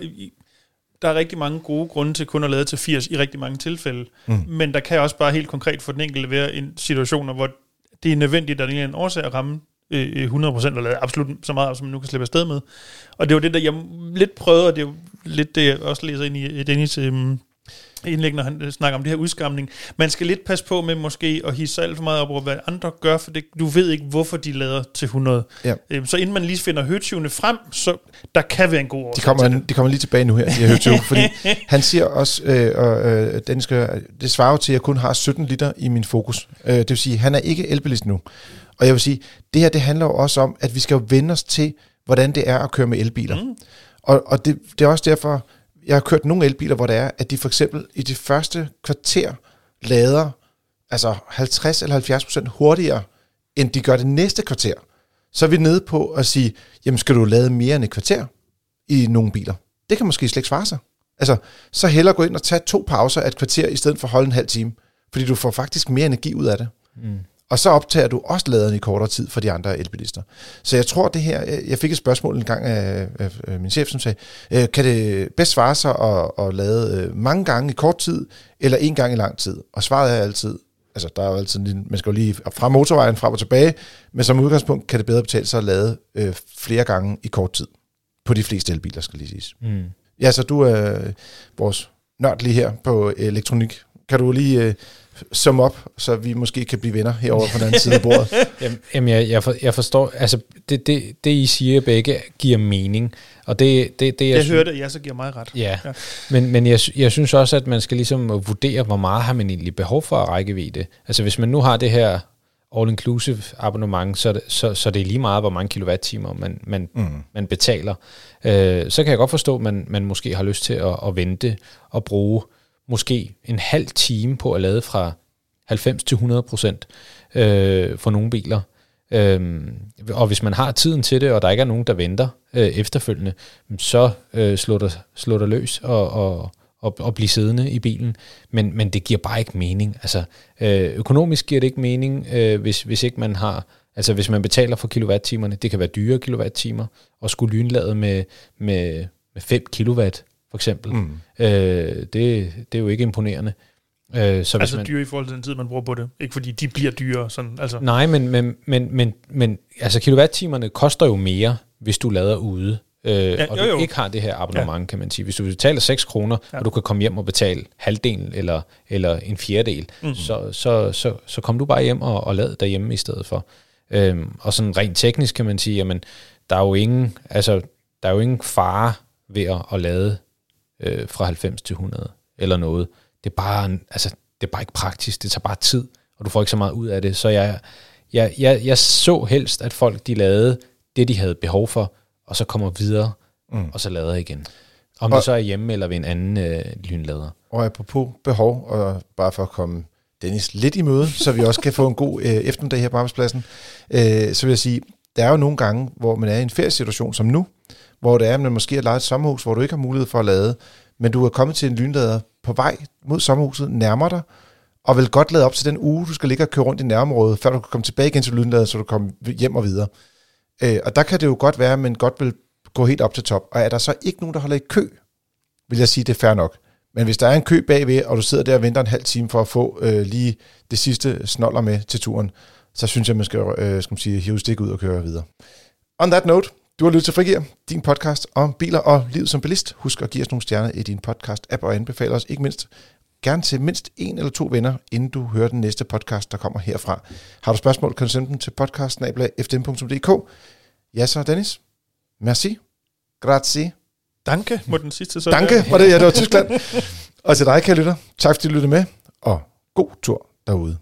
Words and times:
der 1.02 1.08
er 1.08 1.14
rigtig 1.14 1.38
mange 1.38 1.60
gode 1.60 1.88
grunde 1.88 2.12
til 2.12 2.26
kun 2.26 2.44
at 2.44 2.50
lade 2.50 2.64
til 2.64 2.78
80 2.78 3.06
i 3.06 3.18
rigtig 3.18 3.40
mange 3.40 3.56
tilfælde. 3.56 4.04
Mm. 4.26 4.44
Men 4.48 4.74
der 4.74 4.80
kan 4.80 5.00
også 5.00 5.16
bare 5.16 5.32
helt 5.32 5.48
konkret 5.48 5.82
for 5.82 5.92
den 5.92 6.00
enkelte 6.00 6.30
være 6.30 6.54
en 6.54 6.72
situationer, 6.76 7.32
hvor 7.34 7.50
det 8.02 8.12
er 8.12 8.16
nødvendigt, 8.16 8.60
at 8.60 8.68
der 8.68 8.80
er 8.80 8.84
en 8.84 8.94
årsag 8.94 9.24
at 9.24 9.34
ramme 9.34 9.60
øh, 9.90 10.32
100% 10.32 10.76
og 10.76 10.82
lade 10.82 10.96
absolut 10.96 11.28
så 11.42 11.52
meget, 11.52 11.76
som 11.76 11.86
man 11.86 11.92
nu 11.92 11.98
kan 11.98 12.08
slippe 12.08 12.22
afsted 12.22 12.44
med. 12.44 12.60
Og 13.18 13.28
det 13.28 13.34
var 13.34 13.40
det, 13.40 13.54
der 13.54 13.60
jeg 13.60 13.74
lidt 14.14 14.34
prøvede, 14.34 14.66
og 14.66 14.76
det 14.76 14.82
er 14.82 14.86
jo 14.86 14.94
lidt 15.24 15.54
det, 15.54 15.66
jeg 15.66 15.82
også 15.82 16.06
læser 16.06 16.24
ind 16.24 16.36
i 16.36 16.60
i 16.60 16.62
Dennis 16.62 16.98
øhm, 16.98 17.38
indlæg, 18.06 18.32
når 18.34 18.42
han 18.42 18.62
øh, 18.62 18.72
snakker 18.72 18.98
om 18.98 19.02
det 19.02 19.10
her 19.10 19.16
udskamning. 19.16 19.70
Man 19.96 20.10
skal 20.10 20.26
lidt 20.26 20.44
passe 20.44 20.64
på 20.64 20.82
med 20.82 20.94
måske 20.94 21.42
at 21.44 21.54
hisse 21.54 21.82
alt 21.82 21.96
for 21.96 22.04
meget 22.04 22.20
op 22.20 22.30
over, 22.30 22.40
hvad 22.40 22.56
andre 22.66 22.90
gør, 23.00 23.16
for 23.16 23.30
det, 23.30 23.44
du 23.58 23.66
ved 23.66 23.90
ikke, 23.90 24.04
hvorfor 24.04 24.36
de 24.36 24.52
lader 24.52 24.82
til 24.94 25.06
100. 25.06 25.44
Ja. 25.64 25.74
Øhm, 25.90 26.06
så 26.06 26.16
inden 26.16 26.34
man 26.34 26.44
lige 26.44 26.58
finder 26.58 26.82
høtyvene 26.84 27.30
frem, 27.30 27.56
så 27.72 27.96
der 28.34 28.42
kan 28.42 28.70
være 28.70 28.80
en 28.80 28.88
god 28.88 29.00
De 29.02 29.06
årsag 29.08 29.24
kommer, 29.24 29.48
til 29.48 29.52
det. 29.60 29.68
de 29.68 29.74
kommer 29.74 29.90
lige 29.90 30.00
tilbage 30.00 30.24
nu 30.24 30.36
her, 30.36 30.44
de 30.44 30.50
har 30.50 30.68
hørt 30.68 30.86
jo, 30.86 30.96
fordi 30.96 31.20
han 31.68 31.82
siger 31.82 32.04
også, 32.04 32.42
øh, 32.44 32.78
og 32.78 33.12
øh, 33.12 33.40
den 33.46 33.60
skal, 33.60 34.02
det 34.20 34.30
svarer 34.30 34.50
jo 34.50 34.56
til, 34.56 34.72
at 34.72 34.74
jeg 34.74 34.82
kun 34.82 34.96
har 34.96 35.12
17 35.12 35.44
liter 35.46 35.72
i 35.76 35.88
min 35.88 36.04
fokus. 36.04 36.48
Øh, 36.64 36.74
det 36.74 36.90
vil 36.90 36.98
sige, 36.98 37.18
han 37.18 37.34
er 37.34 37.38
ikke 37.38 37.68
elbilist 37.68 38.06
nu. 38.06 38.20
Og 38.80 38.86
jeg 38.86 38.94
vil 38.94 39.00
sige, 39.00 39.20
det 39.54 39.62
her 39.62 39.68
det 39.68 39.80
handler 39.80 40.06
jo 40.06 40.14
også 40.14 40.40
om, 40.40 40.56
at 40.60 40.74
vi 40.74 40.80
skal 40.80 40.94
jo 40.94 41.02
vende 41.08 41.32
os 41.32 41.44
til, 41.44 41.74
hvordan 42.04 42.32
det 42.32 42.48
er 42.48 42.58
at 42.58 42.70
køre 42.70 42.86
med 42.86 42.98
elbiler. 42.98 43.42
Mm. 43.42 43.56
Og, 44.02 44.22
og 44.26 44.44
det, 44.44 44.58
det 44.78 44.84
er 44.84 44.88
også 44.88 45.04
derfor, 45.06 45.46
jeg 45.88 45.96
har 45.96 46.00
kørt 46.00 46.24
nogle 46.24 46.46
elbiler, 46.46 46.74
hvor 46.74 46.86
det 46.86 46.96
er, 46.96 47.10
at 47.18 47.30
de 47.30 47.38
for 47.38 47.48
eksempel 47.48 47.86
i 47.94 48.02
det 48.02 48.16
første 48.16 48.68
kvarter 48.84 49.34
lader 49.82 50.30
altså 50.90 51.14
50 51.28 51.82
eller 51.82 51.94
70 51.94 52.24
procent 52.24 52.48
hurtigere, 52.48 53.02
end 53.56 53.70
de 53.70 53.80
gør 53.80 53.96
det 53.96 54.06
næste 54.06 54.42
kvarter. 54.42 54.74
Så 55.32 55.46
er 55.46 55.50
vi 55.50 55.56
nede 55.56 55.80
på 55.80 56.06
at 56.06 56.26
sige, 56.26 56.54
jamen 56.86 56.98
skal 56.98 57.14
du 57.14 57.24
lade 57.24 57.50
mere 57.50 57.76
end 57.76 57.84
et 57.84 57.90
kvarter 57.90 58.26
i 58.88 59.06
nogle 59.10 59.32
biler? 59.32 59.54
Det 59.90 59.96
kan 59.96 60.06
måske 60.06 60.28
slet 60.28 60.36
ikke 60.36 60.48
svare 60.48 60.66
sig. 60.66 60.78
Altså, 61.18 61.36
så 61.72 61.88
hellere 61.88 62.14
gå 62.14 62.22
ind 62.22 62.34
og 62.34 62.42
tage 62.42 62.60
to 62.66 62.84
pauser 62.86 63.20
af 63.20 63.28
et 63.28 63.36
kvarter, 63.36 63.68
i 63.68 63.76
stedet 63.76 63.98
for 63.98 64.08
at 64.08 64.12
holde 64.12 64.26
en 64.26 64.32
halv 64.32 64.46
time. 64.46 64.72
Fordi 65.12 65.26
du 65.26 65.34
får 65.34 65.50
faktisk 65.50 65.88
mere 65.88 66.06
energi 66.06 66.34
ud 66.34 66.46
af 66.46 66.58
det. 66.58 66.68
Mm. 66.96 67.18
Og 67.50 67.58
så 67.58 67.70
optager 67.70 68.08
du 68.08 68.22
også 68.24 68.46
laderen 68.48 68.74
i 68.74 68.78
kortere 68.78 69.08
tid 69.08 69.28
for 69.28 69.40
de 69.40 69.52
andre 69.52 69.78
elbilister. 69.78 70.22
Så 70.62 70.76
jeg 70.76 70.86
tror 70.86 71.08
det 71.08 71.22
her, 71.22 71.60
jeg 71.66 71.78
fik 71.78 71.90
et 71.90 71.96
spørgsmål 71.96 72.36
en 72.36 72.44
gang 72.44 72.64
af, 72.64 73.08
af, 73.18 73.60
min 73.60 73.70
chef, 73.70 73.88
som 73.88 74.00
sagde, 74.00 74.18
øh, 74.50 74.68
kan 74.72 74.84
det 74.84 75.28
bedst 75.36 75.52
svare 75.52 75.74
sig 75.74 75.94
at, 76.00 76.30
at 76.46 76.54
lade 76.54 77.02
øh, 77.02 77.16
mange 77.16 77.44
gange 77.44 77.70
i 77.70 77.74
kort 77.74 77.98
tid, 77.98 78.26
eller 78.60 78.78
en 78.78 78.94
gang 78.94 79.12
i 79.12 79.16
lang 79.16 79.38
tid? 79.38 79.56
Og 79.72 79.82
svaret 79.82 80.18
er 80.18 80.22
altid, 80.22 80.58
altså 80.94 81.08
der 81.16 81.22
er 81.22 81.30
jo 81.30 81.36
altid, 81.36 81.60
man 81.74 81.98
skal 81.98 82.10
jo 82.10 82.14
lige 82.14 82.34
fra 82.34 82.68
motorvejen 82.68 83.16
frem 83.16 83.32
og 83.32 83.38
tilbage, 83.38 83.74
men 84.12 84.24
som 84.24 84.40
udgangspunkt 84.40 84.86
kan 84.86 84.98
det 84.98 85.06
bedre 85.06 85.22
betale 85.22 85.46
sig 85.46 85.58
at 85.58 85.64
lade 85.64 85.98
øh, 86.14 86.34
flere 86.58 86.84
gange 86.84 87.18
i 87.22 87.28
kort 87.28 87.52
tid. 87.52 87.66
På 88.24 88.34
de 88.34 88.42
fleste 88.42 88.72
elbiler, 88.72 89.00
skal 89.00 89.18
lige 89.18 89.28
siges. 89.28 89.54
Mm. 89.62 89.84
Ja, 90.20 90.30
så 90.30 90.42
du 90.42 90.60
er 90.60 90.98
øh, 90.98 91.12
vores 91.58 91.90
nørd 92.20 92.42
lige 92.42 92.54
her 92.54 92.72
på 92.84 93.12
elektronik. 93.16 93.80
Kan 94.08 94.18
du 94.18 94.32
lige 94.32 94.62
øh, 94.62 94.74
summe 95.32 95.62
op, 95.62 95.76
så 95.98 96.16
vi 96.16 96.34
måske 96.34 96.64
kan 96.64 96.78
blive 96.78 96.94
venner 96.94 97.12
herovre 97.12 97.48
på 97.52 97.58
den 97.58 97.66
anden 97.66 97.80
side 97.80 97.94
af 97.94 98.02
bordet? 98.02 98.28
Jamen, 98.94 99.08
jeg, 99.08 99.28
jeg, 99.28 99.42
for, 99.44 99.54
jeg 99.62 99.74
forstår, 99.74 100.12
altså 100.16 100.38
det, 100.68 100.86
det, 100.86 101.02
det 101.24 101.30
I 101.30 101.46
siger 101.46 101.80
begge 101.80 102.16
giver 102.38 102.58
mening, 102.58 103.14
og 103.46 103.58
det, 103.58 104.00
det, 104.00 104.18
det 104.18 104.30
Jeg 104.30 104.44
sy- 104.44 104.50
hørte, 104.50 104.70
at 104.70 104.78
jeg 104.78 104.90
så 104.90 104.98
giver 104.98 105.14
mig 105.14 105.36
ret. 105.36 105.48
Ja, 105.54 105.78
Ja. 105.84 105.92
men, 106.30 106.52
men 106.52 106.66
jeg, 106.66 106.80
jeg 106.96 107.12
synes 107.12 107.34
også, 107.34 107.56
at 107.56 107.66
man 107.66 107.80
skal 107.80 107.96
ligesom 107.96 108.28
vurdere, 108.28 108.82
hvor 108.82 108.96
meget 108.96 109.22
har 109.22 109.32
man 109.32 109.50
egentlig 109.50 109.76
behov 109.76 110.02
for 110.02 110.16
at 110.16 110.28
rækkevidde. 110.28 110.86
Altså 111.08 111.22
hvis 111.22 111.38
man 111.38 111.48
nu 111.48 111.60
har 111.60 111.76
det 111.76 111.90
her 111.90 112.18
all-inclusive 112.76 113.54
abonnement, 113.58 114.18
så, 114.18 114.32
det- 114.32 114.42
så, 114.48 114.74
så 114.74 114.90
det 114.90 115.02
er 115.02 115.06
lige 115.06 115.18
meget, 115.18 115.42
hvor 115.42 115.50
mange 115.50 115.68
kilowatt-timer 115.68 116.32
man, 116.32 116.60
man, 116.66 116.88
mm. 116.94 117.06
man 117.34 117.46
betaler. 117.46 117.94
Øh, 118.44 118.90
så 118.90 119.02
kan 119.02 119.10
jeg 119.10 119.18
godt 119.18 119.30
forstå, 119.30 119.54
at 119.54 119.60
man, 119.60 119.84
man 119.88 120.04
måske 120.04 120.34
har 120.36 120.42
lyst 120.42 120.64
til 120.64 120.74
at, 120.74 120.96
at 121.06 121.16
vente 121.16 121.56
og 121.90 122.04
bruge 122.04 122.42
måske 122.88 123.34
en 123.44 123.58
halv 123.58 123.86
time 123.86 124.36
på 124.36 124.52
at 124.52 124.60
lade 124.60 124.82
fra 124.82 125.12
90 125.66 126.04
til 126.04 126.14
100 126.14 126.42
procent 126.42 126.88
øh, 127.34 127.98
for 127.98 128.10
nogle 128.10 128.30
biler. 128.30 128.60
Øhm, 129.10 129.74
og 130.12 130.26
hvis 130.26 130.42
man 130.42 130.54
har 130.54 130.72
tiden 130.72 131.02
til 131.02 131.20
det, 131.20 131.32
og 131.32 131.42
der 131.42 131.50
ikke 131.50 131.60
er 131.60 131.64
nogen, 131.64 131.84
der 131.84 131.94
venter 131.94 132.28
øh, 132.54 132.66
efterfølgende, 132.66 133.32
så 133.78 134.10
øh, 134.34 134.58
slår, 134.58 134.78
der, 134.78 134.90
slår 135.14 135.38
der 135.38 135.46
løs 135.46 135.80
og, 135.82 136.10
og, 136.10 136.50
og, 136.80 136.96
og 136.98 137.14
blive 137.14 137.28
siddende 137.28 137.70
i 137.70 137.78
bilen. 137.78 138.16
Men, 138.50 138.76
men 138.76 138.90
det 138.90 139.04
giver 139.04 139.18
bare 139.18 139.38
ikke 139.38 139.58
mening. 139.58 139.96
Altså, 140.02 140.24
øh, 140.60 140.94
økonomisk 140.94 141.46
giver 141.46 141.60
det 141.60 141.66
ikke 141.66 141.80
mening, 141.80 142.26
øh, 142.32 142.60
hvis, 142.60 142.82
hvis 142.82 143.02
ikke 143.02 143.20
man 143.20 143.36
har... 143.36 143.66
Altså 143.96 144.14
hvis 144.14 144.30
man 144.30 144.42
betaler 144.42 144.76
for 144.76 144.88
kilowattimerne, 144.88 145.56
det 145.56 145.70
kan 145.70 145.78
være 145.78 145.88
dyre 145.88 146.18
kilowattimer, 146.18 146.86
og 147.20 147.30
skulle 147.30 147.58
lynlade 147.58 147.94
med, 147.94 148.24
med, 148.58 149.06
med 149.34 149.42
5 149.42 149.66
kilowatt 149.72 150.24
for 150.50 150.58
eksempel, 150.58 150.92
mm. 150.92 151.20
øh, 151.38 151.46
det, 151.46 152.12
det 152.12 152.74
er 152.74 152.78
jo 152.78 152.88
ikke 152.88 153.02
imponerende. 153.02 153.52
Øh, 154.14 154.20
så 154.20 154.28
hvis 154.32 154.52
Altså 154.54 154.76
man, 154.76 154.86
dyre 154.86 155.02
i 155.02 155.04
forhold 155.04 155.26
til 155.26 155.34
den 155.34 155.42
tid, 155.42 155.54
man 155.54 155.68
bruger 155.68 155.82
på 155.82 155.94
det. 155.94 156.10
Ikke 156.20 156.32
fordi 156.32 156.52
de 156.52 156.68
bliver 156.68 156.90
dyre. 156.90 157.30
Sådan, 157.30 157.58
altså. 157.60 157.78
Nej, 157.80 158.06
men, 158.06 158.28
men, 158.28 158.56
men, 158.66 158.88
men, 158.90 159.14
men 159.30 159.58
altså 159.80 160.00
kilowattimerne 160.00 160.68
koster 160.68 161.06
jo 161.06 161.16
mere, 161.16 161.56
hvis 161.80 161.98
du 161.98 162.10
lader 162.10 162.36
ude. 162.36 162.78
Øh, 163.04 163.12
ja, 163.14 163.46
og 163.50 163.58
jo, 163.58 163.62
du 163.62 163.68
jo. 163.68 163.78
ikke 163.78 163.94
har 163.94 164.08
det 164.08 164.22
her 164.22 164.36
abonnement, 164.36 164.80
ja. 164.80 164.86
kan 164.86 164.98
man 164.98 165.10
sige. 165.10 165.24
Hvis 165.24 165.36
du 165.36 165.44
betaler 165.44 165.80
6 165.80 166.04
kroner, 166.04 166.36
ja. 166.52 166.58
og 166.58 166.64
du 166.64 166.70
kan 166.70 166.82
komme 166.82 167.00
hjem 167.00 167.18
og 167.18 167.24
betale 167.24 167.64
halvdelen 167.76 168.32
eller, 168.34 168.62
eller 168.88 169.16
en 169.16 169.36
fjerdedel, 169.36 169.88
mm. 170.02 170.14
så, 170.14 170.52
så, 170.52 170.92
så, 170.92 171.14
så 171.26 171.40
kom 171.40 171.58
du 171.58 171.64
bare 171.64 171.82
hjem 171.82 172.02
og, 172.02 172.24
og 172.24 172.34
lad 172.34 172.56
derhjemme 172.56 172.94
i 172.94 172.96
stedet 172.96 173.26
for. 173.26 173.46
Øhm, 173.90 174.36
og 174.40 174.52
sådan 174.52 174.76
rent 174.76 174.96
teknisk 174.96 175.34
kan 175.34 175.46
man 175.46 175.58
sige, 175.58 175.76
jamen, 175.76 176.02
der 176.50 176.56
er 176.56 176.60
jo 176.60 176.74
ingen, 176.74 177.18
altså, 177.30 177.60
der 178.02 178.08
er 178.08 178.12
jo 178.12 178.20
ingen 178.20 178.40
fare 178.42 178.92
ved 179.28 179.42
at, 179.42 179.62
at 179.72 179.80
lade 179.80 180.18
øh, 180.82 181.08
fra 181.08 181.24
90 181.24 181.62
til 181.62 181.74
100 181.74 182.10
eller 182.38 182.56
noget. 182.56 182.88
Det 183.24 183.30
er 183.30 183.34
bare, 183.34 183.64
en- 183.66 183.82
altså, 183.90 184.08
det 184.40 184.46
er 184.46 184.50
bare 184.50 184.62
ikke 184.62 184.72
praktisk. 184.72 185.22
Det 185.22 185.30
tager 185.30 185.40
bare 185.40 185.56
tid, 185.60 185.84
og 186.18 186.24
du 186.24 186.30
får 186.30 186.42
ikke 186.42 186.50
så 186.50 186.56
meget 186.56 186.72
ud 186.72 186.86
af 186.86 187.02
det. 187.02 187.16
Så 187.16 187.28
jeg, 187.28 187.58
jeg, 188.12 188.34
jeg, 188.38 188.60
jeg 188.64 188.78
så 188.78 189.24
helst, 189.24 189.62
at 189.62 189.72
folk 189.72 190.06
de 190.06 190.14
lavede 190.14 190.58
det, 190.96 191.08
de 191.08 191.16
havde 191.16 191.34
behov 191.34 191.68
for, 191.68 191.92
og 192.26 192.36
så 192.36 192.44
kommer 192.44 192.70
videre, 192.70 193.12
mm. 193.52 193.70
og 193.72 193.80
så 193.80 193.90
lader 193.90 194.14
igen. 194.14 194.46
Om 195.00 195.12
Og- 195.12 195.16
det 195.16 195.24
så 195.24 195.32
er 195.32 195.38
hjemme 195.38 195.72
eller 195.72 195.86
ved 195.88 195.96
en 195.96 196.04
anden 196.04 196.36
øh, 196.38 196.64
lynlader. 196.84 197.30
Og 197.50 197.64
apropos 197.64 198.08
behov, 198.24 198.64
og 198.68 199.02
bare 199.16 199.32
for 199.32 199.42
at 199.42 199.50
komme 199.50 199.84
Dennis 200.22 200.54
lidt 200.54 200.76
i 200.76 200.82
møde, 200.82 201.08
så 201.10 201.32
vi 201.32 201.44
også 201.44 201.60
kan 201.60 201.72
få 201.72 201.86
en 201.88 201.94
god 201.94 202.20
øh, 202.22 202.28
eftermiddag 202.28 202.80
her 202.80 202.88
på 202.88 202.96
arbejdspladsen, 202.96 203.44
øh, 203.90 204.32
så 204.34 204.46
vil 204.46 204.50
jeg 204.50 204.58
sige, 204.58 204.80
der 205.16 205.24
er 205.24 205.30
jo 205.30 205.36
nogle 205.36 205.56
gange, 205.56 205.90
hvor 205.96 206.16
man 206.16 206.28
er 206.28 206.38
i 206.38 206.42
en 206.42 206.50
feriesituation 206.50 207.14
som 207.14 207.26
nu, 207.26 207.46
hvor 208.00 208.18
det 208.18 208.28
er, 208.28 208.34
at 208.34 208.40
man 208.40 208.52
måske 208.52 208.74
har 208.74 208.82
lejet 208.82 208.96
et 208.96 209.02
sommerhus, 209.02 209.42
hvor 209.42 209.54
du 209.54 209.60
ikke 209.60 209.72
har 209.72 209.82
mulighed 209.82 210.06
for 210.06 210.18
at 210.18 210.24
lade, 210.24 210.56
men 211.00 211.12
du 211.12 211.24
er 211.24 211.28
kommet 211.28 211.56
til 211.56 211.70
en 211.70 211.76
lynlader 211.76 212.20
på 212.42 212.52
vej 212.52 212.76
mod 213.06 213.20
sommerhuset, 213.20 213.70
nærmer 213.70 214.08
dig, 214.08 214.20
og 214.84 214.96
vil 214.96 215.10
godt 215.10 215.32
lade 215.32 215.44
op 215.44 215.54
til 215.54 215.66
den 215.66 215.78
uge, 215.78 216.06
du 216.06 216.14
skal 216.14 216.28
ligge 216.28 216.44
og 216.44 216.50
køre 216.50 216.64
rundt 216.64 216.80
i 216.80 216.84
nærområdet, 216.84 217.38
før 217.38 217.50
du 217.50 217.58
kan 217.58 217.68
komme 217.70 217.82
tilbage 217.82 218.08
igen 218.08 218.22
til 218.22 218.32
lynlader, 218.32 218.64
så 218.64 218.78
du 218.78 218.84
kommer 218.84 219.10
hjem 219.38 219.56
og 219.56 219.64
videre. 219.64 219.88
Øh, 220.62 220.78
og 220.84 220.96
der 220.96 221.02
kan 221.02 221.20
det 221.20 221.26
jo 221.26 221.36
godt 221.38 221.58
være, 221.58 221.72
at 221.72 221.78
man 221.78 221.94
godt 221.94 222.14
vil 222.20 222.32
gå 222.74 222.86
helt 222.86 223.00
op 223.00 223.14
til 223.14 223.24
top. 223.24 223.42
Og 223.52 223.60
er 223.60 223.68
der 223.68 223.78
så 223.78 223.94
ikke 224.02 224.20
nogen, 224.20 224.34
der 224.34 224.40
holder 224.40 224.56
i 224.56 224.60
kø, 224.68 224.88
vil 225.68 225.78
jeg 225.78 225.88
sige, 225.88 226.04
det 226.04 226.12
er 226.12 226.18
fair 226.18 226.34
nok. 226.34 226.56
Men 226.94 227.04
hvis 227.04 227.16
der 227.16 227.26
er 227.26 227.34
en 227.34 227.42
kø 227.42 227.60
bagved, 227.66 228.04
og 228.04 228.16
du 228.16 228.22
sidder 228.22 228.44
der 228.44 228.54
og 228.54 228.62
venter 228.62 228.80
en 228.80 228.86
halv 228.86 229.04
time 229.04 229.28
for 229.28 229.40
at 229.40 229.48
få 229.48 229.78
øh, 229.82 230.02
lige 230.02 230.36
det 230.70 230.78
sidste 230.78 231.26
snoller 231.26 231.60
med 231.60 231.80
til 231.80 232.00
turen, 232.00 232.30
så 232.74 232.86
synes 232.86 233.08
jeg, 233.08 233.16
man 233.16 233.24
skal, 233.24 233.40
øh, 233.40 233.82
skal 233.82 233.92
man 233.92 233.98
sige, 233.98 234.20
hive 234.20 234.38
stik 234.38 234.60
ud 234.60 234.70
og 234.70 234.78
køre 234.78 235.02
videre. 235.02 235.22
On 235.98 236.10
that 236.10 236.26
note, 236.26 236.48
du 236.78 236.84
har 236.84 236.90
lyttet 236.90 237.04
til 237.04 237.14
Frigir, 237.14 237.40
din 237.68 237.80
podcast 237.80 238.26
om 238.34 238.52
biler 238.52 238.78
og 238.78 239.06
livet 239.12 239.28
som 239.28 239.40
bilist. 239.40 239.74
Husk 239.76 240.02
at 240.02 240.10
give 240.10 240.22
os 240.22 240.30
nogle 240.30 240.42
stjerner 240.42 240.70
i 240.70 240.82
din 240.82 241.00
podcast-app 241.08 241.62
og 241.62 241.74
anbefale 241.74 242.14
os 242.14 242.26
ikke 242.28 242.42
mindst 242.42 242.68
gerne 243.22 243.42
til 243.42 243.60
mindst 243.60 243.90
en 243.96 244.18
eller 244.18 244.30
to 244.30 244.48
venner, 244.50 244.74
inden 244.92 245.08
du 245.08 245.26
hører 245.26 245.48
den 245.48 245.60
næste 245.60 245.84
podcast, 245.84 246.32
der 246.32 246.38
kommer 246.38 246.58
herfra. 246.58 247.00
Har 247.42 247.52
du 247.52 247.58
spørgsmål, 247.58 247.94
kan 247.94 248.06
du 248.06 248.12
sende 248.12 248.28
dem 248.28 248.38
til 248.38 248.50
podcast.fdm.dk. 248.50 250.30
Ja 250.94 251.06
så, 251.06 251.22
Dennis. 251.22 251.60
Merci. 252.20 252.58
Grazie. 253.20 253.72
Danke 254.26 254.60
må 254.66 254.78
den 254.78 254.90
sidste 254.90 255.20
så 255.20 255.30
Danke, 255.30 255.54
var 255.70 255.78
det, 255.78 255.88
ja, 255.88 255.94
det 255.94 256.04
var 256.04 256.10
Tyskland. 256.10 256.60
og 257.24 257.36
til 257.36 257.46
dig, 257.46 257.62
kære 257.62 257.76
lytter, 257.76 257.94
tak 258.18 258.36
fordi 258.36 258.48
du 258.48 258.54
lyttede 258.54 258.70
med, 258.70 258.84
og 259.22 259.40
god 259.74 259.90
tur 260.02 260.26
derude. 260.46 260.78